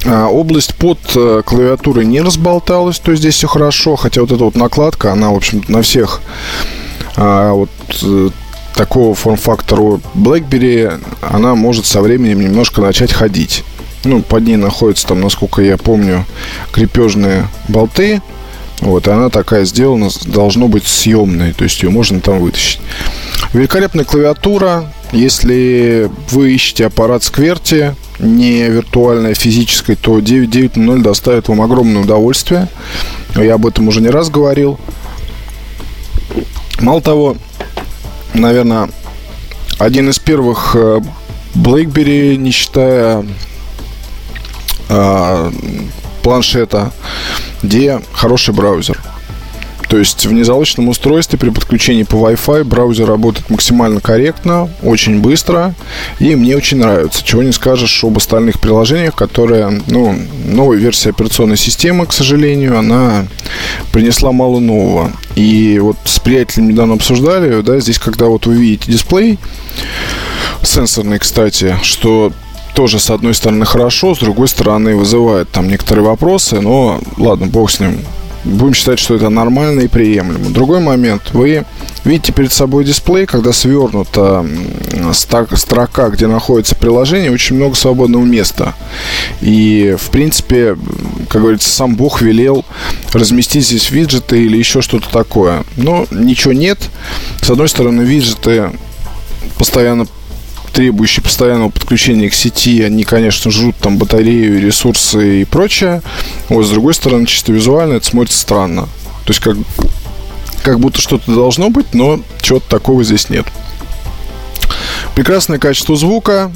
А, 0.04 0.26
область 0.26 0.74
под 0.74 0.98
э, 1.14 1.42
клавиатурой 1.44 2.04
не 2.04 2.20
разболталась, 2.20 2.98
то 2.98 3.12
есть 3.12 3.22
здесь 3.22 3.36
все 3.36 3.46
хорошо, 3.46 3.96
хотя 3.96 4.20
вот 4.20 4.32
эта 4.32 4.44
вот 4.44 4.56
накладка, 4.56 5.12
она, 5.12 5.30
в 5.30 5.36
общем 5.36 5.62
на 5.68 5.82
всех 5.82 6.20
а, 7.16 7.52
вот 7.52 7.70
э, 8.02 8.30
такого 8.74 9.14
форм-фактора 9.14 10.00
BlackBerry, 10.14 11.02
она 11.20 11.54
может 11.54 11.86
со 11.86 12.00
временем 12.00 12.40
немножко 12.40 12.80
начать 12.80 13.12
ходить. 13.12 13.64
Ну, 14.04 14.20
под 14.22 14.44
ней 14.44 14.56
находятся 14.56 15.08
там, 15.08 15.20
насколько 15.20 15.62
я 15.62 15.76
помню, 15.76 16.24
крепежные 16.72 17.46
болты. 17.68 18.20
Вот, 18.80 19.06
и 19.06 19.10
она 19.12 19.28
такая 19.28 19.64
сделана, 19.64 20.08
должно 20.26 20.66
быть 20.66 20.84
съемной, 20.88 21.52
то 21.52 21.62
есть 21.62 21.80
ее 21.84 21.90
можно 21.90 22.20
там 22.20 22.40
вытащить. 22.40 22.80
Великолепная 23.52 24.04
клавиатура. 24.04 24.92
Если 25.12 26.10
вы 26.30 26.54
ищете 26.54 26.86
аппарат 26.86 27.22
Скверти, 27.22 27.94
не 28.18 28.68
виртуальное, 28.68 29.34
физическое, 29.34 29.94
то 29.94 30.18
990 30.18 31.04
доставит 31.04 31.48
вам 31.48 31.60
огромное 31.60 32.02
удовольствие. 32.02 32.66
Я 33.36 33.54
об 33.54 33.66
этом 33.66 33.86
уже 33.86 34.00
не 34.00 34.08
раз 34.08 34.30
говорил. 34.30 34.80
Мало 36.80 37.00
того, 37.00 37.36
наверное, 38.34 38.88
один 39.78 40.08
из 40.10 40.18
первых 40.18 40.74
э, 40.74 41.00
BlackBerry, 41.54 42.36
не 42.36 42.50
считая 42.50 43.24
а, 44.88 45.50
планшета, 46.22 46.92
где 47.62 48.00
хороший 48.12 48.54
браузер. 48.54 49.01
То 49.92 49.98
есть 49.98 50.24
в 50.24 50.32
незалочном 50.32 50.88
устройстве 50.88 51.38
при 51.38 51.50
подключении 51.50 52.04
по 52.04 52.14
Wi-Fi 52.14 52.64
браузер 52.64 53.06
работает 53.06 53.50
максимально 53.50 54.00
корректно, 54.00 54.70
очень 54.82 55.20
быстро, 55.20 55.74
и 56.18 56.34
мне 56.34 56.56
очень 56.56 56.78
нравится. 56.78 57.22
Чего 57.22 57.42
не 57.42 57.52
скажешь 57.52 58.02
об 58.02 58.16
остальных 58.16 58.58
приложениях, 58.58 59.14
которые, 59.14 59.82
ну, 59.88 60.16
новая 60.46 60.78
версия 60.78 61.10
операционной 61.10 61.58
системы, 61.58 62.06
к 62.06 62.14
сожалению, 62.14 62.78
она 62.78 63.26
принесла 63.92 64.32
мало 64.32 64.60
нового. 64.60 65.12
И 65.34 65.78
вот 65.78 65.98
с 66.06 66.18
приятелем 66.20 66.70
недавно 66.70 66.94
обсуждали, 66.94 67.60
да, 67.60 67.78
здесь, 67.78 67.98
когда 67.98 68.28
вот 68.28 68.46
вы 68.46 68.54
видите 68.54 68.90
дисплей, 68.90 69.38
сенсорный, 70.62 71.18
кстати, 71.18 71.76
что 71.82 72.32
тоже, 72.74 72.98
с 72.98 73.10
одной 73.10 73.34
стороны, 73.34 73.66
хорошо, 73.66 74.14
с 74.14 74.20
другой 74.20 74.48
стороны, 74.48 74.96
вызывает 74.96 75.50
там 75.50 75.68
некоторые 75.68 76.06
вопросы, 76.06 76.62
но 76.62 76.98
ладно, 77.18 77.46
бог 77.46 77.70
с 77.70 77.78
ним. 77.78 77.98
Будем 78.44 78.74
считать, 78.74 78.98
что 78.98 79.14
это 79.14 79.28
нормально 79.28 79.82
и 79.82 79.88
приемлемо. 79.88 80.50
Другой 80.50 80.80
момент. 80.80 81.30
Вы 81.32 81.64
видите 82.04 82.32
перед 82.32 82.52
собой 82.52 82.84
дисплей, 82.84 83.26
когда 83.26 83.52
свернута 83.52 84.44
строка, 85.12 86.08
где 86.08 86.26
находится 86.26 86.74
приложение, 86.74 87.30
очень 87.30 87.56
много 87.56 87.76
свободного 87.76 88.24
места. 88.24 88.74
И, 89.40 89.96
в 89.98 90.10
принципе, 90.10 90.76
как 91.28 91.42
говорится, 91.42 91.70
сам 91.70 91.94
Бог 91.94 92.20
велел 92.20 92.64
разместить 93.12 93.66
здесь 93.66 93.90
виджеты 93.90 94.42
или 94.44 94.56
еще 94.56 94.82
что-то 94.82 95.08
такое. 95.10 95.64
Но 95.76 96.06
ничего 96.10 96.52
нет. 96.52 96.78
С 97.40 97.50
одной 97.50 97.68
стороны, 97.68 98.02
виджеты 98.02 98.72
постоянно 99.56 100.06
требующие 100.72 101.22
постоянного 101.22 101.70
подключения 101.70 102.28
к 102.30 102.34
сети, 102.34 102.82
они, 102.82 103.04
конечно, 103.04 103.50
жрут 103.50 103.76
там 103.76 103.98
батарею, 103.98 104.60
ресурсы 104.60 105.42
и 105.42 105.44
прочее. 105.44 106.02
Вот, 106.48 106.64
с 106.64 106.70
другой 106.70 106.94
стороны, 106.94 107.26
чисто 107.26 107.52
визуально 107.52 107.94
это 107.94 108.06
смотрится 108.06 108.38
странно. 108.38 108.82
То 109.24 109.30
есть, 109.30 109.40
как, 109.40 109.56
как 110.62 110.80
будто 110.80 111.00
что-то 111.00 111.32
должно 111.34 111.70
быть, 111.70 111.94
но 111.94 112.20
чего-то 112.40 112.68
такого 112.68 113.04
здесь 113.04 113.30
нет. 113.30 113.46
Прекрасное 115.14 115.58
качество 115.58 115.96
звука. 115.96 116.50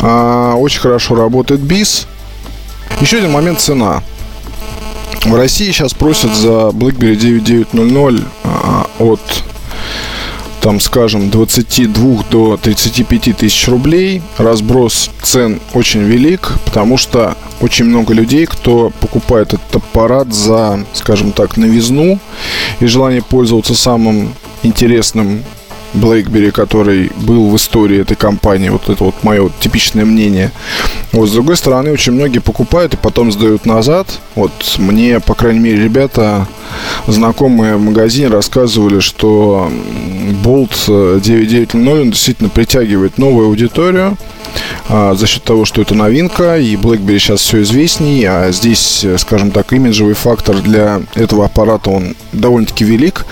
А, 0.00 0.54
очень 0.54 0.80
хорошо 0.80 1.14
работает 1.14 1.60
бис. 1.60 2.06
Еще 3.00 3.18
один 3.18 3.32
момент 3.32 3.60
цена. 3.60 4.02
В 5.24 5.34
России 5.34 5.70
сейчас 5.72 5.92
просят 5.92 6.34
за 6.34 6.68
BlackBerry 6.68 7.16
9900 7.16 8.24
а, 8.44 8.86
от 8.98 9.20
там, 10.66 10.80
скажем, 10.80 11.30
22 11.30 12.24
до 12.28 12.56
35 12.56 13.36
тысяч 13.36 13.68
рублей. 13.68 14.20
Разброс 14.36 15.10
цен 15.22 15.60
очень 15.74 16.00
велик, 16.02 16.54
потому 16.64 16.96
что 16.96 17.36
очень 17.60 17.84
много 17.84 18.12
людей, 18.12 18.46
кто 18.46 18.90
покупает 18.98 19.54
этот 19.54 19.76
аппарат 19.76 20.34
за, 20.34 20.84
скажем 20.92 21.30
так, 21.30 21.56
новизну 21.56 22.18
и 22.80 22.86
желание 22.86 23.22
пользоваться 23.22 23.76
самым 23.76 24.34
интересным 24.64 25.44
BlackBerry, 25.96 26.50
который 26.50 27.10
был 27.16 27.48
в 27.50 27.56
истории 27.56 28.00
этой 28.00 28.16
компании. 28.16 28.68
Вот 28.68 28.88
это 28.88 29.04
вот 29.04 29.14
мое 29.22 29.50
типичное 29.60 30.04
мнение. 30.04 30.52
Вот, 31.12 31.28
с 31.28 31.32
другой 31.32 31.56
стороны, 31.56 31.92
очень 31.92 32.12
многие 32.12 32.38
покупают 32.40 32.94
и 32.94 32.96
потом 32.96 33.32
сдают 33.32 33.66
назад. 33.66 34.20
Вот 34.34 34.52
мне, 34.78 35.20
по 35.20 35.34
крайней 35.34 35.60
мере, 35.60 35.84
ребята, 35.84 36.46
знакомые 37.06 37.76
в 37.76 37.80
магазине 37.82 38.28
рассказывали, 38.28 39.00
что 39.00 39.70
Bolt 40.44 41.20
990 41.20 42.10
действительно 42.10 42.48
притягивает 42.48 43.18
новую 43.18 43.48
аудиторию 43.48 44.16
за 44.88 45.26
счет 45.26 45.42
того, 45.42 45.64
что 45.64 45.82
это 45.82 45.94
новинка, 45.94 46.58
и 46.58 46.76
BlackBerry 46.76 47.18
сейчас 47.18 47.40
все 47.40 47.62
известней, 47.62 48.24
а 48.24 48.50
здесь, 48.52 49.04
скажем 49.18 49.50
так, 49.50 49.72
имиджевый 49.72 50.14
фактор 50.14 50.56
для 50.60 51.02
этого 51.14 51.44
аппарата, 51.44 51.90
он 51.90 52.14
довольно-таки 52.32 52.84
велик, 52.84 53.26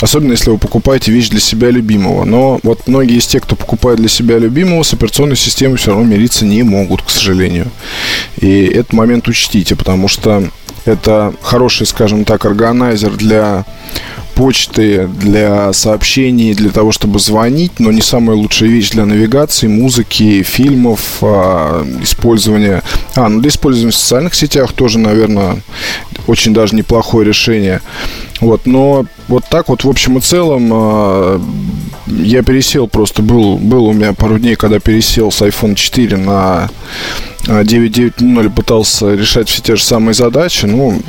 особенно 0.00 0.32
если 0.32 0.50
вы 0.50 0.58
покупаете 0.58 1.10
вещь 1.10 1.28
для 1.28 1.40
себя 1.40 1.70
любимого. 1.70 2.24
Но 2.24 2.60
вот 2.62 2.86
многие 2.86 3.18
из 3.18 3.26
тех, 3.26 3.42
кто 3.42 3.56
покупает 3.56 3.98
для 3.98 4.08
себя 4.08 4.38
любимого, 4.38 4.82
с 4.82 4.92
операционной 4.92 5.36
системой 5.36 5.78
все 5.78 5.90
равно 5.90 6.04
мириться 6.04 6.44
не 6.44 6.62
могут, 6.62 7.02
к 7.02 7.10
сожалению. 7.10 7.70
И 8.40 8.64
этот 8.64 8.92
момент 8.92 9.28
учтите, 9.28 9.76
потому 9.76 10.08
что 10.08 10.44
это 10.84 11.34
хороший, 11.42 11.86
скажем 11.86 12.24
так, 12.24 12.44
органайзер 12.44 13.12
для 13.16 13.64
почты, 14.38 15.08
для 15.08 15.72
сообщений, 15.72 16.54
для 16.54 16.70
того, 16.70 16.92
чтобы 16.92 17.18
звонить, 17.18 17.80
но 17.80 17.90
не 17.90 18.00
самая 18.00 18.36
лучшая 18.36 18.68
вещь 18.70 18.90
для 18.90 19.04
навигации, 19.04 19.66
музыки, 19.66 20.44
фильмов, 20.44 21.00
а, 21.22 21.84
использования... 22.00 22.84
А, 23.16 23.28
ну 23.28 23.40
для 23.40 23.50
использования 23.50 23.90
в 23.90 23.96
социальных 23.96 24.36
сетях 24.36 24.72
тоже, 24.72 25.00
наверное, 25.00 25.64
очень 26.28 26.54
даже 26.54 26.76
неплохое 26.76 27.26
решение. 27.26 27.80
Вот, 28.40 28.66
но 28.66 29.06
вот 29.26 29.44
так 29.50 29.68
вот 29.68 29.82
в 29.82 29.88
общем 29.88 30.18
и 30.18 30.20
целом 30.20 30.70
э, 30.72 31.40
я 32.06 32.42
пересел 32.42 32.86
просто, 32.86 33.22
был, 33.22 33.56
был 33.56 33.86
у 33.86 33.92
меня 33.92 34.12
пару 34.12 34.38
дней, 34.38 34.54
когда 34.54 34.78
пересел 34.78 35.32
с 35.32 35.42
iPhone 35.42 35.74
4 35.74 36.16
на 36.16 36.70
9.9.0 37.44 38.50
пытался 38.50 39.14
решать 39.14 39.48
все 39.48 39.62
те 39.62 39.76
же 39.76 39.82
самые 39.82 40.14
задачи. 40.14 40.66
Ну, 40.66 41.00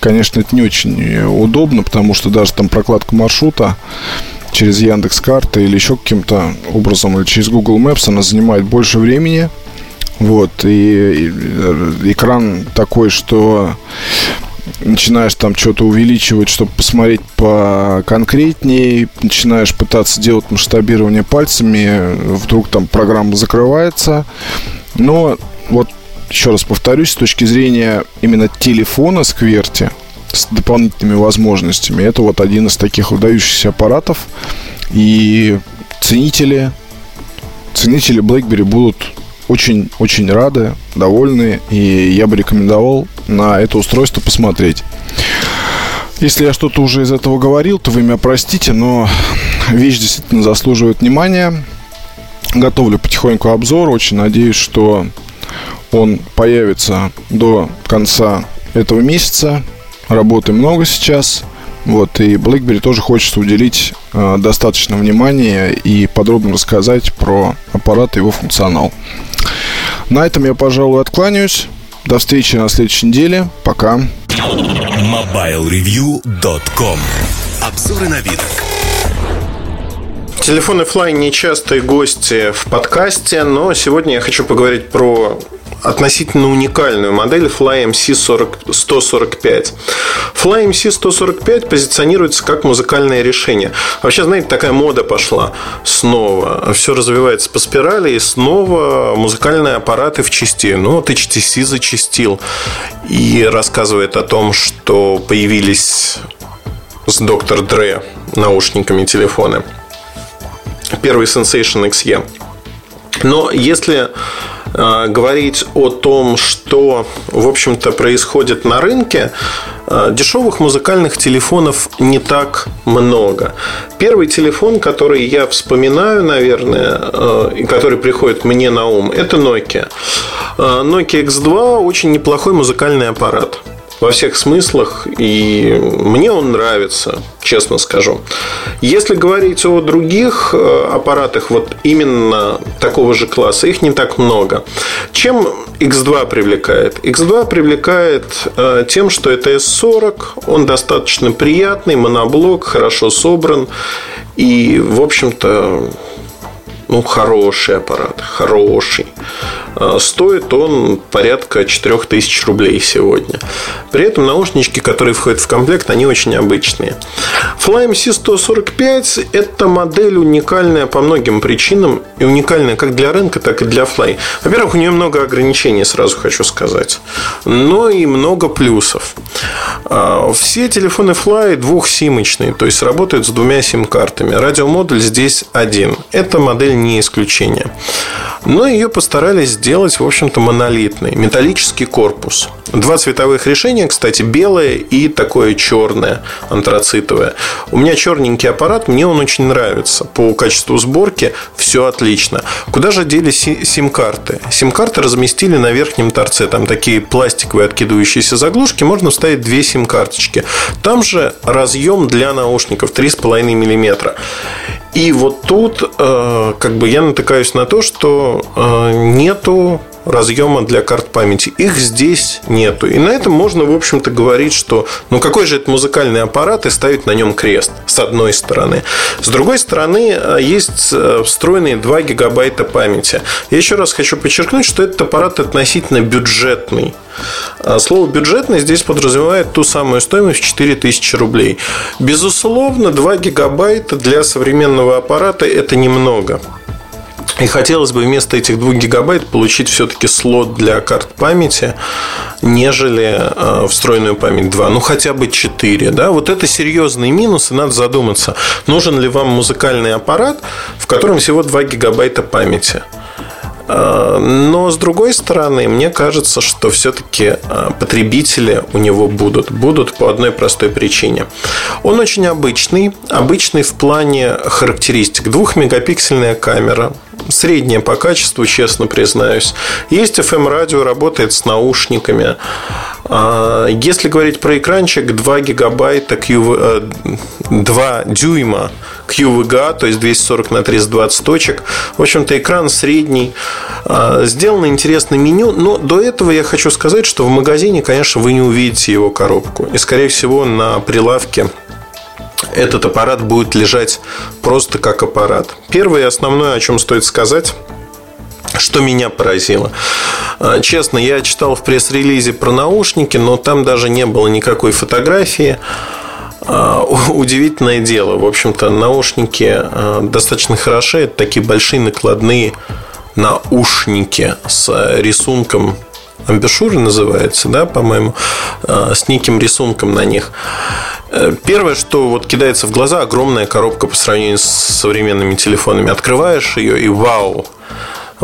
конечно, 0.00 0.40
это 0.40 0.54
не 0.54 0.62
очень 0.62 1.24
удобно, 1.24 1.82
потому 1.82 2.14
что 2.14 2.28
даже 2.28 2.52
там 2.52 2.68
прокладка 2.68 3.14
маршрута 3.14 3.76
через 4.52 4.80
Яндекс 4.80 5.20
карты 5.20 5.64
или 5.64 5.74
еще 5.74 5.96
каким-то 5.96 6.54
образом, 6.72 7.18
или 7.18 7.24
через 7.24 7.48
Google 7.48 7.78
Maps, 7.78 8.08
она 8.08 8.22
занимает 8.22 8.64
больше 8.64 8.98
времени. 8.98 9.48
Вот, 10.18 10.64
и, 10.64 11.26
и 11.26 12.12
экран 12.12 12.64
такой, 12.74 13.10
что 13.10 13.74
начинаешь 14.80 15.34
там 15.34 15.54
что-то 15.54 15.84
увеличивать, 15.84 16.48
чтобы 16.48 16.70
посмотреть 16.72 17.20
по 17.36 18.02
конкретнее, 18.06 19.08
начинаешь 19.22 19.74
пытаться 19.74 20.20
делать 20.20 20.50
масштабирование 20.50 21.22
пальцами, 21.22 22.14
вдруг 22.34 22.68
там 22.68 22.86
программа 22.86 23.36
закрывается. 23.36 24.24
Но 24.96 25.36
вот 25.70 25.88
еще 26.30 26.50
раз 26.50 26.64
повторюсь, 26.64 27.10
с 27.10 27.14
точки 27.14 27.44
зрения 27.44 28.04
именно 28.20 28.48
телефона 28.48 29.24
Скверти 29.24 29.90
с 30.32 30.46
дополнительными 30.50 31.16
возможностями, 31.16 32.02
это 32.02 32.22
вот 32.22 32.40
один 32.40 32.66
из 32.66 32.76
таких 32.76 33.10
выдающихся 33.10 33.70
аппаратов. 33.70 34.26
И 34.92 35.58
ценители, 36.00 36.72
ценители 37.74 38.22
BlackBerry 38.22 38.64
будут 38.64 38.96
очень-очень 39.48 40.30
рады, 40.30 40.74
довольны, 40.94 41.60
и 41.70 42.10
я 42.10 42.26
бы 42.26 42.36
рекомендовал 42.36 43.06
на 43.28 43.60
это 43.60 43.78
устройство 43.78 44.20
посмотреть. 44.20 44.82
Если 46.20 46.44
я 46.44 46.52
что-то 46.52 46.80
уже 46.80 47.02
из 47.02 47.12
этого 47.12 47.38
говорил, 47.38 47.78
то 47.78 47.90
вы 47.90 48.02
меня 48.02 48.16
простите, 48.16 48.72
но 48.72 49.08
вещь 49.70 49.98
действительно 49.98 50.42
заслуживает 50.42 51.00
внимания. 51.00 51.64
Готовлю 52.54 52.98
потихоньку 52.98 53.50
обзор, 53.50 53.90
очень 53.90 54.16
надеюсь, 54.16 54.56
что 54.56 55.06
он 55.92 56.18
появится 56.34 57.12
до 57.28 57.68
конца 57.86 58.44
этого 58.74 59.00
месяца. 59.00 59.62
Работы 60.08 60.52
много 60.52 60.84
сейчас. 60.84 61.44
Вот, 61.86 62.20
и 62.20 62.34
BlackBerry 62.34 62.80
тоже 62.80 63.00
хочется 63.00 63.40
уделить 63.40 63.94
э, 64.12 64.36
достаточно 64.38 64.96
внимания 64.96 65.70
и 65.70 66.06
подробно 66.08 66.52
рассказать 66.52 67.12
про 67.12 67.54
аппарат 67.72 68.16
и 68.16 68.18
его 68.18 68.32
функционал. 68.32 68.92
На 70.10 70.26
этом 70.26 70.44
я, 70.44 70.54
пожалуй, 70.54 71.00
откланяюсь. 71.00 71.68
До 72.04 72.18
встречи 72.18 72.56
на 72.56 72.68
следующей 72.68 73.06
неделе. 73.06 73.48
Пока. 73.62 74.00
MobileReview.com 74.28 76.98
Обзоры 77.62 78.08
на 78.08 78.20
вид. 78.20 78.40
Телефоны 80.40 80.82
Fly 80.82 81.12
нечастые 81.12 81.80
гости 81.80 82.50
в 82.52 82.66
подкасте, 82.66 83.44
но 83.44 83.72
сегодня 83.74 84.14
я 84.14 84.20
хочу 84.20 84.42
поговорить 84.44 84.90
про 84.90 85.38
относительно 85.86 86.50
уникальную 86.50 87.12
модель 87.12 87.46
Fly 87.46 87.86
MC 87.86 88.14
40, 88.14 88.58
145. 88.72 89.74
Fly 90.34 90.68
MC 90.68 90.90
145 90.90 91.68
позиционируется 91.68 92.44
как 92.44 92.64
музыкальное 92.64 93.22
решение. 93.22 93.72
Вообще, 94.02 94.24
знаете, 94.24 94.48
такая 94.48 94.72
мода 94.72 95.04
пошла 95.04 95.52
снова. 95.84 96.72
Все 96.72 96.94
развивается 96.94 97.48
по 97.50 97.58
спирали, 97.58 98.10
и 98.10 98.18
снова 98.18 99.14
музыкальные 99.16 99.76
аппараты 99.76 100.22
в 100.22 100.30
части. 100.30 100.74
Ну, 100.74 100.92
вот 100.92 101.10
HTC 101.10 101.62
зачастил 101.62 102.40
и 103.08 103.44
рассказывает 103.44 104.16
о 104.16 104.22
том, 104.22 104.52
что 104.52 105.18
появились 105.18 106.18
с 107.06 107.18
Доктор 107.18 107.60
Dre 107.60 108.02
наушниками 108.34 109.04
телефоны. 109.04 109.62
Первый 111.02 111.26
Sensation 111.26 111.88
XE. 111.88 112.24
Но 113.22 113.50
если 113.50 114.10
говорить 114.76 115.64
о 115.74 115.90
том, 115.90 116.36
что, 116.36 117.06
в 117.28 117.48
общем-то, 117.48 117.92
происходит 117.92 118.64
на 118.64 118.80
рынке, 118.80 119.32
э, 119.86 120.10
дешевых 120.12 120.60
музыкальных 120.60 121.16
телефонов 121.16 121.88
не 121.98 122.18
так 122.18 122.68
много. 122.84 123.54
Первый 123.98 124.26
телефон, 124.26 124.80
который 124.80 125.24
я 125.24 125.46
вспоминаю, 125.46 126.24
наверное, 126.24 127.00
э, 127.12 127.50
и 127.56 127.64
который 127.64 127.98
приходит 127.98 128.44
мне 128.44 128.70
на 128.70 128.86
ум, 128.86 129.10
это 129.10 129.36
Nokia. 129.36 129.88
Nokia 130.58 131.24
X2 131.24 131.78
очень 131.78 132.12
неплохой 132.12 132.52
музыкальный 132.52 133.08
аппарат 133.08 133.60
во 134.00 134.10
всех 134.10 134.36
смыслах, 134.36 135.06
и 135.18 135.78
мне 135.80 136.30
он 136.30 136.52
нравится, 136.52 137.22
честно 137.40 137.78
скажу. 137.78 138.20
Если 138.80 139.14
говорить 139.14 139.64
о 139.64 139.80
других 139.80 140.50
э, 140.52 140.88
аппаратах, 140.92 141.50
вот 141.50 141.76
именно 141.82 142.60
такого 142.80 143.14
же 143.14 143.26
класса, 143.26 143.66
их 143.66 143.82
не 143.82 143.92
так 143.92 144.18
много. 144.18 144.64
Чем 145.12 145.48
X2 145.80 146.26
привлекает? 146.26 146.98
X2 146.98 147.46
привлекает 147.46 148.24
э, 148.56 148.84
тем, 148.88 149.10
что 149.10 149.30
это 149.30 149.50
S40, 149.50 150.44
он 150.46 150.66
достаточно 150.66 151.32
приятный, 151.32 151.96
моноблок, 151.96 152.64
хорошо 152.64 153.10
собран, 153.10 153.68
и, 154.36 154.78
в 154.78 155.00
общем-то, 155.00 155.90
ну, 156.88 157.02
хороший 157.02 157.78
аппарат, 157.78 158.20
хороший. 158.20 159.06
А, 159.76 159.98
стоит 160.00 160.52
он 160.54 160.98
порядка 161.10 161.64
4000 161.64 162.46
рублей 162.46 162.80
сегодня. 162.80 163.38
При 163.92 164.06
этом 164.06 164.26
наушнички, 164.26 164.80
которые 164.80 165.14
входят 165.14 165.40
в 165.40 165.46
комплект, 165.46 165.90
они 165.90 166.06
очень 166.06 166.34
обычные. 166.34 166.96
Fly 167.64 167.90
MC145– 167.90 169.28
это 169.32 169.68
модель 169.68 170.16
уникальная 170.16 170.86
по 170.86 171.00
многим 171.00 171.40
причинам. 171.40 172.02
И 172.18 172.24
уникальная 172.24 172.76
как 172.76 172.94
для 172.94 173.12
рынка, 173.12 173.38
так 173.38 173.60
и 173.62 173.66
для 173.66 173.82
Fly. 173.82 174.16
Во-первых, 174.42 174.74
у 174.74 174.78
нее 174.78 174.90
много 174.90 175.22
ограничений, 175.22 175.84
сразу 175.84 176.16
хочу 176.16 176.42
сказать. 176.42 177.00
Но 177.44 177.90
и 177.90 178.06
много 178.06 178.48
плюсов. 178.48 179.14
А, 179.84 180.32
все 180.32 180.68
телефоны 180.68 181.10
Fly 181.10 181.56
двухсимочные, 181.56 182.54
то 182.54 182.64
есть 182.64 182.82
работают 182.82 183.26
с 183.26 183.30
двумя 183.30 183.60
сим-картами. 183.60 184.34
Радиомодуль 184.34 185.00
здесь 185.00 185.44
один. 185.52 185.96
Эта 186.12 186.38
модель 186.38 186.76
не 186.76 186.98
исключение. 187.00 187.70
Но 188.46 188.66
ее 188.66 188.88
постарались 188.88 189.50
сделать, 189.50 189.65
в 190.00 190.06
общем-то, 190.06 190.38
монолитный. 190.40 191.14
Металлический 191.16 191.86
корпус. 191.86 192.48
Два 192.72 192.98
цветовых 192.98 193.46
решения, 193.46 193.86
кстати, 193.86 194.22
белое 194.22 194.74
и 194.74 195.08
такое 195.08 195.54
черное, 195.54 196.22
антрацитовое. 196.50 197.34
У 197.70 197.78
меня 197.78 197.94
черненький 197.94 198.48
аппарат, 198.48 198.86
мне 198.86 199.06
он 199.06 199.18
очень 199.18 199.44
нравится. 199.44 200.04
По 200.04 200.34
качеству 200.34 200.78
сборки 200.78 201.32
все 201.56 201.86
отлично. 201.86 202.42
Куда 202.70 202.90
же 202.90 203.04
дели 203.04 203.30
сим-карты? 203.30 204.40
Сим-карты 204.50 205.02
разместили 205.02 205.56
на 205.56 205.72
верхнем 205.72 206.10
торце. 206.10 206.46
Там 206.46 206.66
такие 206.66 207.00
пластиковые 207.00 207.66
откидывающиеся 207.66 208.36
заглушки. 208.36 208.84
Можно 208.84 209.10
вставить 209.10 209.40
две 209.40 209.62
сим-карточки. 209.62 210.44
Там 210.82 211.02
же 211.02 211.34
разъем 211.42 212.08
для 212.08 212.32
наушников 212.32 212.92
3,5 212.92 213.42
мм. 213.42 214.14
И 214.94 215.12
вот 215.12 215.42
тут 215.42 215.82
э, 215.98 216.52
как 216.58 216.76
бы 216.76 216.88
я 216.88 217.02
натыкаюсь 217.02 217.54
на 217.54 217.66
то, 217.66 217.82
что 217.82 218.42
э, 218.56 219.10
нету 219.14 219.80
разъема 220.06 220.62
для 220.62 220.82
карт 220.82 221.08
памяти. 221.08 221.52
Их 221.58 221.76
здесь 221.76 222.40
нету. 222.46 222.86
И 222.86 222.98
на 222.98 223.10
этом 223.10 223.32
можно, 223.32 223.64
в 223.64 223.74
общем-то, 223.74 224.10
говорить, 224.10 224.52
что 224.52 224.86
ну 225.10 225.18
какой 225.20 225.46
же 225.46 225.56
это 225.56 225.70
музыкальный 225.70 226.22
аппарат 226.22 226.64
и 226.64 226.70
ставить 226.70 227.06
на 227.06 227.10
нем 227.10 227.34
крест, 227.34 227.72
с 227.86 227.98
одной 227.98 228.32
стороны. 228.32 228.82
С 229.20 229.28
другой 229.28 229.58
стороны, 229.58 230.16
э, 230.16 230.38
есть 230.40 230.90
э, 230.92 231.22
встроенные 231.24 231.76
2 231.76 232.02
гигабайта 232.02 232.64
памяти. 232.64 233.20
Я 233.50 233.58
еще 233.58 233.74
раз 233.74 233.92
хочу 233.92 234.16
подчеркнуть, 234.16 234.64
что 234.64 234.82
этот 234.82 235.02
аппарат 235.02 235.40
относительно 235.40 236.00
бюджетный. 236.00 236.94
А 237.60 237.78
слово 237.78 238.06
«бюджетный» 238.08 238.60
здесь 238.60 238.82
подразумевает 238.82 239.52
ту 239.52 239.64
самую 239.64 240.00
стоимость 240.00 240.40
в 240.40 240.46
4000 240.46 241.16
рублей. 241.16 241.58
Безусловно, 241.98 242.92
2 242.92 243.16
гигабайта 243.16 243.96
для 243.96 244.22
современного 244.22 244.98
аппарата– 244.98 245.46
это 245.46 245.76
немного. 245.76 246.40
И 247.38 247.46
хотелось 247.46 247.92
бы 247.92 248.00
вместо 248.00 248.38
этих 248.38 248.58
2 248.58 248.74
гигабайт 248.74 249.26
получить 249.26 249.68
все-таки 249.68 250.06
слот 250.06 250.54
для 250.54 250.80
карт 250.80 251.14
памяти, 251.14 251.74
нежели 252.40 253.14
э, 253.18 253.66
встроенную 253.68 254.16
память 254.16 254.48
2. 254.48 254.70
Ну, 254.70 254.80
хотя 254.80 255.12
бы 255.12 255.28
4. 255.28 255.90
Да? 255.90 256.10
Вот 256.12 256.30
это 256.30 256.46
серьезный 256.46 257.10
минус, 257.10 257.50
и 257.50 257.54
надо 257.54 257.72
задуматься, 257.72 258.36
нужен 258.66 258.98
ли 258.98 259.08
вам 259.08 259.28
музыкальный 259.28 259.94
аппарат, 259.94 260.40
в 260.78 260.86
котором 260.86 261.18
всего 261.18 261.42
2 261.42 261.64
гигабайта 261.64 262.22
памяти. 262.22 262.82
Э, 263.68 264.18
но 264.18 264.70
с 264.70 264.76
другой 264.76 265.12
стороны, 265.12 265.68
мне 265.68 265.90
кажется, 265.90 266.40
что 266.40 266.70
все-таки 266.70 267.36
э, 267.42 267.70
потребители 267.78 268.62
у 268.72 268.78
него 268.78 269.08
будут. 269.08 269.50
Будут 269.50 269.94
по 269.94 270.08
одной 270.08 270.30
простой 270.30 270.68
причине. 270.68 271.26
Он 271.82 271.98
очень 271.98 272.26
обычный. 272.26 272.92
Обычный 273.08 273.62
в 273.62 273.74
плане 273.74 274.34
характеристик. 274.44 275.28
Двухмегапиксельная 275.28 276.34
камера, 276.34 276.92
средняя 277.28 277.80
по 277.80 277.96
качеству, 277.96 278.46
честно 278.46 278.86
признаюсь. 278.86 279.54
Есть 279.90 280.18
FM-радио, 280.18 280.84
работает 280.84 281.32
с 281.32 281.44
наушниками. 281.44 282.36
А, 283.04 283.66
если 283.66 284.08
говорить 284.08 284.40
про 284.40 284.58
экранчик, 284.58 285.14
2 285.14 285.40
гигабайта, 285.40 286.16
Q, 286.16 286.82
2 287.50 288.02
э, 288.02 288.04
дюйма 288.06 288.70
QVGA, 289.08 289.78
то 289.78 289.86
есть 289.86 290.00
240 290.00 290.50
на 290.50 290.62
320 290.62 291.24
точек. 291.24 291.62
В 291.96 292.02
общем-то, 292.02 292.36
экран 292.38 292.68
средний. 292.68 293.34
А, 293.84 294.24
сделано 294.24 294.66
интересное 294.66 295.18
меню, 295.18 295.52
но 295.52 295.78
до 295.78 296.00
этого 296.00 296.30
я 296.30 296.42
хочу 296.42 296.70
сказать, 296.70 297.06
что 297.06 297.24
в 297.24 297.28
магазине, 297.28 297.82
конечно, 297.82 298.20
вы 298.20 298.32
не 298.32 298.42
увидите 298.42 298.92
его 298.92 299.10
коробку. 299.10 299.68
И, 299.72 299.78
скорее 299.78 300.08
всего, 300.08 300.44
на 300.44 300.80
прилавке 300.80 301.50
этот 302.54 302.84
аппарат 302.84 303.22
будет 303.22 303.54
лежать 303.54 304.00
просто 304.42 304.78
как 304.78 305.02
аппарат. 305.02 305.54
Первое 305.68 306.02
и 306.02 306.04
основное, 306.04 306.54
о 306.54 306.60
чем 306.60 306.78
стоит 306.78 307.04
сказать, 307.04 307.54
что 308.58 308.80
меня 308.80 309.08
поразило. 309.08 309.70
А, 310.38 310.60
честно, 310.60 310.98
я 310.98 311.20
читал 311.20 311.54
в 311.54 311.62
пресс-релизе 311.62 312.32
про 312.32 312.52
наушники, 312.52 313.16
но 313.16 313.36
там 313.36 313.64
даже 313.64 313.88
не 313.88 314.06
было 314.06 314.28
никакой 314.28 314.72
фотографии. 314.72 315.58
А, 316.42 316.82
удивительное 317.08 317.80
дело. 317.80 318.16
В 318.16 318.26
общем-то, 318.26 318.70
наушники 318.70 319.62
достаточно 320.02 320.56
хороши. 320.56 320.98
Это 321.00 321.16
такие 321.16 321.44
большие 321.44 321.80
накладные 321.80 322.52
наушники 323.16 324.36
с 324.46 324.98
рисунком 324.98 325.76
амбешуры 326.26 326.78
называется, 326.78 327.48
да, 327.48 327.66
по-моему, 327.66 328.14
с 328.66 329.08
неким 329.08 329.38
рисунком 329.38 329.94
на 329.94 330.04
них. 330.04 330.32
Э, 331.10 331.32
первое, 331.44 331.74
что 331.74 332.08
вот 332.08 332.26
кидается 332.26 332.66
в 332.66 332.70
глаза, 332.70 333.00
огромная 333.00 333.46
коробка 333.46 333.86
по 333.86 333.96
сравнению 333.96 334.38
с 334.38 334.44
современными 334.44 335.34
телефонами. 335.34 335.90
Открываешь 335.90 336.56
ее 336.56 336.80
и 336.80 336.88
вау, 336.88 337.46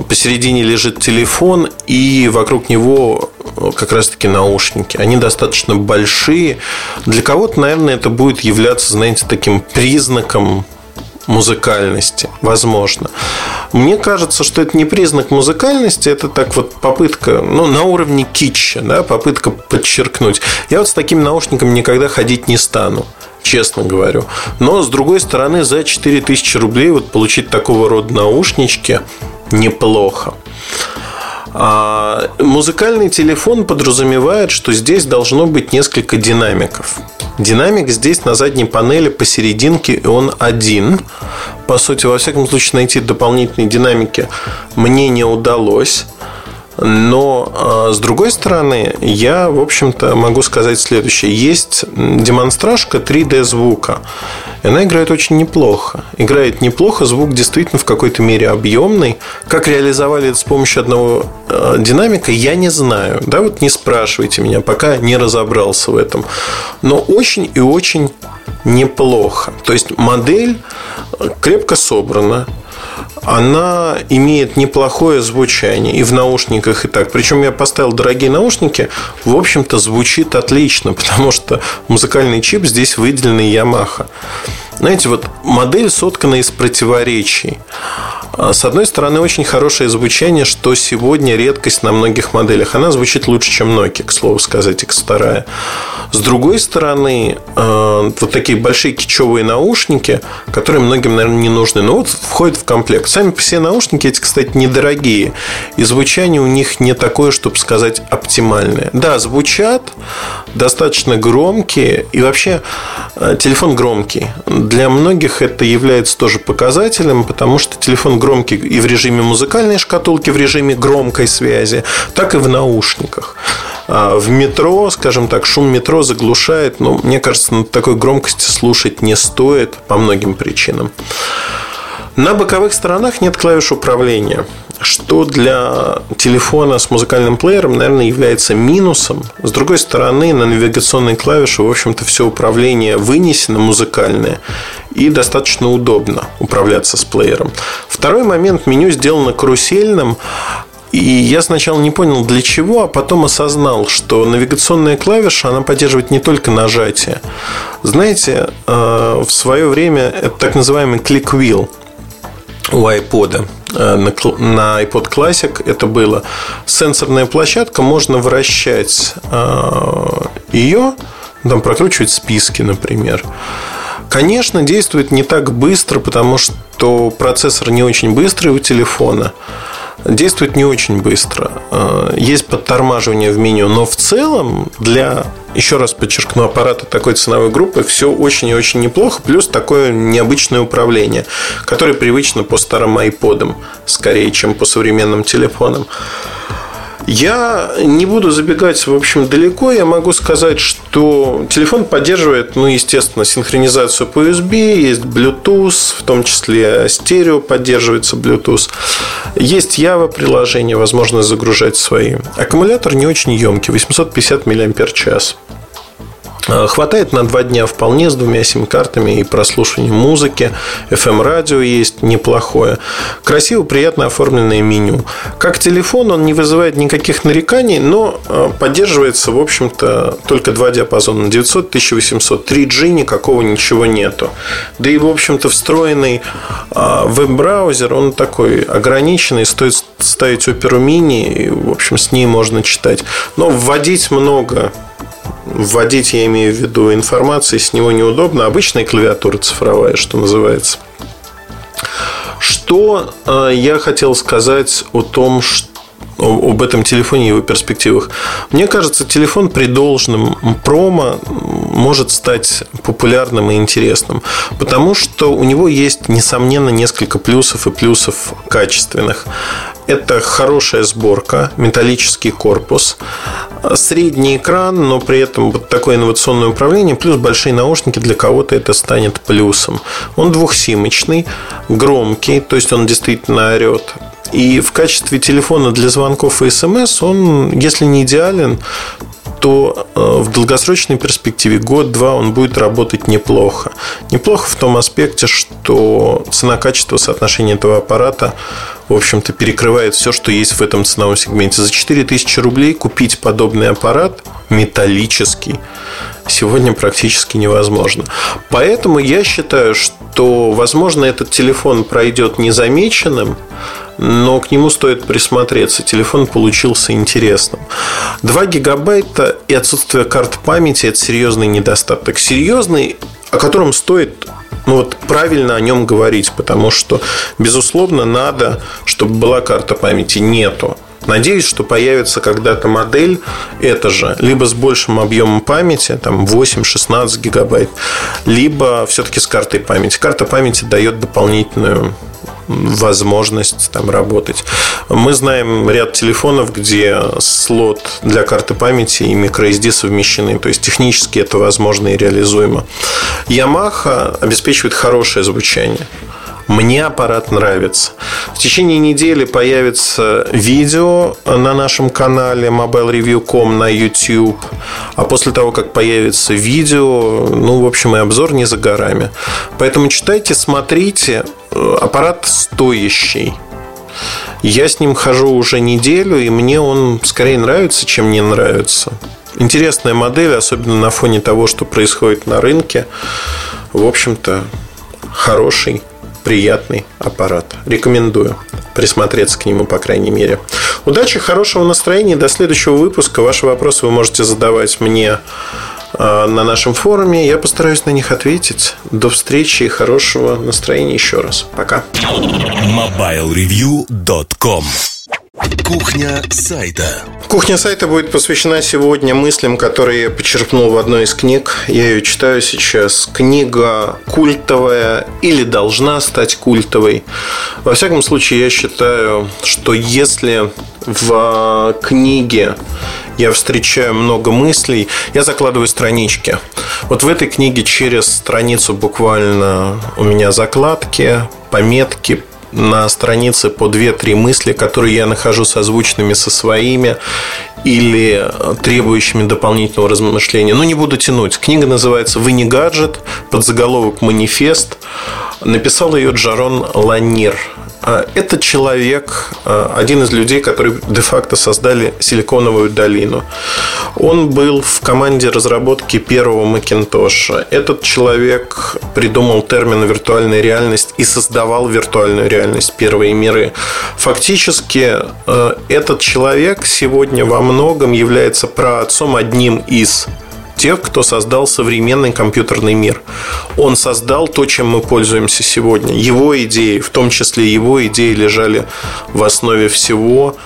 посередине 0.08 0.62
лежит 0.62 1.00
телефон, 1.00 1.70
и 1.86 2.28
вокруг 2.32 2.68
него 2.68 3.30
э, 3.56 3.70
как 3.74 3.92
раз-таки 3.92 4.28
наушники. 4.28 4.96
Они 4.96 5.16
достаточно 5.16 5.76
большие. 5.76 6.58
Для 7.06 7.22
кого-то, 7.22 7.60
наверное, 7.60 7.94
это 7.94 8.10
будет 8.10 8.40
являться, 8.40 8.92
знаете, 8.92 9.26
таким 9.28 9.60
признаком 9.60 10.64
музыкальности, 11.26 12.28
возможно. 12.40 13.10
Мне 13.72 13.96
кажется, 13.96 14.44
что 14.44 14.62
это 14.62 14.76
не 14.76 14.84
признак 14.84 15.30
музыкальности, 15.30 16.08
это 16.08 16.28
так 16.28 16.54
вот 16.56 16.74
попытка, 16.74 17.40
ну, 17.42 17.66
на 17.66 17.82
уровне 17.82 18.26
китча, 18.30 18.80
да, 18.80 19.02
попытка 19.02 19.50
подчеркнуть. 19.50 20.40
Я 20.70 20.80
вот 20.80 20.88
с 20.88 20.94
таким 20.94 21.22
наушником 21.22 21.74
никогда 21.74 22.08
ходить 22.08 22.48
не 22.48 22.56
стану 22.56 23.06
честно 23.42 23.82
говорю. 23.82 24.24
Но, 24.60 24.82
с 24.82 24.88
другой 24.88 25.20
стороны, 25.20 25.64
за 25.64 25.84
4000 25.84 26.56
рублей 26.58 26.90
вот 26.90 27.10
получить 27.10 27.50
такого 27.50 27.88
рода 27.88 28.14
наушнички 28.14 29.00
неплохо. 29.50 30.34
А 31.54 32.30
музыкальный 32.38 33.10
телефон 33.10 33.64
подразумевает, 33.66 34.50
что 34.50 34.72
здесь 34.72 35.04
должно 35.04 35.46
быть 35.46 35.72
несколько 35.72 36.16
динамиков. 36.16 36.96
Динамик 37.38 37.88
здесь 37.90 38.24
на 38.24 38.34
задней 38.34 38.64
панели 38.64 39.08
посерединке, 39.08 39.94
и 39.94 40.06
он 40.06 40.32
один. 40.38 41.00
По 41.66 41.78
сути, 41.78 42.06
во 42.06 42.18
всяком 42.18 42.48
случае, 42.48 42.70
найти 42.74 43.00
дополнительные 43.00 43.68
динамики 43.68 44.28
мне 44.76 45.08
не 45.08 45.24
удалось. 45.24 46.06
Но, 46.84 47.52
а, 47.54 47.92
с 47.92 47.98
другой 47.98 48.30
стороны, 48.32 48.94
я, 49.00 49.48
в 49.50 49.60
общем-то, 49.60 50.16
могу 50.16 50.42
сказать 50.42 50.80
следующее. 50.80 51.34
Есть 51.34 51.84
демонстражка 51.94 52.98
3D 52.98 53.44
звука. 53.44 54.00
И 54.62 54.68
она 54.68 54.84
играет 54.84 55.10
очень 55.10 55.36
неплохо. 55.36 56.04
Играет 56.16 56.60
неплохо, 56.60 57.04
звук 57.04 57.34
действительно 57.34 57.78
в 57.78 57.84
какой-то 57.84 58.22
мере 58.22 58.48
объемный. 58.48 59.18
Как 59.48 59.68
реализовали 59.68 60.28
это 60.28 60.38
с 60.38 60.44
помощью 60.44 60.82
одного 60.82 61.26
э, 61.48 61.76
динамика, 61.78 62.32
я 62.32 62.54
не 62.56 62.68
знаю. 62.68 63.22
Да, 63.26 63.42
вот 63.42 63.60
не 63.60 63.68
спрашивайте 63.68 64.42
меня, 64.42 64.60
пока 64.60 64.96
не 64.96 65.16
разобрался 65.16 65.92
в 65.92 65.96
этом. 65.96 66.24
Но 66.82 66.98
очень 66.98 67.50
и 67.54 67.60
очень 67.60 68.12
неплохо. 68.64 69.52
То 69.64 69.72
есть 69.72 69.96
модель 69.98 70.58
крепко 71.40 71.76
собрана, 71.76 72.46
она 73.22 73.98
имеет 74.08 74.56
неплохое 74.56 75.22
звучание 75.22 75.94
и 75.94 76.02
в 76.02 76.12
наушниках, 76.12 76.84
и 76.84 76.88
так. 76.88 77.12
Причем 77.12 77.42
я 77.42 77.52
поставил 77.52 77.92
дорогие 77.92 78.30
наушники, 78.30 78.88
в 79.24 79.36
общем-то, 79.36 79.78
звучит 79.78 80.34
отлично, 80.34 80.92
потому 80.94 81.30
что 81.30 81.60
музыкальный 81.88 82.40
чип 82.40 82.66
здесь 82.66 82.98
выделенный 82.98 83.52
Yamaha. 83.52 84.06
Знаете, 84.78 85.08
вот 85.08 85.26
модель 85.44 85.90
соткана 85.90 86.36
из 86.36 86.50
противоречий. 86.50 87.58
А, 88.34 88.52
с 88.52 88.64
одной 88.64 88.86
стороны, 88.86 89.20
очень 89.20 89.44
хорошее 89.44 89.90
звучание, 89.90 90.44
что 90.44 90.74
сегодня 90.74 91.36
редкость 91.36 91.82
на 91.82 91.92
многих 91.92 92.32
моделях. 92.32 92.74
Она 92.74 92.90
звучит 92.90 93.28
лучше, 93.28 93.50
чем 93.50 93.78
Nokia, 93.78 94.04
к 94.04 94.12
слову 94.12 94.38
сказать, 94.38 94.82
X2. 94.82 95.44
С 96.12 96.18
другой 96.18 96.58
стороны, 96.58 97.38
а, 97.54 98.10
вот 98.18 98.30
такие 98.30 98.58
большие 98.58 98.94
кичевые 98.94 99.44
наушники, 99.44 100.20
которые 100.50 100.82
многим, 100.82 101.16
наверное, 101.16 101.38
не 101.38 101.50
нужны, 101.50 101.82
но 101.82 101.96
вот 101.98 102.08
входят 102.08 102.56
в 102.56 102.64
комплект. 102.64 103.08
Сами 103.08 103.34
себе 103.38 103.60
наушники 103.60 104.06
эти, 104.06 104.20
кстати, 104.20 104.56
недорогие. 104.56 105.32
И 105.76 105.84
звучание 105.84 106.40
у 106.40 106.46
них 106.46 106.80
не 106.80 106.94
такое, 106.94 107.30
чтобы 107.30 107.56
сказать, 107.56 108.02
оптимальное. 108.10 108.88
Да, 108.92 109.18
звучат, 109.18 109.92
достаточно 110.54 111.16
громкие. 111.16 112.06
И 112.12 112.20
вообще, 112.20 112.62
а, 113.16 113.36
телефон 113.36 113.74
громкий. 113.74 114.28
Для 114.46 114.88
многих 114.88 115.42
это 115.42 115.64
является 115.64 116.16
тоже 116.16 116.38
показателем, 116.38 117.24
потому 117.24 117.58
что 117.58 117.76
телефон 117.76 118.18
громкий 118.18 118.56
и 118.56 118.80
в 118.80 118.86
режиме 118.86 119.22
музыкальной 119.22 119.78
шкатулки, 119.78 120.30
в 120.30 120.36
режиме 120.36 120.74
громкой 120.74 121.28
связи, 121.28 121.84
так 122.14 122.34
и 122.34 122.38
в 122.38 122.48
наушниках. 122.48 123.36
А 123.88 124.16
в 124.16 124.28
метро, 124.28 124.90
скажем 124.90 125.28
так, 125.28 125.46
шум 125.46 125.66
метро 125.66 126.02
заглушает, 126.02 126.80
но 126.80 127.00
мне 127.02 127.20
кажется, 127.20 127.54
на 127.54 127.64
такой 127.64 127.96
громкости 127.96 128.44
слушать 128.44 129.02
не 129.02 129.16
стоит 129.16 129.74
по 129.88 129.96
многим 129.96 130.34
причинам. 130.34 130.92
На 132.16 132.34
боковых 132.34 132.72
сторонах 132.72 133.20
нет 133.20 133.36
клавиш 133.36 133.72
управления 133.72 134.44
что 134.84 135.24
для 135.24 135.98
телефона 136.16 136.78
с 136.78 136.90
музыкальным 136.90 137.36
плеером, 137.36 137.78
наверное, 137.78 138.06
является 138.06 138.54
минусом. 138.54 139.22
С 139.42 139.52
другой 139.52 139.78
стороны, 139.78 140.32
на 140.32 140.46
навигационной 140.46 141.16
клавише, 141.16 141.62
в 141.62 141.70
общем-то, 141.70 142.04
все 142.04 142.26
управление 142.26 142.96
вынесено 142.96 143.58
музыкальное 143.58 144.40
и 144.94 145.08
достаточно 145.08 145.70
удобно 145.70 146.24
управляться 146.38 146.96
с 146.96 147.04
плеером. 147.04 147.52
Второй 147.88 148.24
момент, 148.24 148.66
меню 148.66 148.90
сделано 148.90 149.32
карусельным, 149.32 150.16
и 150.90 150.98
я 150.98 151.40
сначала 151.40 151.80
не 151.80 151.90
понял 151.90 152.24
для 152.24 152.42
чего, 152.42 152.82
а 152.82 152.88
потом 152.88 153.24
осознал, 153.24 153.86
что 153.86 154.26
навигационная 154.26 154.98
клавиша, 154.98 155.48
она 155.48 155.62
поддерживает 155.62 156.10
не 156.10 156.18
только 156.18 156.50
нажатие. 156.50 157.22
Знаете, 157.82 158.50
э, 158.66 159.22
в 159.26 159.30
свое 159.30 159.68
время 159.68 160.02
это 160.02 160.36
так 160.38 160.54
называемый 160.54 160.98
click 160.98 161.32
wheel 161.32 161.68
у 162.72 162.88
iPod. 162.88 163.46
Э, 163.74 163.96
на 163.96 164.82
iPod 164.82 165.10
Classic 165.10 165.62
это 165.64 165.86
было 165.86 166.22
сенсорная 166.66 167.26
площадка, 167.26 167.82
можно 167.82 168.18
вращать 168.18 169.14
э, 169.30 170.06
ее, 170.52 170.94
там 171.42 171.60
прокручивать 171.60 172.10
списки, 172.10 172.62
например. 172.62 173.22
Конечно, 174.08 174.62
действует 174.62 175.10
не 175.10 175.22
так 175.22 175.52
быстро, 175.52 175.98
потому 175.98 176.36
что 176.38 177.10
процессор 177.10 177.70
не 177.70 177.82
очень 177.82 178.12
быстрый 178.12 178.48
у 178.48 178.58
телефона 178.58 179.32
действует 180.04 180.56
не 180.56 180.64
очень 180.64 181.00
быстро. 181.00 181.52
Э, 181.70 182.14
есть 182.16 182.46
подтормаживание 182.46 183.30
в 183.32 183.38
меню, 183.38 183.68
но 183.68 183.86
в 183.86 183.96
целом 183.96 184.70
для, 184.78 185.26
еще 185.54 185.76
раз 185.76 185.92
подчеркну, 185.94 186.44
аппарата 186.44 186.86
такой 186.86 187.14
ценовой 187.14 187.50
группы 187.50 187.82
все 187.82 188.10
очень 188.10 188.48
и 188.48 188.54
очень 188.54 188.80
неплохо, 188.80 189.22
плюс 189.22 189.48
такое 189.48 189.92
необычное 189.92 190.60
управление, 190.60 191.26
которое 191.64 191.94
привычно 191.94 192.42
по 192.42 192.56
старым 192.56 192.98
айподам, 192.98 193.56
скорее, 193.86 194.30
чем 194.30 194.54
по 194.54 194.64
современным 194.64 195.24
телефонам. 195.24 195.86
Я 197.06 197.72
не 197.78 198.06
буду 198.06 198.30
забегать, 198.30 198.86
в 198.86 198.94
общем, 198.94 199.28
далеко. 199.28 199.72
Я 199.72 199.84
могу 199.84 200.12
сказать, 200.12 200.60
что 200.60 201.46
телефон 201.48 201.84
поддерживает, 201.84 202.56
ну, 202.56 202.66
естественно, 202.66 203.24
синхронизацию 203.24 204.06
по 204.06 204.20
USB, 204.20 204.76
есть 204.76 205.02
Bluetooth, 205.02 205.94
в 205.98 206.02
том 206.02 206.24
числе 206.24 206.88
стерео 206.88 207.40
поддерживается 207.40 208.16
Bluetooth. 208.16 208.70
Есть 209.36 209.78
Java 209.78 210.12
приложение, 210.12 210.76
возможно 210.76 211.22
загружать 211.22 211.76
свои. 211.76 212.16
Аккумулятор 212.36 212.94
не 212.94 213.06
очень 213.06 213.32
емкий, 213.32 213.72
850 213.72 214.46
мАч. 214.46 215.34
Э, 216.48 216.66
хватает 216.66 217.12
на 217.12 217.22
два 217.22 217.42
дня 217.44 217.66
вполне 217.66 218.10
с 218.10 218.14
двумя 218.14 218.42
сим-картами 218.42 219.20
и 219.20 219.24
прослушиванием 219.24 219.94
музыки. 219.94 220.50
FM-радио 220.90 221.60
есть 221.60 222.02
неплохое. 222.02 222.78
Красиво, 223.22 223.62
приятно 223.62 224.06
оформленное 224.06 224.60
меню. 224.60 225.04
Как 225.38 225.58
телефон 225.58 226.10
он 226.10 226.24
не 226.24 226.34
вызывает 226.34 226.76
никаких 226.76 227.24
нареканий, 227.24 227.78
но 227.78 228.20
э, 228.28 228.50
поддерживается, 228.58 229.30
в 229.30 229.38
общем-то, 229.38 230.18
только 230.26 230.52
два 230.52 230.70
диапазона. 230.70 231.28
900, 231.28 231.68
1800. 231.68 232.50
3G 232.50 232.88
никакого 232.88 233.42
ничего 233.42 233.86
нету. 233.86 234.30
Да 234.78 234.90
и, 234.90 234.98
в 234.98 235.06
общем-то, 235.06 235.48
встроенный 235.48 236.22
э, 236.74 237.02
веб-браузер, 237.06 237.94
он 237.94 238.12
такой 238.12 238.62
ограниченный. 238.62 239.46
Стоит 239.46 239.84
ставить 239.98 240.48
оперу 240.48 240.80
мини, 240.80 241.32
и, 241.32 241.50
в 241.50 241.70
общем, 241.70 241.98
с 241.98 242.10
ней 242.10 242.26
можно 242.26 242.64
читать. 242.64 243.04
Но 243.36 243.48
вводить 243.48 244.10
много 244.10 244.72
вводить, 245.44 246.12
я 246.12 246.26
имею 246.26 246.52
в 246.54 246.56
виду, 246.56 246.92
информации 246.92 247.58
с 247.58 247.72
него 247.72 247.92
неудобно. 247.92 248.46
Обычная 248.46 248.84
клавиатура 248.84 249.38
цифровая, 249.38 249.96
что 249.96 250.18
называется. 250.18 250.78
Что 252.38 253.12
э, 253.26 253.50
я 253.54 253.78
хотел 253.78 254.14
сказать 254.14 254.84
о 254.92 255.02
том, 255.02 255.42
что 255.42 255.71
об 256.18 256.62
этом 256.62 256.82
телефоне 256.82 257.24
и 257.24 257.28
его 257.28 257.40
перспективах. 257.40 258.10
Мне 258.50 258.66
кажется, 258.66 259.04
телефон 259.04 259.48
при 259.48 259.66
должном 259.66 260.36
промо 260.64 261.18
может 261.26 262.10
стать 262.10 262.64
популярным 262.82 263.50
и 263.50 263.56
интересным, 263.56 264.22
потому 264.58 264.94
что 264.94 265.32
у 265.32 265.44
него 265.44 265.68
есть, 265.68 266.08
несомненно, 266.08 266.68
несколько 266.68 267.18
плюсов 267.18 267.66
и 267.66 267.70
плюсов 267.70 268.34
качественных. 268.48 269.26
Это 269.88 270.20
хорошая 270.20 270.84
сборка, 270.84 271.50
металлический 271.56 272.30
корпус, 272.30 272.98
средний 273.74 274.36
экран, 274.36 274.88
но 274.88 275.00
при 275.00 275.18
этом 275.18 275.50
вот 275.50 275.68
такое 275.68 275.96
инновационное 275.96 276.48
управление, 276.48 276.94
плюс 276.94 277.16
большие 277.16 277.52
наушники, 277.52 277.98
для 277.98 278.14
кого-то 278.14 278.54
это 278.54 278.74
станет 278.74 279.20
плюсом. 279.20 279.80
Он 280.16 280.30
двухсимочный, 280.30 281.26
громкий, 281.68 282.40
то 282.40 282.56
есть 282.56 282.72
он 282.72 282.86
действительно 282.86 283.54
орет. 283.54 283.94
И 284.32 284.60
в 284.60 284.72
качестве 284.72 285.18
телефона 285.18 285.72
для 285.72 285.88
звонков 285.88 286.42
и 286.42 286.50
смс 286.50 287.02
он, 287.02 287.58
если 287.58 287.84
не 287.84 288.02
идеален, 288.02 288.58
то 289.40 289.88
э, 289.94 290.00
в 290.00 290.30
долгосрочной 290.30 290.96
перспективе 290.96 291.58
год-два 291.58 292.14
он 292.14 292.32
будет 292.32 292.56
работать 292.56 293.08
неплохо. 293.08 293.72
Неплохо 294.12 294.48
в 294.48 294.54
том 294.54 294.76
аспекте, 294.76 295.26
что 295.26 296.24
цена-качество 296.30 296.96
соотношение 296.96 297.56
этого 297.56 297.78
аппарата, 297.78 298.34
в 298.88 298.94
общем-то, 298.94 299.32
перекрывает 299.32 299.94
все, 299.94 300.12
что 300.12 300.30
есть 300.30 300.52
в 300.52 300.62
этом 300.62 300.84
ценовом 300.84 301.16
сегменте. 301.16 301.60
За 301.60 301.70
4000 301.70 302.38
рублей 302.38 302.72
купить 302.72 303.18
подобный 303.18 303.68
аппарат 303.68 304.22
металлический 304.48 305.56
сегодня 306.28 306.72
практически 306.72 307.36
невозможно. 307.36 308.04
Поэтому 308.50 308.98
я 308.98 309.24
считаю, 309.24 309.74
что, 309.74 310.52
возможно, 310.52 311.04
этот 311.04 311.30
телефон 311.30 311.84
пройдет 311.84 312.38
незамеченным, 312.38 313.36
но 313.98 314.40
к 314.40 314.50
нему 314.50 314.70
стоит 314.70 315.04
присмотреться. 315.04 315.82
Телефон 315.82 316.26
получился 316.26 316.92
интересным. 316.92 317.60
2 318.22 318.46
гигабайта 318.46 319.38
и 319.48 319.54
отсутствие 319.54 320.04
карт 320.04 320.38
памяти– 320.44 320.86
это 320.88 320.98
серьезный 320.98 321.46
недостаток. 321.46 322.18
Серьезный, 322.18 322.96
о 323.30 323.38
котором 323.38 323.72
стоит 323.72 324.26
ну 324.66 324.76
вот 324.76 324.96
правильно 325.08 325.56
о 325.56 325.60
нем 325.60 325.86
говорить, 325.86 326.32
потому 326.36 326.70
что, 326.70 327.00
безусловно, 327.38 328.04
надо, 328.04 328.62
чтобы 328.84 329.14
была 329.14 329.40
карта 329.40 329.74
памяти. 329.74 330.18
Нету. 330.18 330.76
Надеюсь, 331.06 331.44
что 331.44 331.64
появится 331.64 332.20
когда-то 332.20 332.68
модель 332.68 333.20
это 333.60 333.90
же, 333.90 334.16
либо 334.20 334.44
с 334.46 334.54
большим 334.54 335.00
объемом 335.00 335.40
памяти, 335.40 335.98
там 336.02 336.24
8-16 336.24 337.20
гигабайт, 337.20 337.70
либо 338.26 338.86
все-таки 338.86 339.20
с 339.20 339.26
картой 339.26 339.60
памяти. 339.60 339.98
Карта 339.98 340.24
памяти 340.24 340.64
дает 340.64 341.00
дополнительную 341.00 341.94
возможность 342.48 343.70
там 343.72 343.90
работать. 343.90 344.44
Мы 344.88 345.12
знаем 345.14 345.68
ряд 345.70 345.92
телефонов, 345.92 346.52
где 346.52 347.00
слот 347.20 348.00
для 348.02 348.22
карты 348.22 348.54
памяти 348.54 349.04
и 349.04 349.14
microSD 349.14 349.70
совмещены, 349.70 350.38
то 350.38 350.48
есть 350.48 350.60
технически 350.60 351.18
это 351.20 351.38
возможно 351.38 351.88
и 351.88 351.96
реализуемо. 351.96 352.64
Yamaha 353.28 354.18
обеспечивает 354.20 354.74
хорошее 354.74 355.24
звучание. 355.24 355.86
Мне 356.52 356.84
аппарат 356.84 357.32
нравится. 357.32 357.92
В 358.34 358.38
течение 358.38 358.78
недели 358.78 359.24
появится 359.24 360.28
видео 360.32 361.16
на 361.24 361.54
нашем 361.54 361.88
канале 361.88 362.48
mobilereview.com 362.48 363.56
на 363.56 363.68
YouTube. 363.68 364.36
А 364.94 365.04
после 365.04 365.32
того, 365.32 365.50
как 365.50 365.72
появится 365.72 366.34
видео, 366.34 367.26
ну, 367.30 367.62
в 367.62 367.66
общем, 367.66 367.96
и 367.96 368.00
обзор 368.00 368.34
не 368.34 368.44
за 368.44 368.58
горами. 368.58 369.08
Поэтому 369.56 369.88
читайте, 369.88 370.34
смотрите. 370.34 371.24
Аппарат 371.52 372.26
стоящий. 372.26 373.32
Я 374.42 374.68
с 374.68 374.78
ним 374.78 374.94
хожу 374.94 375.30
уже 375.30 375.58
неделю, 375.58 376.18
и 376.18 376.28
мне 376.28 376.60
он 376.60 377.00
скорее 377.02 377.38
нравится, 377.38 377.86
чем 377.86 378.10
не 378.10 378.20
нравится. 378.20 378.92
Интересная 379.36 379.94
модель, 379.94 380.34
особенно 380.34 380.78
на 380.78 380.90
фоне 380.90 381.22
того, 381.22 381.46
что 381.46 381.64
происходит 381.64 382.26
на 382.26 382.42
рынке. 382.42 382.86
В 383.72 383.86
общем-то, 383.86 384.44
хороший 385.14 385.80
приятный 386.22 386.84
аппарат. 386.98 387.54
Рекомендую 387.66 388.36
присмотреться 388.74 389.38
к 389.38 389.46
нему, 389.46 389.64
по 389.64 389.78
крайней 389.78 390.10
мере. 390.10 390.38
Удачи, 390.84 391.18
хорошего 391.18 391.64
настроения. 391.64 392.16
До 392.16 392.28
следующего 392.28 392.76
выпуска. 392.76 393.22
Ваши 393.22 393.46
вопросы 393.46 393.86
вы 393.86 393.92
можете 393.92 394.24
задавать 394.24 394.80
мне 394.80 395.18
а, 395.94 396.26
на 396.26 396.44
нашем 396.44 396.74
форуме. 396.74 397.26
Я 397.26 397.38
постараюсь 397.38 397.84
на 397.84 397.90
них 397.90 398.12
ответить. 398.12 398.76
До 398.90 399.10
встречи 399.10 399.64
и 399.64 399.68
хорошего 399.68 400.36
настроения 400.36 400.94
еще 400.94 401.20
раз. 401.20 401.46
Пока. 401.54 401.84
MobileReview.com 402.02 404.64
Кухня 405.64 406.22
сайта. 406.28 406.84
Кухня 407.28 407.56
сайта 407.56 407.86
будет 407.86 408.10
посвящена 408.10 408.60
сегодня 408.60 409.14
мыслям, 409.14 409.56
которые 409.56 410.02
я 410.02 410.10
почерпнул 410.10 410.70
в 410.70 410.76
одной 410.76 411.04
из 411.04 411.14
книг. 411.14 411.56
Я 411.68 411.84
ее 411.88 412.02
читаю 412.02 412.42
сейчас. 412.42 413.08
Книга 413.10 413.98
культовая 414.10 415.06
или 415.22 415.44
должна 415.44 416.02
стать 416.02 416.36
культовой. 416.36 417.02
Во 417.64 417.72
всяком 417.72 418.02
случае, 418.02 418.40
я 418.40 418.50
считаю, 418.50 419.30
что 419.42 419.72
если 419.72 420.50
в 420.84 421.76
книге 421.82 422.56
я 423.16 423.32
встречаю 423.32 423.94
много 423.94 424.30
мыслей, 424.30 424.88
я 425.14 425.22
закладываю 425.22 425.66
странички. 425.66 426.36
Вот 426.90 427.02
в 427.02 427.08
этой 427.08 427.28
книге 427.28 427.62
через 427.62 428.06
страницу 428.06 428.74
буквально 428.74 429.80
у 429.96 430.04
меня 430.04 430.32
закладки, 430.32 431.22
пометки, 431.50 432.22
на 432.52 432.88
странице 432.88 433.50
по 433.50 433.64
2-3 433.64 434.14
мысли, 434.14 434.52
которые 434.52 434.94
я 434.94 435.06
нахожу 435.06 435.44
созвучными 435.44 436.12
со 436.12 436.30
своими 436.30 436.96
или 437.64 438.30
требующими 438.62 439.26
дополнительного 439.26 439.88
размышления. 439.88 440.54
Но 440.54 440.64
не 440.64 440.74
буду 440.74 440.96
тянуть. 440.96 441.38
Книга 441.38 441.66
называется 441.66 442.18
«Вы 442.18 442.32
не 442.32 442.44
гаджет», 442.44 443.00
подзаголовок 443.30 444.02
«Манифест». 444.02 444.78
Написал 445.40 445.96
ее 445.96 446.12
Джарон 446.12 446.64
Ланир. 446.74 447.36
А, 447.82 448.06
это 448.14 448.38
человек, 448.38 449.32
а, 449.44 449.74
один 449.76 450.02
из 450.02 450.12
людей, 450.12 450.40
которые 450.40 450.78
де-факто 450.88 451.36
создали 451.36 451.92
Силиконовую 451.98 452.70
долину. 452.70 453.24
Он 453.96 454.30
был 454.30 454.62
в 454.62 454.80
команде 454.80 455.30
разработки 455.30 455.98
первого 455.98 456.44
Макинтоша. 456.44 457.46
Этот 457.50 457.82
человек 457.82 458.76
придумал 458.94 459.42
термин 459.42 459.84
«виртуальная 459.84 460.40
реальность» 460.40 460.94
и 460.96 461.04
создавал 461.04 461.68
виртуальную 461.68 462.28
реальность 462.28 462.74
первые 462.76 463.14
миры. 463.14 463.52
Фактически, 463.96 464.98
а, 465.26 465.58
этот 465.68 466.00
человек 466.00 466.64
сегодня 466.64 467.24
во 467.24 467.40
многом 467.40 467.92
является 467.92 468.46
праотцом 468.46 469.16
одним 469.16 469.56
из 469.56 470.06
тех, 470.56 470.80
кто 470.80 471.02
создал 471.02 471.46
современный 471.46 472.12
компьютерный 472.12 472.74
мир. 472.74 473.02
Он 473.56 473.76
создал 473.76 474.28
то, 474.28 474.46
чем 474.46 474.68
мы 474.68 474.80
пользуемся 474.80 475.42
сегодня. 475.42 475.94
Его 475.94 476.40
идеи, 476.44 476.78
в 476.78 476.90
том 476.90 477.10
числе 477.10 477.52
его 477.52 477.84
идеи, 477.86 478.14
лежали 478.14 478.66
в 479.12 479.24
основе 479.24 479.68
всего, 479.68 480.36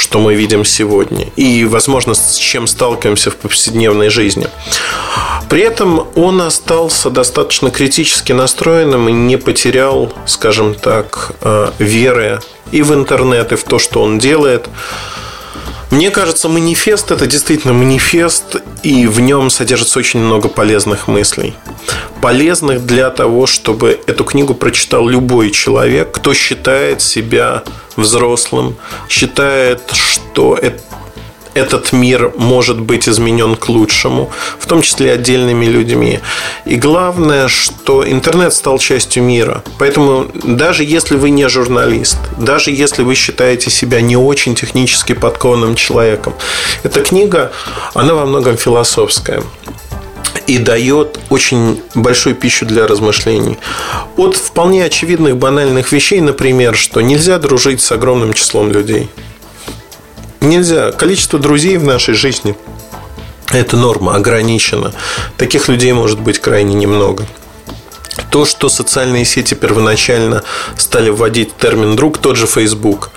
что 0.00 0.18
мы 0.18 0.34
видим 0.34 0.64
сегодня. 0.64 1.26
И, 1.36 1.64
возможно, 1.64 2.14
с 2.14 2.34
чем 2.36 2.66
сталкиваемся 2.66 3.30
в 3.30 3.36
повседневной 3.36 4.08
жизни. 4.08 4.48
При 5.48 5.62
этом 5.62 6.06
он 6.14 6.40
остался 6.40 7.10
достаточно 7.10 7.70
критически 7.70 8.32
настроенным 8.32 9.08
и 9.08 9.12
не 9.12 9.36
потерял, 9.36 10.12
скажем 10.26 10.74
так, 10.74 11.32
э, 11.42 11.72
веры 11.78 12.40
и 12.72 12.82
в 12.82 12.94
интернет, 12.94 13.52
и 13.52 13.56
в 13.56 13.64
то, 13.64 13.78
что 13.78 14.02
он 14.02 14.18
делает. 14.18 14.68
Мне 15.90 16.12
кажется, 16.12 16.48
манифест 16.48 17.10
это 17.10 17.26
действительно 17.26 17.72
манифест, 17.72 18.56
и 18.84 19.08
в 19.08 19.18
нем 19.20 19.50
содержится 19.50 19.98
очень 19.98 20.20
много 20.20 20.48
полезных 20.48 21.08
мыслей. 21.08 21.54
Полезных 22.22 22.86
для 22.86 23.10
того, 23.10 23.46
чтобы 23.46 24.00
эту 24.06 24.24
книгу 24.24 24.54
прочитал 24.54 25.08
любой 25.08 25.50
человек, 25.50 26.12
кто 26.12 26.32
считает 26.32 27.02
себя 27.02 27.64
взрослым, 27.96 28.76
считает, 29.08 29.82
что 29.92 30.54
это 30.54 30.80
этот 31.54 31.92
мир 31.92 32.32
может 32.36 32.80
быть 32.80 33.08
изменен 33.08 33.56
к 33.56 33.68
лучшему, 33.68 34.30
в 34.58 34.66
том 34.66 34.82
числе 34.82 35.12
отдельными 35.12 35.66
людьми. 35.66 36.20
И 36.64 36.76
главное, 36.76 37.48
что 37.48 38.08
интернет 38.08 38.54
стал 38.54 38.78
частью 38.78 39.22
мира. 39.22 39.62
Поэтому 39.78 40.26
даже 40.44 40.84
если 40.84 41.16
вы 41.16 41.30
не 41.30 41.48
журналист, 41.48 42.18
даже 42.38 42.70
если 42.70 43.02
вы 43.02 43.14
считаете 43.14 43.70
себя 43.70 44.00
не 44.00 44.16
очень 44.16 44.54
технически 44.54 45.12
подкованным 45.12 45.74
человеком, 45.74 46.34
эта 46.82 47.00
книга, 47.00 47.52
она 47.94 48.14
во 48.14 48.26
многом 48.26 48.56
философская 48.56 49.42
и 50.46 50.58
дает 50.58 51.18
очень 51.28 51.80
большую 51.94 52.34
пищу 52.34 52.66
для 52.66 52.86
размышлений. 52.86 53.58
От 54.16 54.36
вполне 54.36 54.84
очевидных 54.84 55.36
банальных 55.36 55.92
вещей, 55.92 56.20
например, 56.20 56.76
что 56.76 57.00
нельзя 57.00 57.38
дружить 57.38 57.80
с 57.80 57.92
огромным 57.92 58.32
числом 58.32 58.70
людей. 58.72 59.08
Нельзя. 60.40 60.92
Количество 60.92 61.38
друзей 61.38 61.76
в 61.76 61.84
нашей 61.84 62.14
жизни– 62.14 62.56
это 63.52 63.76
норма, 63.76 64.14
ограничено. 64.14 64.92
Таких 65.36 65.68
людей 65.68 65.92
может 65.92 66.20
быть 66.20 66.38
крайне 66.38 66.74
немного. 66.74 67.26
То, 68.30 68.44
что 68.44 68.68
социальные 68.68 69.24
сети 69.24 69.54
первоначально 69.54 70.42
стали 70.76 71.10
вводить 71.10 71.56
термин 71.56 71.96
«друг», 71.96 72.18
тот 72.18 72.36
же 72.36 72.46
Facebook. 72.46 73.10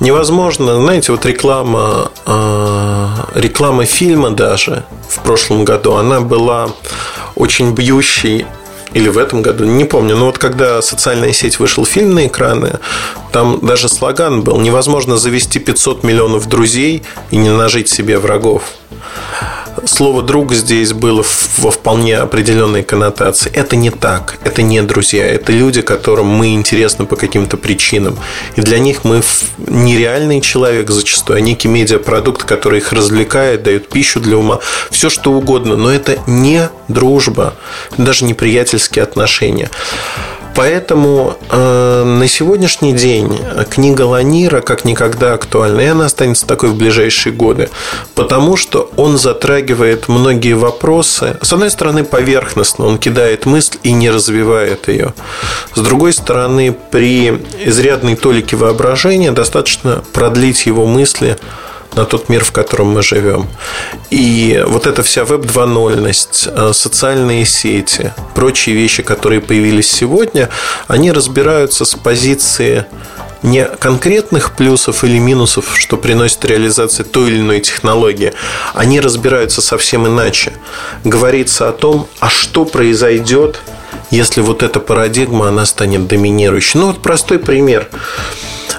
Невозможно, 0.00 0.80
знаете, 0.80 1.12
вот 1.12 1.26
реклама, 1.26 2.10
а, 2.24 3.28
реклама 3.34 3.84
фильма 3.84 4.30
даже 4.30 4.84
в 5.08 5.20
прошлом 5.20 5.64
году, 5.64 5.94
она 5.94 6.20
была 6.20 6.70
очень 7.34 7.74
бьющей 7.74 8.46
или 8.94 9.08
в 9.08 9.18
этом 9.18 9.42
году, 9.42 9.64
не 9.64 9.84
помню. 9.84 10.16
Но 10.16 10.26
вот 10.26 10.38
когда 10.38 10.80
социальная 10.80 11.32
сеть 11.32 11.58
вышел 11.58 11.84
фильм 11.84 12.14
на 12.14 12.26
экраны, 12.26 12.78
там 13.32 13.58
даже 13.60 13.88
слоган 13.88 14.42
был 14.42 14.58
«Невозможно 14.60 15.16
завести 15.16 15.58
500 15.58 16.04
миллионов 16.04 16.48
друзей 16.48 17.02
и 17.30 17.36
не 17.36 17.50
нажить 17.50 17.88
себе 17.88 18.18
врагов» 18.18 18.62
слово 19.86 20.22
«друг» 20.22 20.52
здесь 20.52 20.92
было 20.92 21.24
во 21.58 21.70
вполне 21.70 22.18
определенной 22.18 22.82
коннотации. 22.82 23.50
Это 23.52 23.76
не 23.76 23.90
так. 23.90 24.38
Это 24.44 24.62
не 24.62 24.82
друзья. 24.82 25.26
Это 25.26 25.52
люди, 25.52 25.82
которым 25.82 26.26
мы 26.26 26.54
интересны 26.54 27.06
по 27.06 27.16
каким-то 27.16 27.56
причинам. 27.56 28.18
И 28.56 28.60
для 28.60 28.78
них 28.78 29.04
мы 29.04 29.22
нереальный 29.58 30.40
человек 30.40 30.90
зачастую, 30.90 31.38
а 31.38 31.40
некий 31.40 31.68
медиапродукт, 31.68 32.44
который 32.44 32.78
их 32.78 32.92
развлекает, 32.92 33.62
дает 33.62 33.88
пищу 33.88 34.20
для 34.20 34.36
ума. 34.36 34.60
Все 34.90 35.10
что 35.10 35.32
угодно. 35.32 35.76
Но 35.76 35.90
это 35.90 36.18
не 36.26 36.68
дружба. 36.88 37.54
Даже 37.98 38.24
не 38.24 38.34
приятельские 38.84 39.02
отношения. 39.02 39.70
Поэтому 40.54 41.36
э, 41.50 42.04
на 42.04 42.28
сегодняшний 42.28 42.92
день 42.92 43.40
книга 43.70 44.02
Ланира 44.02 44.60
как 44.60 44.84
никогда 44.84 45.34
актуальна, 45.34 45.80
и 45.80 45.86
она 45.86 46.04
останется 46.06 46.46
такой 46.46 46.68
в 46.68 46.76
ближайшие 46.76 47.32
годы, 47.32 47.70
потому 48.14 48.56
что 48.56 48.88
он 48.96 49.18
затрагивает 49.18 50.06
многие 50.06 50.52
вопросы. 50.52 51.36
С 51.42 51.52
одной 51.52 51.72
стороны, 51.72 52.04
поверхностно, 52.04 52.86
он 52.86 52.98
кидает 52.98 53.46
мысль 53.46 53.78
и 53.82 53.90
не 53.90 54.10
развивает 54.10 54.86
ее. 54.86 55.12
С 55.74 55.80
другой 55.80 56.12
стороны, 56.12 56.76
при 56.92 57.30
изрядной 57.66 58.14
толике 58.14 58.54
воображения 58.54 59.32
достаточно 59.32 60.04
продлить 60.12 60.66
его 60.66 60.86
мысли 60.86 61.36
на 61.96 62.04
тот 62.04 62.28
мир, 62.28 62.44
в 62.44 62.52
котором 62.52 62.88
мы 62.88 63.02
живем. 63.02 63.46
И 64.10 64.62
вот 64.66 64.86
эта 64.86 65.02
вся 65.02 65.24
веб 65.24 65.42
2.0ность, 65.42 66.48
э, 66.54 66.72
социальные 66.72 67.44
сети, 67.46 68.12
прочие 68.34 68.74
вещи, 68.74 69.02
которые 69.02 69.40
появились 69.40 69.90
сегодня, 69.90 70.48
они 70.88 71.12
разбираются 71.12 71.84
с 71.84 71.94
позиции 71.94 72.86
не 73.42 73.66
конкретных 73.66 74.56
плюсов 74.56 75.04
или 75.04 75.18
минусов, 75.18 75.74
что 75.76 75.98
приносит 75.98 76.44
реализация 76.46 77.04
той 77.04 77.28
или 77.28 77.40
иной 77.40 77.60
технологии, 77.60 78.32
они 78.72 79.00
разбираются 79.00 79.60
совсем 79.60 80.06
иначе. 80.06 80.54
Говорится 81.04 81.68
о 81.68 81.72
том, 81.72 82.08
а 82.20 82.30
что 82.30 82.64
произойдет, 82.64 83.60
если 84.10 84.40
вот 84.40 84.62
эта 84.62 84.80
парадигма, 84.80 85.48
она 85.48 85.66
станет 85.66 86.06
доминирующей. 86.06 86.80
Ну, 86.80 86.86
вот 86.86 87.02
простой 87.02 87.38
пример. 87.38 87.90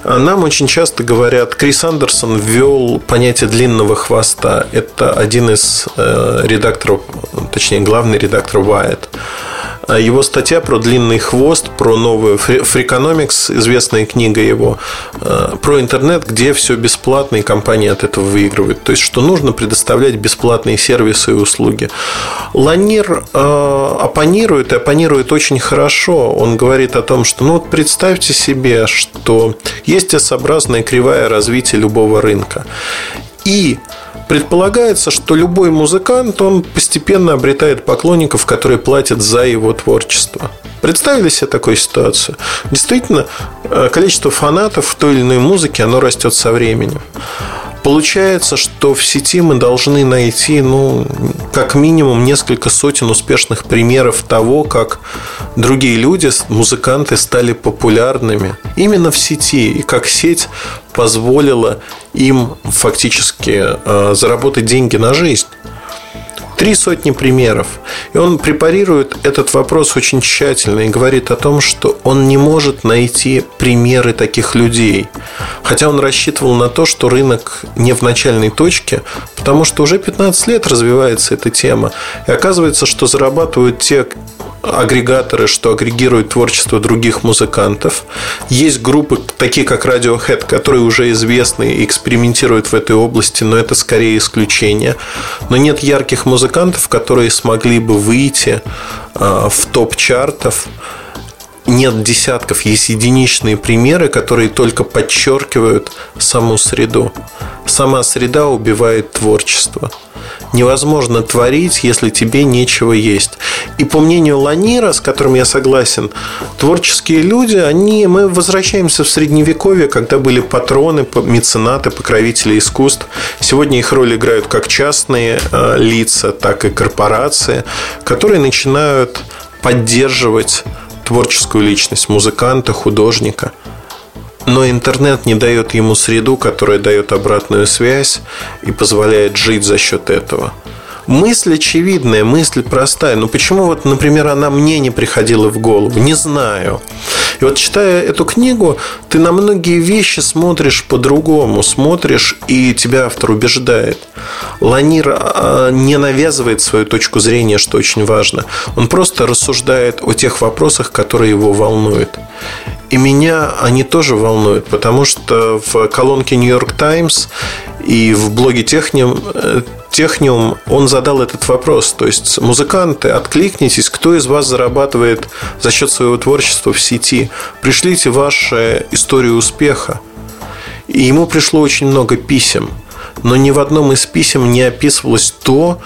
Нам 0.06 0.44
очень 0.44 0.68
часто 0.68 1.04
говорят, 1.04 1.56
Крис 1.56 1.84
Андерсон 1.84 2.38
ввел 2.38 3.00
понятие 3.00 3.50
длинного 3.50 3.96
хвоста. 3.96 4.68
Это 4.72 5.12
один 5.12 5.50
из 5.50 5.88
э, 5.98 6.42
редакторов, 6.44 7.02
точнее, 7.52 7.80
главный 7.80 8.20
редактор 8.20 8.62
Wired. 8.62 9.00
А 9.88 10.00
его 10.00 10.24
статья 10.24 10.62
про 10.62 10.80
длинный 10.80 11.20
хвост, 11.20 11.70
про 11.78 11.96
новую 11.98 12.38
Freakonomics, 12.38 13.56
известная 13.58 14.06
книга 14.06 14.42
его, 14.42 14.78
э, 15.22 15.56
про 15.62 15.80
интернет, 15.80 16.26
где 16.26 16.54
все 16.54 16.76
бесплатно 16.76 17.38
и 17.38 17.42
компании 17.42 17.90
от 17.90 18.04
этого 18.04 18.26
выигрывают. 18.26 18.84
То 18.84 18.92
есть, 18.92 19.04
что 19.04 19.22
нужно 19.22 19.52
предоставлять 19.52 20.16
бесплатные 20.16 20.78
сервисы 20.78 21.32
и 21.32 21.34
услуги. 21.34 21.90
Ланир 22.54 23.26
э, 23.34 23.98
оппонирует 24.00 24.74
и 24.74 24.78
оппонирует 24.78 25.32
очень 25.32 25.60
хорошо. 25.60 26.32
Он 26.32 26.58
говорит 26.58 26.96
о 26.96 27.02
том, 27.02 27.24
что 27.24 27.44
ну 27.44 27.54
вот 27.54 27.70
представьте 27.70 28.34
себе, 28.34 28.88
что 28.88 29.56
есть 29.86 30.14
S-образная 30.14 30.84
кривая 30.84 31.30
развития 31.30 31.78
любого 31.78 32.22
рынка. 32.22 32.66
И 33.46 33.80
Предполагается, 34.28 35.12
что 35.12 35.36
любой 35.36 35.70
музыкант, 35.70 36.42
он 36.42 36.64
постепенно 36.64 37.34
обретает 37.34 37.86
поклонников, 37.86 38.46
которые 38.46 38.80
платят 38.80 39.22
за 39.22 39.46
его 39.46 39.72
творчество. 39.74 40.50
Представили 40.82 41.30
себе 41.30 41.48
такую 41.48 41.76
ситуацию? 41.76 42.38
Действительно, 42.72 43.28
э, 43.64 43.90
количество 43.92 44.32
фанатов 44.32 44.88
в 44.88 44.96
той 44.96 45.14
или 45.14 45.22
иной 45.22 45.38
музыке, 45.38 45.84
оно 45.84 46.00
растет 46.00 46.34
со 46.34 46.52
временем. 46.52 47.02
Получается, 47.84 48.58
что 48.58 48.96
в 48.96 49.06
сети 49.06 49.42
мы 49.42 49.56
должны 49.56 50.04
найти, 50.04 50.62
ну, 50.62 51.06
как 51.54 51.76
минимум 51.76 52.26
несколько 52.26 52.72
сотен 52.72 53.12
успешных 53.12 53.66
примеров 53.66 54.24
того, 54.24 54.64
как 54.64 55.00
другие 55.56 55.98
люди, 55.98 56.32
музыканты 56.50 57.16
стали 57.16 57.54
популярными 57.54 58.56
именно 58.76 59.12
в 59.12 59.18
сети, 59.20 59.72
и 59.72 59.84
как 59.84 60.08
сеть 60.08 60.50
позволила 60.96 61.80
им 62.14 62.56
фактически 62.64 63.64
э, 63.64 64.16
заработать 64.16 64.66
деньги 64.66 64.96
на 64.98 65.14
жизнь. 65.14 65.48
Три 66.58 66.74
сотни 66.74 67.12
примеров. 67.12 67.68
И 68.14 68.18
он 68.18 68.38
препарирует 68.38 69.18
этот 69.24 69.54
вопрос 69.54 69.96
очень 69.98 70.22
тщательно 70.22 70.82
и 70.82 70.90
говорит 70.90 71.32
о 71.32 71.36
том, 71.36 71.60
что 71.62 71.98
он 72.04 72.28
не 72.28 72.38
может 72.38 72.84
найти 72.84 73.44
примеры 73.58 74.14
таких 74.14 74.56
людей. 74.56 75.08
Хотя 75.64 75.90
он 75.90 76.00
рассчитывал 76.00 76.56
на 76.56 76.70
то, 76.70 76.86
что 76.86 77.10
рынок 77.10 77.64
не 77.76 77.94
в 77.94 78.02
начальной 78.02 78.50
точке, 78.50 79.02
потому 79.36 79.66
что 79.66 79.84
уже 79.84 80.00
15 80.00 80.48
лет 80.48 80.68
развивается 80.68 81.34
эта 81.34 81.50
тема. 81.50 81.92
И 82.28 82.32
оказывается, 82.32 82.86
что 82.86 83.08
зарабатывают 83.08 83.80
те 83.80 84.06
агрегаторы, 84.66 85.48
что 85.48 85.72
агрегируют 85.72 86.30
творчество 86.30 86.80
других 86.80 87.24
музыкантов. 87.24 88.04
Есть 88.50 88.82
группы, 88.82 89.20
такие 89.38 89.66
как 89.66 89.86
Radiohead, 89.86 90.46
которые 90.48 90.82
уже 90.82 91.12
известны 91.12 91.74
и 91.74 91.86
экспериментируют 91.86 92.68
в 92.68 92.74
этой 92.74 92.96
области, 92.96 93.44
но 93.44 93.58
это 93.58 93.76
скорее 93.76 94.18
исключение. 94.18 94.96
Но 95.50 95.58
нет 95.58 95.80
ярких 95.80 96.26
музыкантов, 96.26 96.45
которые 96.88 97.30
смогли 97.32 97.80
бы 97.80 97.98
выйти 97.98 98.62
а, 99.14 99.50
в 99.50 99.66
топ 99.68 99.96
чартов 99.96 100.68
нет 101.68 102.04
десятков, 102.04 102.62
есть 102.62 102.90
единичные 102.90 103.58
примеры, 103.58 104.08
которые 104.08 104.50
только 104.50 104.84
подчеркивают 104.84 105.92
саму 106.18 106.58
среду. 106.58 107.12
сама 107.66 108.04
среда 108.04 108.48
убивает 108.48 109.12
творчество. 109.14 109.90
Невозможно 110.54 111.22
творить, 111.22 111.84
если 111.84 112.10
тебе 112.10 112.44
нечего 112.44 112.94
есть. 112.94 113.32
И 113.78 113.84
по 113.84 114.00
мнению 114.00 114.40
Ланира, 114.40 114.94
с 114.94 115.02
которым 115.02 115.34
я 115.34 115.46
согласен, 115.46 116.12
творческие 116.58 117.22
люди, 117.22 117.58
они, 117.58 118.08
мы 118.08 118.30
возвращаемся 118.30 119.04
в 119.04 119.10
средневековье, 119.10 119.88
когда 119.88 120.20
были 120.20 120.40
патроны, 120.40 121.06
меценаты, 121.24 121.90
покровители 121.90 122.58
искусств. 122.58 123.08
Сегодня 123.40 123.80
их 123.80 123.92
роль 123.92 124.16
играют 124.16 124.48
как 124.48 124.68
частные 124.68 125.40
э, 125.52 125.78
лица, 125.78 126.32
так 126.32 126.64
и 126.66 126.70
корпорации, 126.70 127.64
которые 128.04 128.40
начинают 128.40 129.20
поддерживать 129.62 130.64
творческую 131.06 131.64
личность 131.64 132.10
музыканта, 132.10 132.74
художника– 132.74 133.52
но 134.46 134.70
интернет 134.70 135.26
не 135.26 135.36
дает 135.36 135.74
ему 135.74 135.96
среду, 135.96 136.38
которая 136.38 136.80
дает 136.80 137.12
обратную 137.12 137.66
связь 137.68 138.22
и 138.62 138.72
позволяет 138.72 139.38
жить 139.38 139.64
за 139.64 139.78
счет 139.78 140.10
этого. 140.10 140.54
Мысль 141.08 141.56
очевидная, 141.56 142.24
мысль 142.24 142.64
простая. 142.64 143.16
Но 143.16 143.28
почему 143.28 143.66
вот, 143.66 143.86
например, 143.86 144.28
она 144.28 144.50
мне 144.50 144.80
не 144.80 144.92
приходила 144.92 145.50
в 145.50 145.60
голову? 145.60 146.00
Не 146.00 146.14
знаю. 146.16 146.82
И 147.40 147.46
вот 147.46 147.58
читая 147.58 148.02
эту 148.02 148.26
книгу, 148.26 148.78
ты 149.10 149.20
на 149.20 149.32
многие 149.32 149.80
вещи 149.80 150.22
смотришь 150.22 150.84
по-другому, 150.84 151.64
смотришь, 151.64 152.38
и 152.48 152.74
тебя 152.74 153.06
автор 153.06 153.32
убеждает. 153.32 154.00
Ланир 154.62 155.16
а, 155.18 155.70
не 155.70 155.98
навязывает 155.98 156.62
свою 156.62 156.86
точку 156.86 157.20
зрения, 157.20 157.58
что 157.58 157.78
очень 157.78 158.06
важно. 158.06 158.46
Он 158.76 158.88
просто 158.88 159.28
рассуждает 159.28 160.00
о 160.02 160.14
тех 160.14 160.42
вопросах, 160.42 160.92
которые 160.92 161.32
его 161.32 161.54
волнуют. 161.54 162.18
И 162.90 162.98
меня 162.98 163.52
они 163.62 163.84
тоже 163.84 164.16
волнуют, 164.16 164.66
потому 164.66 165.06
что 165.06 165.62
в 165.66 165.88
колонке 165.88 166.36
New 166.36 166.50
York 166.50 166.74
Times 166.74 167.30
и 167.84 168.14
в 168.14 168.32
блоге 168.32 168.64
Техниум, 168.64 169.20
э, 169.34 169.62
Техниум 169.92 170.58
он 170.68 170.88
задал 170.88 171.22
этот 171.22 171.48
вопрос. 171.48 171.94
То 171.94 172.06
есть, 172.06 172.40
музыканты, 172.40 173.10
откликнитесь, 173.10 173.90
кто 173.90 174.16
из 174.16 174.28
вас 174.28 174.48
зарабатывает 174.48 175.28
за 175.62 175.72
счет 175.72 175.92
своего 175.92 176.18
творчества 176.18 176.74
в 176.74 176.80
сети. 176.80 177.30
Пришлите 177.62 178.10
вашу 178.10 178.58
историю 178.92 179.36
успеха. 179.36 180.00
И 180.88 181.02
ему 181.02 181.26
пришло 181.26 181.62
очень 181.62 181.88
много 181.88 182.18
писем 182.18 182.70
но 183.24 183.36
ни 183.36 183.52
в 183.52 183.60
одном 183.60 183.92
из 183.92 184.06
писем 184.06 184.52
не 184.52 184.62
описывалось 184.62 185.34
то, 185.44 185.80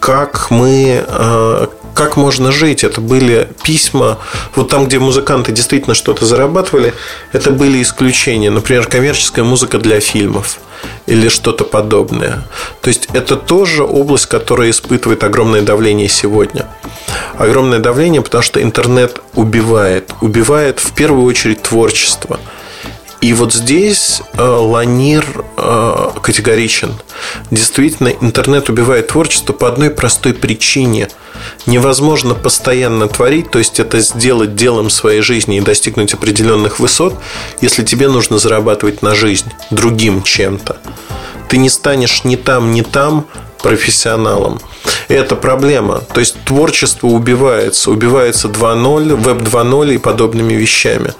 как 0.00 0.50
мы, 0.50 1.04
э, 1.06 1.66
как 1.94 2.16
можно 2.16 2.52
жить. 2.52 2.84
Это 2.84 3.00
были 3.00 3.48
письма, 3.62 4.18
вот 4.54 4.68
там, 4.68 4.86
где 4.86 4.98
музыканты 4.98 5.52
действительно 5.52 5.94
что-то 5.94 6.24
зарабатывали, 6.26 6.94
это 7.32 7.50
были 7.50 7.82
исключения. 7.82 8.50
Например, 8.50 8.86
коммерческая 8.86 9.44
музыка 9.44 9.78
для 9.78 10.00
фильмов 10.00 10.58
или 11.06 11.28
что-то 11.28 11.64
подобное. 11.64 12.44
То 12.80 12.88
есть 12.88 13.08
это 13.12 13.36
тоже 13.36 13.84
область, 13.84 14.26
которая 14.26 14.70
испытывает 14.70 15.22
огромное 15.24 15.62
давление 15.62 16.08
сегодня. 16.08 16.66
Огромное 17.36 17.78
давление, 17.78 18.22
потому 18.22 18.42
что 18.42 18.62
интернет 18.62 19.20
убивает. 19.34 20.10
Убивает 20.20 20.80
в 20.80 20.92
первую 20.92 21.24
очередь 21.24 21.62
творчество– 21.62 22.40
и 23.22 23.34
вот 23.34 23.54
здесь 23.54 24.20
э, 24.34 24.42
Ланир 24.42 25.24
э, 25.56 26.10
категоричен. 26.20 26.92
Действительно, 27.52 28.08
интернет 28.08 28.68
убивает 28.68 29.06
творчество 29.06 29.52
по 29.52 29.68
одной 29.68 29.90
простой 29.90 30.34
причине. 30.34 31.08
Невозможно 31.64 32.34
постоянно 32.34 33.06
творить, 33.06 33.48
то 33.52 33.60
есть 33.60 33.78
это 33.78 34.00
сделать 34.00 34.56
делом 34.56 34.90
своей 34.90 35.20
жизни 35.20 35.58
и 35.58 35.60
достигнуть 35.60 36.14
определенных 36.14 36.80
высот, 36.80 37.14
если 37.60 37.84
тебе 37.84 38.08
нужно 38.08 38.38
зарабатывать 38.38 39.02
на 39.02 39.14
жизнь 39.14 39.52
другим 39.70 40.24
чем-то. 40.24 40.78
Ты 41.48 41.58
не 41.58 41.70
станешь 41.70 42.24
ни 42.24 42.34
там, 42.34 42.72
ни 42.72 42.82
там 42.82 43.28
профессионалом. 43.62 44.60
Это 45.06 45.36
проблема. 45.36 46.00
То 46.12 46.18
есть 46.18 46.42
творчество 46.44 47.06
убивается. 47.06 47.92
Убивается 47.92 48.48
2.0, 48.48 49.14
веб 49.14 49.42
2.0 49.42 49.94
и 49.94 49.98
подобными 49.98 50.54
вещами. 50.54 51.14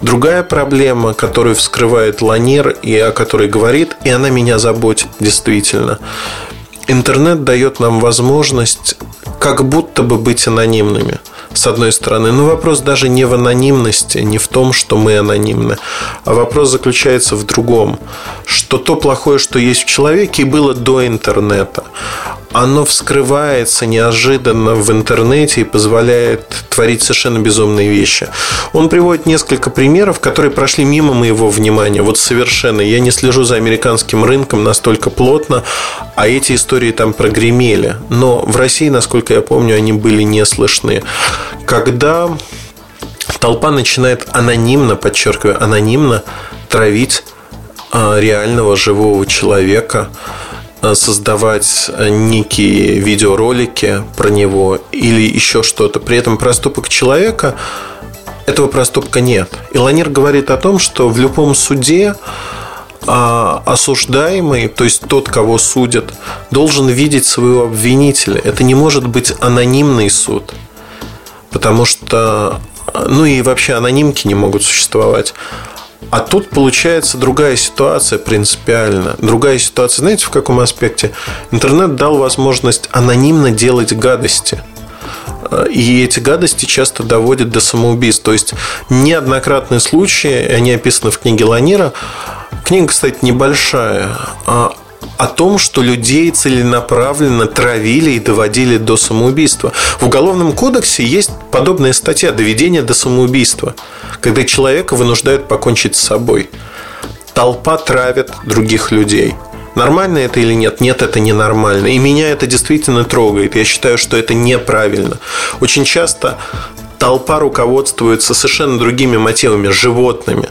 Другая 0.00 0.44
проблема, 0.44 1.12
которую 1.12 1.56
вскрывает 1.56 2.22
Ланер 2.22 2.68
и 2.68 2.96
о 2.96 3.10
которой 3.10 3.48
говорит, 3.48 3.96
и 4.04 4.10
она 4.10 4.30
меня 4.30 4.58
заботит 4.58 5.08
действительно. 5.18 5.98
Интернет 6.86 7.42
дает 7.44 7.80
нам 7.80 8.00
возможность 8.00 8.96
как 9.40 9.64
будто 9.64 10.02
бы 10.02 10.16
быть 10.16 10.46
анонимными 10.46 11.18
с 11.52 11.66
одной 11.66 11.92
стороны. 11.92 12.30
Но 12.32 12.46
вопрос 12.46 12.80
даже 12.80 13.08
не 13.08 13.24
в 13.24 13.34
анонимности, 13.34 14.18
не 14.18 14.38
в 14.38 14.46
том, 14.48 14.72
что 14.72 14.96
мы 14.96 15.18
анонимны, 15.18 15.78
а 16.24 16.32
вопрос 16.32 16.70
заключается 16.70 17.34
в 17.34 17.44
другом, 17.44 17.98
что 18.46 18.78
то 18.78 18.94
плохое, 18.96 19.38
что 19.38 19.58
есть 19.58 19.82
в 19.82 19.86
человеке, 19.86 20.44
было 20.44 20.74
до 20.74 21.06
интернета 21.06 21.84
оно 22.52 22.84
вскрывается 22.84 23.86
неожиданно 23.86 24.74
в 24.74 24.90
интернете 24.90 25.60
и 25.60 25.64
позволяет 25.64 26.48
творить 26.70 27.02
совершенно 27.02 27.38
безумные 27.38 27.88
вещи. 27.88 28.28
Он 28.72 28.88
приводит 28.88 29.26
несколько 29.26 29.70
примеров, 29.70 30.20
которые 30.20 30.50
прошли 30.50 30.84
мимо 30.84 31.14
моего 31.14 31.50
внимания. 31.50 32.02
Вот 32.02 32.18
совершенно. 32.18 32.80
Я 32.80 33.00
не 33.00 33.10
слежу 33.10 33.44
за 33.44 33.56
американским 33.56 34.24
рынком 34.24 34.64
настолько 34.64 35.10
плотно, 35.10 35.62
а 36.16 36.28
эти 36.28 36.54
истории 36.54 36.92
там 36.92 37.12
прогремели. 37.12 37.96
Но 38.08 38.40
в 38.40 38.56
России, 38.56 38.88
насколько 38.88 39.34
я 39.34 39.42
помню, 39.42 39.76
они 39.76 39.92
были 39.92 40.22
не 40.22 40.44
слышны. 40.44 41.02
Когда 41.66 42.30
толпа 43.40 43.70
начинает 43.70 44.26
анонимно, 44.32 44.96
подчеркиваю, 44.96 45.62
анонимно 45.62 46.22
травить 46.68 47.24
а, 47.90 48.18
реального 48.18 48.76
живого 48.76 49.26
человека, 49.26 50.08
создавать 50.94 51.90
э, 51.92 52.08
некие 52.08 52.98
видеоролики 53.00 54.02
про 54.16 54.28
него 54.28 54.78
или 54.92 55.22
еще 55.22 55.62
что-то. 55.62 56.00
При 56.00 56.16
этом 56.16 56.38
проступок 56.38 56.88
человека 56.88 57.56
этого 58.48 58.66
проступка 58.66 59.20
нет. 59.20 59.52
Илонир 59.72 60.08
говорит 60.08 60.50
о 60.50 60.56
том, 60.56 60.78
что 60.78 61.08
в 61.10 61.18
любом 61.18 61.54
суде 61.54 62.14
а, 63.06 63.62
осуждаемый, 63.66 64.68
то 64.68 64.84
есть 64.84 65.02
тот, 65.06 65.28
кого 65.28 65.58
судят, 65.58 66.14
должен 66.50 66.88
видеть 66.88 67.26
своего 67.26 67.64
обвинителя. 67.64 68.40
Это 68.42 68.64
не 68.64 68.74
может 68.74 69.06
быть 69.06 69.34
анонимный 69.40 70.08
суд, 70.08 70.54
потому 71.50 71.84
что, 71.84 72.60
ну 73.06 73.26
и 73.26 73.42
вообще 73.42 73.74
анонимки 73.74 74.26
не 74.26 74.34
могут 74.34 74.62
существовать. 74.62 75.34
А 76.10 76.20
тут 76.20 76.50
получается 76.50 77.18
другая 77.18 77.56
ситуация 77.56 78.18
принципиально. 78.18 79.16
Другая 79.18 79.58
ситуация, 79.58 80.02
знаете, 80.02 80.24
в 80.24 80.30
каком 80.30 80.60
аспекте? 80.60 81.12
Интернет 81.50 81.96
дал 81.96 82.16
возможность 82.16 82.88
анонимно 82.92 83.50
делать 83.50 83.92
гадости. 83.92 84.62
И 85.70 86.02
эти 86.02 86.20
гадости 86.20 86.64
часто 86.64 87.02
доводят 87.02 87.50
до 87.50 87.60
самоубийств. 87.60 88.22
То 88.22 88.32
есть 88.32 88.54
неоднократные 88.90 89.80
случаи, 89.80 90.46
они 90.46 90.72
описаны 90.72 91.10
в 91.10 91.18
книге 91.18 91.44
Ланира. 91.44 91.92
Книга, 92.64 92.88
кстати, 92.88 93.18
небольшая. 93.22 94.10
О 95.18 95.26
том, 95.26 95.58
что 95.58 95.82
людей 95.82 96.30
целенаправленно 96.30 97.46
травили 97.46 98.12
и 98.12 98.20
доводили 98.20 98.78
до 98.78 98.96
самоубийства. 98.96 99.72
В 99.98 100.04
Уголовном 100.06 100.52
кодексе 100.52 101.04
есть 101.04 101.30
подобная 101.50 101.92
статья 101.92 102.30
«Доведение 102.30 102.82
до 102.82 102.94
самоубийства», 102.94 103.74
когда 104.20 104.44
человека 104.44 104.94
вынуждают 104.94 105.48
покончить 105.48 105.96
с 105.96 106.00
собой. 106.00 106.48
Толпа 107.34 107.76
травит 107.78 108.30
других 108.44 108.92
людей. 108.92 109.34
Нормально 109.74 110.18
это 110.18 110.38
или 110.38 110.54
нет? 110.54 110.80
Нет, 110.80 111.02
это 111.02 111.18
ненормально. 111.18 111.88
И 111.88 111.98
меня 111.98 112.30
это 112.30 112.46
действительно 112.46 113.04
трогает. 113.04 113.56
Я 113.56 113.64
считаю, 113.64 113.98
что 113.98 114.16
это 114.16 114.34
неправильно. 114.34 115.18
Очень 115.60 115.84
часто 115.84 116.38
толпа 116.98 117.38
руководствуется 117.38 118.34
совершенно 118.34 118.78
другими 118.78 119.16
мотивами, 119.16 119.68
животными. 119.68 120.48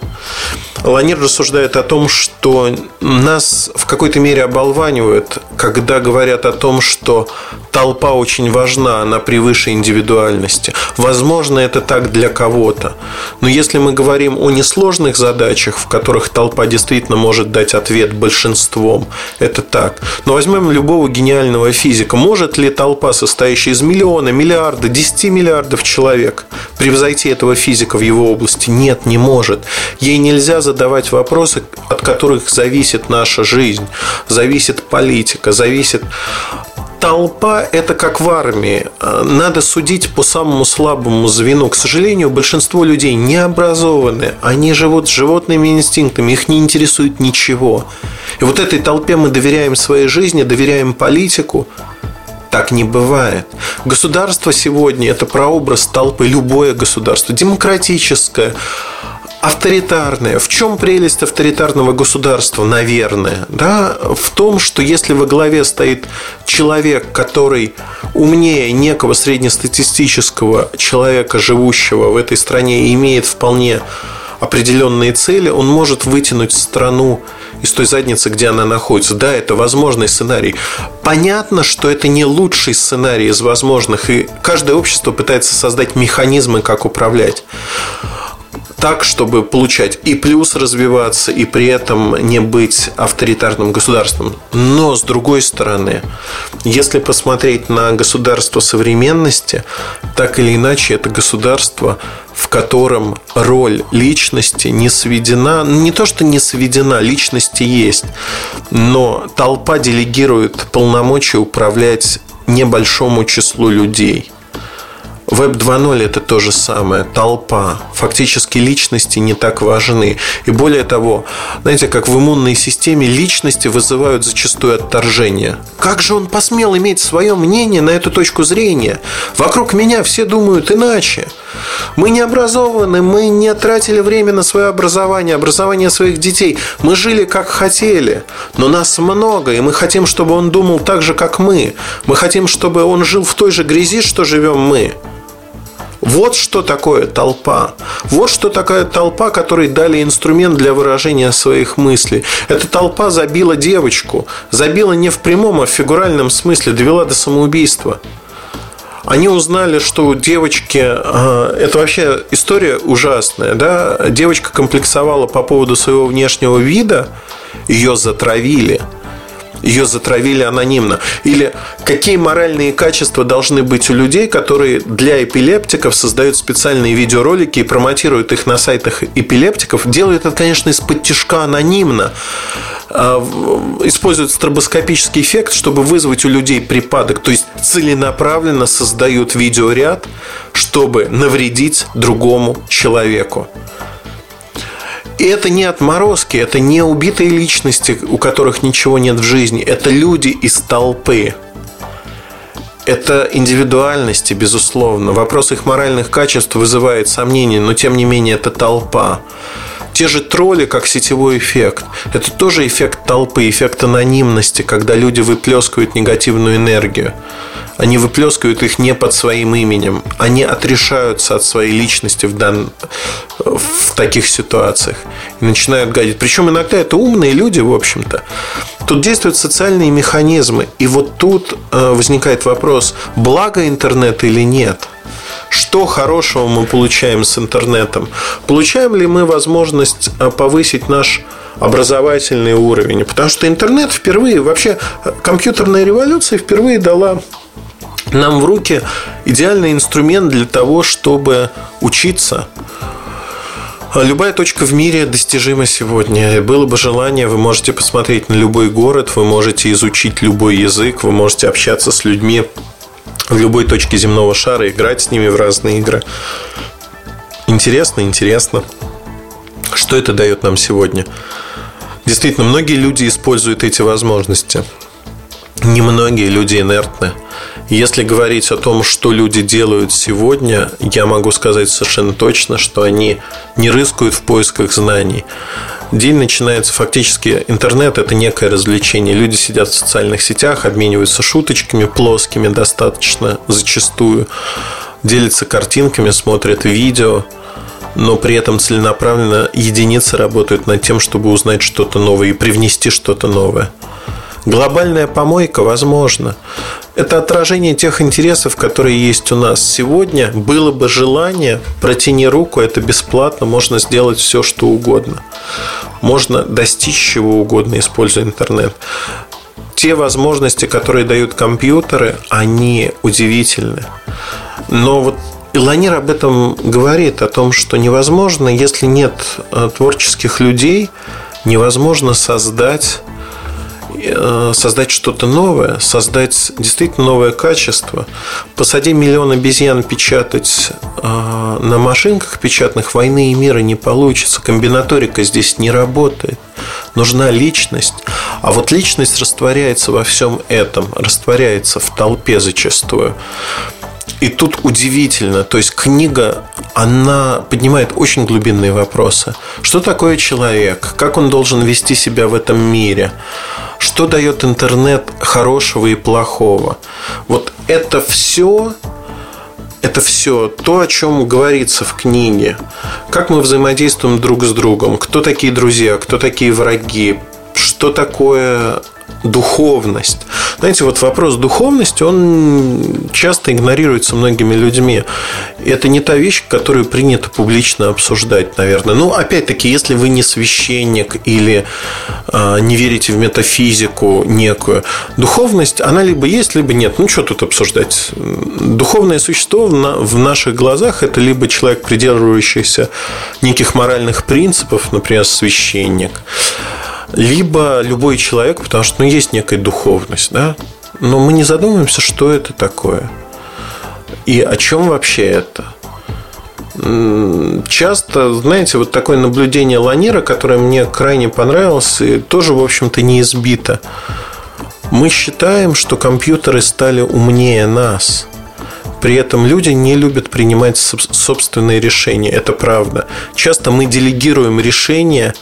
Ланир 0.84 1.20
рассуждает 1.20 1.76
о 1.76 1.84
том, 1.84 2.08
что 2.08 2.70
нас 3.02 3.70
в 3.76 3.86
какой-то 3.86 4.20
мере 4.20 4.44
оболванивают, 4.44 5.40
когда 5.58 6.00
говорят 6.00 6.46
о 6.46 6.52
том, 6.52 6.82
что 6.82 7.28
толпа 7.72 8.12
очень 8.12 8.52
важна, 8.52 9.02
она 9.02 9.20
превыше 9.20 9.72
индивидуальности. 9.72 10.74
Возможно, 10.96 11.60
это 11.60 11.82
так 11.82 12.12
для 12.12 12.30
кого-то. 12.30 12.96
Но 13.42 13.48
если 13.48 13.80
мы 13.80 13.92
говорим 13.92 14.38
о 14.38 14.50
несложных 14.52 15.18
задачах, 15.18 15.78
в 15.78 15.88
которых 15.88 16.30
толпа 16.30 16.68
действительно 16.68 17.18
может 17.18 17.52
дать 17.52 17.74
ответ 17.74 18.14
большинством, 18.14 19.08
это 19.40 19.62
так. 19.62 20.02
Но 20.26 20.34
возьмем 20.34 20.72
любого 20.72 21.10
гениального 21.10 21.72
физика. 21.72 22.16
Может 22.16 22.58
ли 22.58 22.70
толпа, 22.70 23.14
состоящая 23.14 23.72
из 23.72 23.82
миллиона, 23.82 24.30
миллиарда, 24.30 24.90
десяти 24.90 25.30
миллиардов 25.30 25.84
человек, 25.84 26.37
превзойти 26.78 27.30
этого 27.30 27.56
физика 27.56 27.98
в 27.98 28.02
его 28.02 28.32
области? 28.32 28.70
Нет, 28.70 29.06
не 29.06 29.18
может. 29.18 29.60
Ей 30.00 30.18
нельзя 30.18 30.62
задавать 30.62 31.12
вопросы, 31.12 31.64
от 31.90 32.02
которых 32.02 32.50
зависит 32.50 33.10
наша 33.10 33.44
жизнь, 33.44 33.86
зависит 34.28 34.84
политика, 34.84 35.52
зависит 35.52 36.04
толпа– 37.00 37.64
это 37.72 37.94
как 37.94 38.20
в 38.20 38.30
армии. 38.30 38.86
Надо 39.02 39.62
судить 39.62 40.10
по 40.14 40.24
самому 40.24 40.66
слабому 40.66 41.28
звену. 41.28 41.70
К 41.70 41.76
сожалению, 41.76 42.30
большинство 42.30 42.84
людей 42.84 43.14
не 43.16 43.38
образованы. 43.38 44.34
Они 44.42 44.74
живут 44.74 45.08
с 45.08 45.12
животными 45.12 45.70
инстинктами. 45.70 46.34
Их 46.34 46.50
не 46.50 46.58
интересует 46.58 47.20
ничего. 47.20 47.86
И 48.42 48.44
вот 48.44 48.60
этой 48.60 48.80
толпе 48.80 49.16
мы 49.16 49.30
доверяем 49.30 49.76
своей 49.76 50.08
жизни, 50.08 50.44
доверяем 50.44 50.94
политику. 50.94 51.68
Так 52.50 52.72
не 52.72 52.84
бывает. 52.84 53.48
Государство 53.86 54.54
сегодня– 54.54 55.10
это 55.12 55.26
прообраз 55.26 55.88
толпы. 55.88 56.28
Любое 56.28 56.74
государство. 56.74 57.36
Демократическое, 57.36 58.54
авторитарное. 59.42 60.40
В 60.40 60.48
чем 60.48 60.78
прелесть 60.78 61.24
авторитарного 61.24 61.92
государства, 61.92 62.64
наверное? 62.64 63.46
Да? 63.50 63.98
В 64.16 64.32
том, 64.32 64.60
что 64.60 64.82
если 64.82 65.14
во 65.14 65.26
главе 65.26 65.64
стоит 65.64 66.08
человек, 66.46 67.12
который 67.12 67.76
умнее 68.14 68.72
некого 68.72 69.14
среднестатистического 69.14 70.70
человека, 70.78 71.40
живущего 71.40 72.10
в 72.10 72.18
этой 72.18 72.38
стране, 72.38 72.88
и 72.88 72.94
имеет 72.94 73.26
вполне 73.26 73.82
определенные 74.40 75.14
цели, 75.14 75.50
он 75.50 75.68
может 75.68 76.06
вытянуть 76.06 76.54
страну 76.54 77.22
из 77.62 77.72
той 77.72 77.86
задницы, 77.86 78.30
где 78.30 78.50
она 78.50 78.66
находится. 78.66 79.16
Да, 79.16 79.34
это 79.34 79.56
возможный 79.56 80.08
сценарий. 80.08 80.56
Понятно, 81.04 81.64
что 81.64 81.90
это 81.90 82.08
не 82.08 82.26
лучший 82.26 82.74
сценарий 82.74 83.28
из 83.28 83.42
возможных, 83.42 84.10
и 84.10 84.30
каждое 84.44 84.76
общество 84.76 85.12
пытается 85.12 85.56
создать 85.56 85.96
механизмы, 85.96 86.62
как 86.62 86.86
управлять 86.86 87.44
так, 88.78 89.04
чтобы 89.04 89.44
получать 89.44 90.00
и 90.04 90.16
плюс 90.16 90.56
развиваться, 90.56 91.32
и 91.32 91.46
при 91.46 91.68
этом 91.68 92.16
не 92.28 92.40
быть 92.40 92.92
авторитарным 92.96 93.72
государством. 93.72 94.36
Но, 94.54 94.96
с 94.96 95.04
другой 95.04 95.42
стороны, 95.42 96.02
если 96.64 97.00
посмотреть 97.00 97.70
на 97.70 97.92
государство 97.92 98.60
современности, 98.60 99.64
так 100.16 100.40
или 100.40 100.56
иначе, 100.56 100.96
это 100.96 101.10
государство, 101.10 101.98
в 102.34 102.48
котором 102.50 103.18
роль 103.36 103.84
личности 103.92 104.68
не 104.68 104.90
сведена, 104.90 105.64
не 105.66 105.92
то 105.92 106.06
что 106.06 106.24
не 106.24 106.40
сведена, 106.40 107.00
личности 107.00 107.64
есть, 107.64 108.06
но 108.70 109.28
толпа 109.36 109.80
делегирует 109.80 110.68
полномочия 110.72 111.38
управлять 111.40 112.20
небольшому 112.46 113.26
числу 113.26 113.70
людей– 113.70 114.32
Веб 115.30 115.58
2.0 115.58 116.02
это 116.06 116.22
то 116.22 116.40
же 116.40 116.54
самое, 116.54 117.04
толпа. 117.04 117.82
Фактически 117.94 118.60
личности 118.60 119.20
не 119.20 119.34
так 119.34 119.62
важны. 119.62 120.18
И 120.46 120.52
более 120.52 120.86
того, 120.86 121.26
знаете, 121.64 121.90
как 121.90 122.08
в 122.08 122.18
иммунной 122.18 122.56
системе 122.56 123.08
личности 123.08 123.68
вызывают 123.68 124.24
зачастую 124.24 124.76
отторжение. 124.76 125.58
Как 125.80 126.02
же 126.02 126.14
он 126.14 126.28
посмел 126.28 126.78
иметь 126.78 127.02
свое 127.02 127.36
мнение 127.36 127.82
на 127.82 127.90
эту 127.90 128.10
точку 128.10 128.46
зрения? 128.46 129.02
Вокруг 129.36 129.74
меня 129.74 130.02
все 130.02 130.24
думают 130.24 130.72
иначе. 130.72 131.28
Мы 131.98 132.10
не 132.10 132.22
образованы, 132.22 133.02
мы 133.02 133.28
не 133.28 133.54
тратили 133.54 134.00
время 134.00 134.32
на 134.32 134.44
свое 134.44 134.68
образование, 134.68 135.36
образование 135.36 135.90
своих 135.90 136.20
детей. 136.20 136.58
Мы 136.80 136.96
жили 136.96 137.26
как 137.26 137.50
хотели, 137.50 138.24
но 138.56 138.70
нас 138.70 138.98
много, 138.98 139.52
и 139.52 139.60
мы 139.60 139.74
хотим, 139.74 140.06
чтобы 140.06 140.36
он 140.36 140.52
думал 140.52 140.80
так 140.80 141.02
же, 141.02 141.14
как 141.14 141.38
мы. 141.38 141.76
Мы 142.06 142.16
хотим, 142.16 142.48
чтобы 142.48 142.86
он 142.86 143.04
жил 143.04 143.26
в 143.26 143.34
той 143.34 143.52
же 143.52 143.64
грязи, 143.64 144.02
что 144.02 144.24
живем 144.24 144.60
мы. 144.60 144.94
Вот 146.02 146.36
что 146.36 146.62
такое 146.62 147.08
толпа. 147.08 147.74
Вот 148.06 148.30
что 148.30 148.50
такая 148.50 148.86
толпа, 148.86 149.30
которой 149.30 149.68
дали 149.68 150.02
инструмент 150.04 150.56
для 150.56 150.74
выражения 150.74 151.32
своих 151.32 151.78
мыслей. 151.78 152.24
Эта 152.48 152.68
толпа 152.68 153.10
забила 153.10 153.56
девочку. 153.56 154.28
Забила 154.52 154.94
не 154.94 155.10
в 155.10 155.20
прямом, 155.20 155.62
а 155.62 155.66
в 155.66 155.70
фигуральном 155.70 156.30
смысле. 156.30 156.74
Довела 156.74 157.06
до 157.06 157.14
самоубийства. 157.14 158.00
Они 159.06 159.30
узнали, 159.30 159.80
что 159.80 160.06
у 160.06 160.16
девочки... 160.16 160.82
А, 160.84 161.56
это 161.56 161.78
вообще 161.78 162.24
история 162.32 162.78
ужасная. 162.78 163.56
Да? 163.56 164.10
Девочка 164.10 164.52
комплексовала 164.52 165.28
по 165.28 165.44
поводу 165.44 165.76
своего 165.76 166.06
внешнего 166.08 166.58
вида. 166.58 167.08
Ее 167.68 167.96
затравили– 167.96 168.82
ее 169.62 169.86
затравили 169.86 170.44
анонимно. 170.44 171.00
Или 171.24 171.54
какие 171.84 172.18
моральные 172.18 172.74
качества 172.74 173.24
должны 173.24 173.64
быть 173.64 173.90
у 173.90 173.94
людей, 173.94 174.28
которые 174.28 174.80
для 174.80 175.24
эпилептиков 175.24 175.96
создают 175.96 176.36
специальные 176.36 176.94
видеоролики 176.94 177.60
и 177.60 177.64
промотируют 177.64 178.32
их 178.32 178.46
на 178.46 178.58
сайтах 178.58 179.04
эпилептиков. 179.04 179.90
Делают 179.90 180.26
это, 180.26 180.36
конечно, 180.36 180.70
из-под 180.70 181.04
тяжка 181.04 181.44
анонимно. 181.44 182.14
А, 182.90 183.20
используют 183.84 184.32
стробоскопический 184.32 185.22
эффект, 185.22 185.54
чтобы 185.54 185.84
вызвать 185.84 186.26
у 186.26 186.30
людей 186.30 186.62
припадок. 186.62 187.20
То 187.20 187.32
есть 187.32 187.46
целенаправленно 187.62 188.66
создают 188.66 189.36
видеоряд, 189.36 190.08
чтобы 190.54 191.08
навредить 191.10 191.86
другому 191.94 192.58
человеку. 192.70 193.48
И 195.18 195.26
это 195.26 195.50
не 195.50 195.64
отморозки, 195.64 196.38
это 196.38 196.60
не 196.60 196.84
убитые 196.84 197.30
личности, 197.30 198.00
у 198.08 198.18
которых 198.18 198.62
ничего 198.62 199.00
нет 199.00 199.20
в 199.20 199.24
жизни. 199.24 199.62
Это 199.62 199.90
люди 199.90 200.30
из 200.30 200.62
толпы. 200.62 201.34
Это 202.86 203.28
индивидуальности, 203.34 204.34
безусловно. 204.34 205.12
Вопрос 205.12 205.52
их 205.52 205.66
моральных 205.66 206.10
качеств 206.10 206.56
вызывает 206.56 207.10
сомнения, 207.10 207.60
но 207.60 207.74
тем 207.74 207.98
не 207.98 208.06
менее 208.06 208.36
это 208.36 208.52
толпа. 208.52 209.22
Те 209.98 210.08
же 210.08 210.22
тролли, 210.22 210.66
как 210.66 210.86
сетевой 210.86 211.40
эффект. 211.40 211.84
Это 212.14 212.30
тоже 212.30 212.68
эффект 212.68 213.00
толпы, 213.08 213.50
эффект 213.50 213.84
анонимности, 213.84 214.62
когда 214.62 214.94
люди 214.94 215.22
выплескивают 215.22 215.96
негативную 215.96 216.58
энергию. 216.58 217.14
Они 217.78 217.98
выплескивают 217.98 218.62
их 218.62 218.78
не 218.78 218.94
под 218.94 219.16
своим 219.16 219.56
именем. 219.56 220.04
Они 220.20 220.44
отрешаются 220.44 221.34
от 221.34 221.44
своей 221.44 221.72
личности 221.72 222.28
в, 222.28 222.38
дан... 222.38 222.70
в 223.40 223.96
таких 223.96 224.28
ситуациях. 224.28 224.98
И 225.42 225.46
начинают 225.46 225.90
гадить. 225.90 226.20
Причем 226.20 226.48
иногда 226.48 226.78
это 226.78 226.96
умные 226.96 227.32
люди, 227.32 227.60
в 227.60 227.74
общем-то. 227.74 228.24
Тут 228.86 229.02
действуют 229.02 229.36
социальные 229.36 229.90
механизмы. 229.90 230.68
И 230.78 230.86
вот 230.86 231.18
тут 231.18 231.58
э, 231.72 231.94
возникает 231.96 232.46
вопрос, 232.46 232.94
благо 233.16 233.68
интернет 233.68 234.24
или 234.24 234.42
нет– 234.42 234.88
что 235.50 235.86
хорошего 235.86 236.48
мы 236.48 236.66
получаем 236.66 237.24
с 237.24 237.38
интернетом? 237.38 238.10
Получаем 238.48 238.96
ли 238.96 239.08
мы 239.08 239.26
возможность 239.26 240.10
э, 240.20 240.32
повысить 240.32 240.90
наш 240.90 241.22
образовательный 241.60 242.54
уровень? 242.54 243.06
Потому 243.06 243.30
что 243.30 243.48
интернет 243.48 243.92
впервые, 243.92 244.42
вообще 244.42 244.78
э, 245.04 245.12
компьютерная 245.22 245.84
революция 245.84 246.40
впервые 246.40 246.80
дала 246.80 247.22
нам 248.12 248.40
в 248.40 248.46
руки 248.46 248.82
идеальный 249.26 249.72
инструмент 249.72 250.30
для 250.30 250.46
того, 250.46 250.84
чтобы 250.84 251.50
учиться. 251.82 252.48
Любая 253.96 254.34
точка 254.34 254.66
в 254.66 254.74
мире 254.74 255.06
достижима 255.06 255.66
сегодня. 255.66 256.42
Было 256.42 256.66
бы 256.66 256.78
желание, 256.78 257.28
вы 257.28 257.38
можете 257.38 257.74
посмотреть 257.74 258.30
на 258.30 258.34
любой 258.34 258.70
город, 258.70 259.16
вы 259.16 259.24
можете 259.24 259.72
изучить 259.72 260.22
любой 260.22 260.58
язык, 260.58 261.04
вы 261.04 261.12
можете 261.12 261.48
общаться 261.48 261.92
с 261.92 262.06
людьми 262.06 262.44
в 263.30 263.38
любой 263.38 263.66
точке 263.66 263.98
земного 263.98 264.34
шара, 264.34 264.70
играть 264.70 265.02
с 265.02 265.12
ними 265.12 265.28
в 265.28 265.36
разные 265.36 265.80
игры. 265.80 266.04
Интересно, 267.48 268.02
интересно. 268.02 268.64
Что 269.74 269.96
это 269.98 270.14
дает 270.14 270.44
нам 270.44 270.58
сегодня? 270.58 271.06
Действительно, 272.06 272.46
многие 272.48 272.76
люди 272.76 273.08
используют 273.08 273.64
эти 273.64 273.82
возможности. 273.82 274.64
Немногие 275.64 276.30
люди 276.30 276.60
инертны. 276.60 277.14
Если 277.70 278.04
говорить 278.04 278.52
о 278.52 278.58
том, 278.58 278.84
что 278.84 279.12
люди 279.12 279.42
делают 279.42 279.92
сегодня, 279.92 280.72
я 280.80 281.06
могу 281.06 281.32
сказать 281.32 281.70
совершенно 281.70 282.14
точно, 282.14 282.58
что 282.58 282.84
они 282.84 283.18
не 283.56 283.70
рыскают 283.70 284.14
в 284.14 284.22
поисках 284.22 284.72
знаний. 284.72 285.26
День 285.92 286.16
начинается 286.16 286.74
фактически 286.74 287.44
интернет 287.48 287.98
это 287.98 288.14
некое 288.14 288.50
развлечение. 288.50 289.16
Люди 289.16 289.36
сидят 289.36 289.70
в 289.70 289.74
социальных 289.74 290.22
сетях, 290.22 290.66
обмениваются 290.66 291.24
шуточками 291.24 291.86
плоскими 291.86 292.50
достаточно 292.50 293.40
зачастую, 293.48 294.28
делятся 295.04 295.46
картинками, 295.46 296.12
смотрят 296.12 296.66
видео, 296.66 297.26
но 297.96 298.16
при 298.16 298.36
этом 298.36 298.60
целенаправленно 298.60 299.50
единицы 299.54 300.18
работают 300.18 300.68
над 300.68 300.82
тем, 300.82 301.00
чтобы 301.00 301.32
узнать 301.32 301.62
что-то 301.62 302.00
новое 302.00 302.30
и 302.30 302.34
привнести 302.34 302.90
что-то 302.90 303.28
новое. 303.28 303.72
Глобальная 304.48 305.08
помойка 305.08 305.62
возможно. 305.62 306.38
Это 306.96 307.18
отражение 307.18 307.76
тех 307.76 308.00
интересов, 308.00 308.56
которые 308.56 308.98
есть 308.98 309.30
у 309.34 309.36
нас 309.36 309.62
сегодня. 309.62 310.32
Было 310.32 310.72
бы 310.72 310.88
желание, 310.88 311.60
протяни 311.82 312.30
руку, 312.30 312.62
это 312.62 312.80
бесплатно, 312.80 313.46
можно 313.46 313.78
сделать 313.78 314.20
все, 314.20 314.44
что 314.44 314.68
угодно. 314.68 315.22
Можно 316.00 316.44
достичь 316.44 316.96
чего 316.96 317.42
угодно, 317.42 317.78
используя 317.78 318.24
интернет. 318.24 318.74
Те 319.76 319.96
возможности, 319.96 320.66
которые 320.66 321.04
дают 321.04 321.34
компьютеры, 321.34 322.18
они 322.30 322.94
удивительны. 323.02 323.84
Но 324.70 325.02
вот 325.02 325.16
Илонир 325.52 325.96
об 325.96 326.10
этом 326.10 326.56
говорит, 326.56 327.22
о 327.22 327.28
том, 327.28 327.52
что 327.52 327.76
невозможно, 327.76 328.48
если 328.48 328.86
нет 328.86 329.14
э, 329.52 329.70
творческих 329.76 330.40
людей, 330.40 330.90
невозможно 331.44 332.14
создать 332.14 333.02
создать 334.54 334.92
что-то 334.92 335.28
новое, 335.28 335.80
создать 335.80 336.52
действительно 336.58 337.08
новое 337.08 337.32
качество. 337.32 338.06
Посади 338.56 338.94
миллион 338.94 339.32
обезьян 339.32 339.84
печатать 339.84 340.72
э, 341.02 341.58
на 341.62 341.78
машинках 341.78 342.40
печатных, 342.40 342.94
войны 342.94 343.32
и 343.32 343.36
мира 343.36 343.60
не 343.60 343.76
получится. 343.76 344.42
Комбинаторика 344.42 345.24
здесь 345.24 345.58
не 345.58 345.72
работает. 345.72 346.40
Нужна 346.96 347.32
личность. 347.32 347.96
А 348.42 348.52
вот 348.52 348.72
личность 348.72 349.20
растворяется 349.20 349.92
во 349.92 350.04
всем 350.04 350.42
этом, 350.48 350.88
растворяется 350.96 351.80
в 351.80 351.96
толпе 351.96 352.40
зачастую. 352.40 353.16
И 354.20 354.30
тут 354.30 354.60
удивительно, 354.64 355.44
то 355.44 355.58
есть 355.58 355.76
книга, 355.76 356.44
она 356.74 357.44
поднимает 357.50 357.94
очень 357.96 358.26
глубинные 358.26 358.72
вопросы. 358.72 359.36
Что 359.62 359.80
такое 359.80 360.18
человек? 360.18 360.96
Как 360.98 361.18
он 361.18 361.30
должен 361.30 361.62
вести 361.62 361.96
себя 361.96 362.28
в 362.28 362.34
этом 362.34 362.60
мире? 362.60 363.12
Что 363.80 364.08
дает 364.08 364.44
интернет 364.44 365.12
хорошего 365.20 365.88
и 365.88 365.96
плохого? 365.96 366.78
Вот 367.28 367.54
это 367.68 368.02
все 368.02 368.74
это 369.82 370.02
все 370.02 370.48
то, 370.48 370.80
о 370.80 370.88
чем 370.88 371.28
говорится 371.28 371.86
в 371.86 371.94
книге. 371.94 372.58
Как 373.10 373.30
мы 373.30 373.42
взаимодействуем 373.42 374.20
друг 374.20 374.44
с 374.44 374.52
другом, 374.52 374.98
кто 374.98 375.22
такие 375.22 375.54
друзья, 375.54 375.98
кто 375.98 376.18
такие 376.18 376.52
враги, 376.52 377.20
что 377.54 377.92
такое 377.92 378.82
духовность. 379.32 380.26
Знаете, 380.60 380.84
вот 380.84 381.02
вопрос 381.02 381.36
духовности, 381.36 382.04
он 382.04 383.10
часто 383.14 383.52
игнорируется 383.52 384.16
многими 384.16 384.56
людьми. 384.56 385.04
Это 385.66 385.88
не 385.88 386.00
та 386.00 386.16
вещь, 386.16 386.44
которую 386.48 386.86
принято 386.86 387.30
публично 387.30 387.90
обсуждать, 387.90 388.58
наверное. 388.58 388.96
Ну, 388.96 389.12
опять-таки, 389.12 389.70
если 389.70 389.94
вы 389.96 390.10
не 390.10 390.24
священник 390.24 391.18
или 391.26 391.66
э, 392.28 392.60
не 392.62 392.76
верите 392.76 393.14
в 393.14 393.18
метафизику 393.18 394.24
некую, 394.26 394.84
духовность, 395.18 395.82
она 395.82 396.04
либо 396.04 396.26
есть, 396.28 396.56
либо 396.56 396.74
нет. 396.74 397.00
Ну, 397.00 397.08
что 397.08 397.24
тут 397.24 397.44
обсуждать? 397.44 398.12
Духовное 398.16 399.20
существо 399.20 399.68
в 399.68 400.18
наших 400.18 400.56
глазах 400.56 401.04
это 401.04 401.22
либо 401.22 401.48
человек, 401.48 401.84
придерживающийся 401.84 402.90
неких 403.42 403.76
моральных 403.76 404.26
принципов, 404.26 404.92
например, 404.92 405.26
священник, 405.26 406.12
либо 407.14 407.82
любой 407.82 408.18
человек, 408.18 408.62
потому 408.62 408.84
что 408.84 409.04
ну, 409.04 409.10
есть 409.10 409.34
некая 409.34 409.58
духовность, 409.58 410.32
да, 410.32 410.56
но 411.00 411.20
мы 411.20 411.34
не 411.34 411.44
задумываемся, 411.44 412.02
что 412.02 412.32
это 412.32 412.54
такое 412.54 413.10
и 414.28 414.42
о 414.42 414.56
чем 414.58 414.90
вообще 414.90 415.26
это. 415.26 415.66
Часто, 417.68 418.34
знаете, 418.34 418.78
вот 418.78 418.92
такое 418.92 419.18
наблюдение 419.18 419.80
Ланира, 419.80 420.22
которое 420.22 420.60
мне 420.60 420.86
крайне 420.86 421.30
понравилось, 421.30 422.02
и 422.02 422.20
тоже, 422.20 422.54
в 422.54 422.64
общем-то, 422.64 423.02
не 423.02 423.22
избито. 423.22 423.80
Мы 424.92 425.10
считаем, 425.10 425.74
что 425.74 425.98
компьютеры 425.98 426.62
стали 426.62 427.02
умнее 427.02 427.66
нас. 427.66 428.28
При 429.02 429.16
этом 429.16 429.46
люди 429.46 429.70
не 429.70 429.96
любят 429.96 430.30
принимать 430.30 430.78
собственные 430.78 431.80
решения. 431.80 432.30
Это 432.30 432.52
правда. 432.52 433.08
Часто 433.34 433.72
мы 433.72 433.86
делегируем 433.86 434.60
решения 434.60 435.34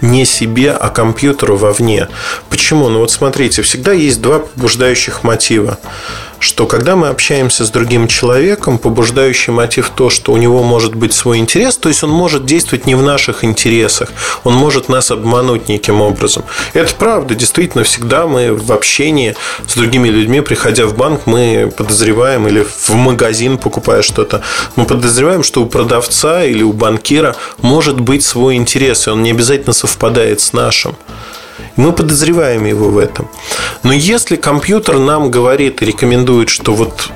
не 0.00 0.24
себе, 0.24 0.72
а 0.72 0.88
компьютеру 0.88 1.56
вовне. 1.56 2.08
Почему? 2.48 2.88
Ну 2.88 3.00
вот 3.00 3.10
смотрите, 3.10 3.62
всегда 3.62 3.92
есть 3.92 4.20
два 4.20 4.40
побуждающих 4.40 5.24
мотива 5.24 5.78
что 6.46 6.66
когда 6.66 6.94
мы 6.94 7.08
общаемся 7.08 7.66
с 7.66 7.70
другим 7.70 8.06
человеком, 8.06 8.78
побуждающий 8.78 9.52
мотив 9.52 9.90
то, 9.90 10.10
что 10.10 10.32
у 10.32 10.36
него 10.36 10.62
может 10.62 10.94
быть 10.94 11.12
свой 11.12 11.38
интерес, 11.38 11.76
то 11.76 11.88
есть 11.88 12.04
он 12.04 12.10
может 12.10 12.46
действовать 12.46 12.86
не 12.86 12.94
в 12.94 13.02
наших 13.02 13.42
интересах, 13.42 14.10
он 14.44 14.54
может 14.54 14.88
нас 14.88 15.10
обмануть 15.10 15.68
неким 15.68 16.00
образом. 16.00 16.44
Это 16.72 16.94
правда, 16.94 17.34
действительно, 17.34 17.82
всегда 17.82 18.28
мы 18.28 18.52
в 18.52 18.70
общении 18.70 19.34
с 19.66 19.74
другими 19.74 20.08
людьми, 20.08 20.40
приходя 20.40 20.86
в 20.86 20.96
банк, 20.96 21.22
мы 21.26 21.72
подозреваем 21.76 22.46
или 22.46 22.62
в 22.62 22.90
магазин 22.94 23.58
покупая 23.58 24.02
что-то, 24.02 24.42
мы 24.76 24.84
подозреваем, 24.84 25.42
что 25.42 25.62
у 25.62 25.66
продавца 25.66 26.44
или 26.44 26.62
у 26.62 26.72
банкира 26.72 27.34
может 27.60 27.98
быть 28.00 28.22
свой 28.22 28.54
интерес, 28.54 29.08
и 29.08 29.10
он 29.10 29.24
не 29.24 29.32
обязательно 29.32 29.72
совпадает 29.72 30.40
с 30.40 30.52
нашим. 30.52 30.96
Мы 31.76 31.92
подозреваем 31.92 32.64
его 32.64 32.88
в 32.90 32.98
этом. 32.98 33.28
Но 33.82 33.92
если 33.92 34.36
компьютер 34.36 34.98
нам 34.98 35.30
говорит 35.30 35.82
и 35.82 35.86
рекомендует, 35.86 36.48
что 36.48 36.74
вот 36.74 37.10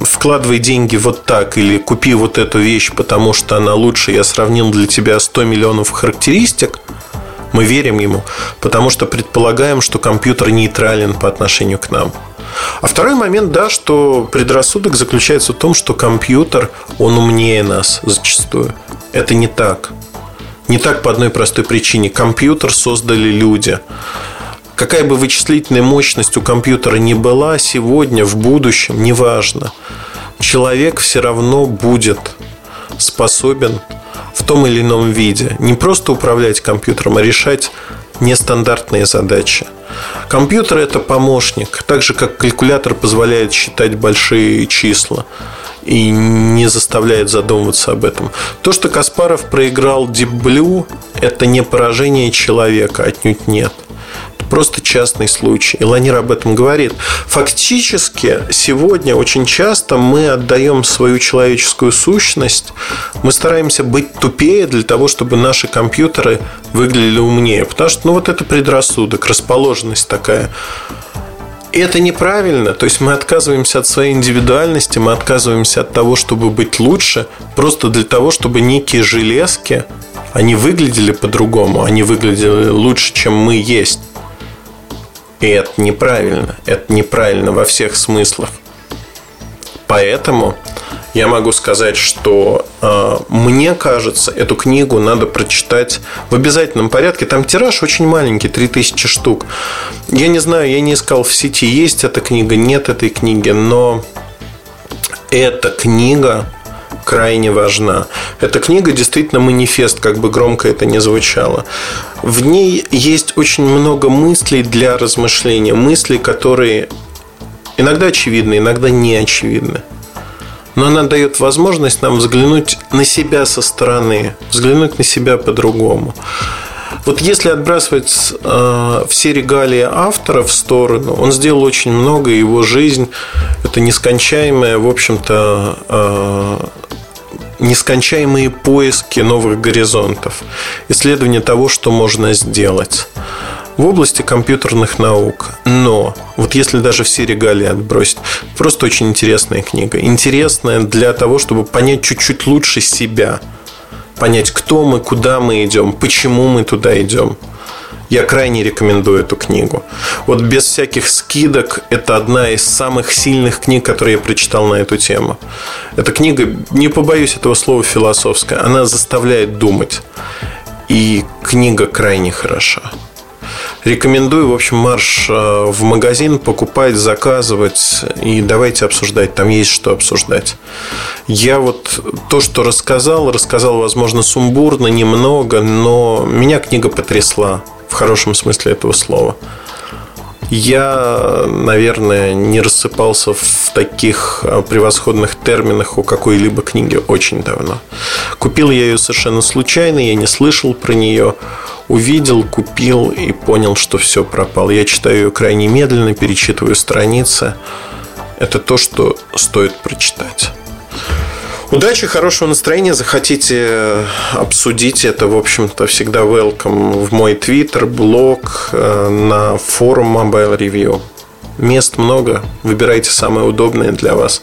вкладывай 0.00 0.58
деньги 0.58 0.96
вот 0.96 1.24
так 1.24 1.58
или 1.58 1.78
купи 1.78 2.14
вот 2.14 2.38
эту 2.38 2.58
вещь, 2.58 2.92
потому 2.92 3.32
что 3.32 3.56
она 3.56 3.74
лучше, 3.74 4.12
я 4.12 4.24
сравнил 4.24 4.70
для 4.70 4.86
тебя 4.86 5.18
100 5.18 5.44
миллионов 5.44 5.90
характеристик, 5.90 6.78
мы 7.52 7.64
верим 7.64 7.98
ему, 7.98 8.22
потому 8.60 8.90
что 8.90 9.06
предполагаем, 9.06 9.80
что 9.80 9.98
компьютер 9.98 10.50
нейтрален 10.50 11.14
по 11.14 11.28
отношению 11.28 11.78
к 11.78 11.90
нам. 11.90 12.12
А 12.80 12.86
второй 12.86 13.14
момент, 13.14 13.52
да, 13.52 13.70
что 13.70 14.28
предрассудок 14.30 14.94
заключается 14.94 15.52
в 15.52 15.56
том, 15.56 15.74
что 15.74 15.94
компьютер, 15.94 16.70
он 16.98 17.16
умнее 17.18 17.62
нас 17.62 18.00
зачастую. 18.02 18.74
Это 19.12 19.34
не 19.34 19.46
так. 19.46 19.90
Не 20.68 20.78
так 20.78 21.02
по 21.02 21.10
одной 21.10 21.30
простой 21.30 21.64
причине. 21.64 22.10
Компьютер 22.10 22.72
создали 22.72 23.28
люди. 23.28 23.78
Какая 24.74 25.04
бы 25.04 25.16
вычислительная 25.16 25.82
мощность 25.82 26.36
у 26.36 26.42
компьютера 26.42 26.96
ни 26.96 27.14
была, 27.14 27.58
сегодня, 27.58 28.24
в 28.24 28.36
будущем, 28.36 29.02
неважно. 29.02 29.72
Человек 30.40 31.00
все 31.00 31.20
равно 31.20 31.66
будет 31.66 32.18
способен 32.98 33.80
в 34.34 34.42
том 34.42 34.66
или 34.66 34.80
ином 34.80 35.12
виде 35.12 35.56
не 35.58 35.74
просто 35.74 36.12
управлять 36.12 36.60
компьютером, 36.60 37.16
а 37.16 37.22
решать 37.22 37.70
нестандартные 38.20 39.06
задачи. 39.06 39.66
Компьютер– 40.28 40.78
это 40.78 40.98
помощник, 40.98 41.82
так 41.84 42.02
же, 42.02 42.14
как 42.14 42.36
калькулятор 42.36 42.94
позволяет 42.94 43.52
считать 43.52 43.94
большие 43.94 44.66
числа 44.66 45.24
и 45.84 46.10
не 46.10 46.68
заставляет 46.68 47.30
задумываться 47.30 47.92
об 47.92 48.04
этом. 48.04 48.30
То, 48.62 48.72
что 48.72 48.88
Каспаров 48.88 49.44
проиграл 49.44 50.08
Deep 50.08 50.30
Blue, 50.30 50.86
это 51.20 51.46
не 51.46 51.62
поражение 51.62 52.32
человека, 52.32 53.04
отнюдь 53.04 53.46
нет. 53.46 53.72
Просто 54.50 54.80
частный 54.80 55.28
случай. 55.28 55.76
И 55.78 55.84
Ланир 55.84 56.16
об 56.16 56.30
этом 56.30 56.54
говорит. 56.54 56.94
Фактически, 57.26 58.40
сегодня 58.50 59.14
очень 59.14 59.44
часто 59.44 59.96
мы 59.96 60.28
отдаем 60.28 60.84
свою 60.84 61.18
человеческую 61.18 61.92
сущность, 61.92 62.72
мы 63.22 63.32
стараемся 63.32 63.82
быть 63.82 64.12
тупее 64.14 64.66
для 64.66 64.82
того, 64.82 65.08
чтобы 65.08 65.36
наши 65.36 65.66
компьютеры 65.66 66.40
выглядели 66.72 67.18
умнее. 67.18 67.64
Потому 67.64 67.90
что, 67.90 68.06
ну, 68.06 68.12
вот 68.12 68.28
это 68.28 68.44
предрассудок, 68.44 69.26
расположенность 69.26 70.08
такая. 70.08 70.50
И 71.72 71.78
это 71.78 72.00
неправильно. 72.00 72.72
То 72.72 72.84
есть 72.84 73.02
мы 73.02 73.12
отказываемся 73.12 73.80
от 73.80 73.86
своей 73.86 74.14
индивидуальности, 74.14 74.98
мы 74.98 75.12
отказываемся 75.12 75.82
от 75.82 75.92
того, 75.92 76.16
чтобы 76.16 76.48
быть 76.48 76.80
лучше, 76.80 77.26
просто 77.54 77.88
для 77.88 78.04
того, 78.04 78.30
чтобы 78.30 78.62
некие 78.62 79.02
железки, 79.02 79.84
они 80.32 80.54
выглядели 80.54 81.12
по-другому, 81.12 81.82
они 81.82 82.02
выглядели 82.02 82.68
лучше, 82.68 83.12
чем 83.12 83.34
мы 83.34 83.56
есть. 83.56 84.00
И 85.40 85.46
это 85.48 85.70
неправильно. 85.76 86.56
Это 86.66 86.92
неправильно 86.92 87.52
во 87.52 87.64
всех 87.64 87.96
смыслах. 87.96 88.50
Поэтому 89.86 90.56
я 91.14 91.28
могу 91.28 91.52
сказать, 91.52 91.96
что 91.96 92.66
э, 92.82 93.16
мне 93.28 93.74
кажется, 93.74 94.30
эту 94.30 94.56
книгу 94.56 94.98
надо 94.98 95.26
прочитать 95.26 96.00
в 96.30 96.34
обязательном 96.34 96.90
порядке. 96.90 97.24
Там 97.24 97.44
тираж 97.44 97.82
очень 97.82 98.06
маленький, 98.06 98.48
3000 98.48 99.06
штук. 99.06 99.46
Я 100.08 100.28
не 100.28 100.40
знаю, 100.40 100.70
я 100.70 100.80
не 100.80 100.94
искал 100.94 101.22
в 101.22 101.32
сети, 101.32 101.66
есть 101.66 102.04
эта 102.04 102.20
книга, 102.20 102.56
нет 102.56 102.88
этой 102.88 103.08
книги, 103.08 103.50
но 103.50 104.04
эта 105.30 105.70
книга 105.70 106.52
крайне 107.06 107.52
важна. 107.52 108.08
Эта 108.40 108.58
книга 108.58 108.90
действительно 108.90 109.40
манифест, 109.40 110.00
как 110.00 110.18
бы 110.18 110.28
громко 110.28 110.68
это 110.68 110.86
ни 110.86 110.98
звучало. 110.98 111.64
В 112.22 112.44
ней 112.44 112.84
есть 112.90 113.32
очень 113.36 113.64
много 113.64 114.10
мыслей 114.10 114.62
для 114.62 114.98
размышления, 114.98 115.72
мыслей, 115.72 116.18
которые 116.18 116.88
иногда 117.76 118.06
очевидны, 118.06 118.58
иногда 118.58 118.90
не 118.90 119.14
очевидны 119.14 119.82
но 120.76 120.88
она 120.88 121.04
дает 121.04 121.40
возможность 121.40 122.02
нам 122.02 122.18
взглянуть 122.18 122.78
на 122.92 123.04
себя 123.04 123.46
со 123.46 123.62
стороны, 123.62 124.36
взглянуть 124.50 124.98
на 124.98 125.04
себя 125.04 125.38
по-другому. 125.38 126.14
Вот 127.04 127.20
если 127.20 127.50
отбрасывать 127.50 128.34
э, 128.42 129.04
все 129.08 129.32
регалии 129.32 129.86
автора 129.88 130.42
в 130.42 130.52
сторону, 130.52 131.14
он 131.14 131.32
сделал 131.32 131.62
очень 131.62 131.92
много, 131.92 132.30
его 132.30 132.62
жизнь 132.62 133.08
это 133.64 133.80
нескончаемая, 133.80 134.78
в 134.78 134.88
общем-то, 134.88 135.78
э, 135.88 136.66
нескончаемые 137.58 138.50
поиски 138.50 139.20
новых 139.20 139.60
горизонтов, 139.60 140.42
исследование 140.88 141.40
того, 141.40 141.68
что 141.68 141.90
можно 141.90 142.32
сделать 142.32 143.08
в 143.76 143.86
области 143.86 144.22
компьютерных 144.22 144.98
наук. 144.98 145.50
Но 145.64 146.14
вот 146.36 146.54
если 146.54 146.78
даже 146.78 147.04
все 147.04 147.26
регалии 147.26 147.66
отбросить, 147.66 148.18
просто 148.56 148.86
очень 148.86 149.08
интересная 149.08 149.62
книга. 149.62 149.98
Интересная 150.00 150.80
для 150.80 151.12
того, 151.12 151.38
чтобы 151.38 151.64
понять 151.64 152.02
чуть-чуть 152.02 152.46
лучше 152.46 152.80
себя. 152.80 153.40
Понять, 154.18 154.50
кто 154.50 154.84
мы, 154.84 155.00
куда 155.00 155.40
мы 155.40 155.64
идем, 155.64 155.92
почему 155.92 156.48
мы 156.48 156.64
туда 156.64 157.00
идем. 157.00 157.36
Я 158.08 158.22
крайне 158.22 158.62
рекомендую 158.62 159.20
эту 159.20 159.36
книгу. 159.36 159.82
Вот 160.26 160.40
без 160.40 160.64
всяких 160.64 161.08
скидок 161.08 161.80
это 161.90 162.16
одна 162.16 162.50
из 162.50 162.64
самых 162.64 163.12
сильных 163.12 163.60
книг, 163.60 163.84
которые 163.84 164.14
я 164.14 164.18
прочитал 164.20 164.66
на 164.68 164.76
эту 164.76 164.96
тему. 164.96 165.38
Эта 165.96 166.12
книга, 166.12 166.56
не 166.70 166.88
побоюсь 166.88 167.36
этого 167.36 167.54
слова, 167.54 167.82
философская. 167.82 168.64
Она 168.64 168.86
заставляет 168.86 169.58
думать. 169.58 170.02
И 170.88 171.24
книга 171.42 171.86
крайне 171.86 172.30
хороша. 172.30 172.92
Рекомендую, 173.86 174.48
в 174.48 174.52
общем, 174.52 174.78
марш 174.78 175.26
э, 175.30 175.32
в 175.32 175.84
магазин 175.84 176.40
покупать, 176.40 176.96
заказывать 176.96 178.04
и 178.20 178.40
давайте 178.40 178.84
обсуждать. 178.84 179.36
Там 179.36 179.48
есть 179.48 179.70
что 179.70 179.92
обсуждать. 179.92 180.56
Я 181.28 181.60
вот 181.60 182.00
то, 182.28 182.40
что 182.40 182.64
рассказал, 182.64 183.30
рассказал, 183.30 183.78
возможно, 183.78 184.22
сумбурно, 184.22 184.88
немного, 184.88 185.60
но 185.60 186.26
меня 186.28 186.58
книга 186.58 186.88
потрясла 186.88 187.62
в 187.88 187.94
хорошем 187.94 188.34
смысле 188.34 188.72
этого 188.72 188.90
слова. 188.90 189.36
Я, 190.50 191.44
наверное, 191.46 192.32
не 192.34 192.60
рассыпался 192.60 193.32
в 193.34 193.72
таких 193.74 194.40
э, 194.42 194.62
превосходных 194.62 195.34
терминах 195.34 195.98
у 195.98 196.04
какой-либо 196.04 196.62
книги 196.62 197.00
очень 197.08 197.42
давно. 197.42 197.78
Купил 198.38 198.70
я 198.70 198.84
ее 198.84 198.98
совершенно 198.98 199.40
случайно, 199.40 199.98
я 199.98 200.14
не 200.14 200.26
слышал 200.26 200.72
про 200.72 200.94
нее 200.94 201.34
увидел, 201.88 202.42
купил 202.42 203.10
и 203.10 203.32
понял, 203.32 203.76
что 203.76 203.98
все 203.98 204.24
пропало. 204.24 204.70
Я 204.70 204.84
читаю 204.84 205.16
ее 205.16 205.30
крайне 205.30 205.68
медленно, 205.68 206.14
перечитываю 206.14 206.74
страницы. 206.74 207.54
Это 208.38 208.58
то, 208.58 208.76
что 208.76 209.16
стоит 209.34 209.74
прочитать. 209.76 210.50
Удачи, 211.70 212.06
хорошего 212.06 212.48
настроения. 212.48 212.94
Захотите 212.94 214.06
обсудить 214.32 215.04
это, 215.04 215.26
в 215.26 215.36
общем-то, 215.36 215.86
всегда 215.86 216.20
welcome 216.20 217.04
в 217.04 217.12
мой 217.12 217.34
твиттер, 217.34 217.84
блог, 217.86 218.70
э, 218.72 219.08
на 219.08 219.58
форум 219.58 220.16
Mobile 220.16 220.56
Review. 220.56 221.02
Мест 221.58 221.98
много, 221.98 222.42
выбирайте 222.62 223.10
самое 223.10 223.46
удобное 223.46 223.92
для 223.92 224.14
вас. 224.14 224.40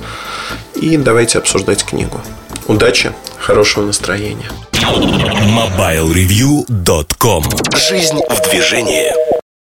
И 0.76 0.98
давайте 0.98 1.38
обсуждать 1.38 1.86
книгу. 1.86 2.20
Удачи, 2.68 3.14
хорошего 3.40 3.86
настроения. 3.86 4.52
MobileReview.com 4.74 7.44
Жизнь 7.76 8.20
в 8.30 8.50
движении 8.50 9.14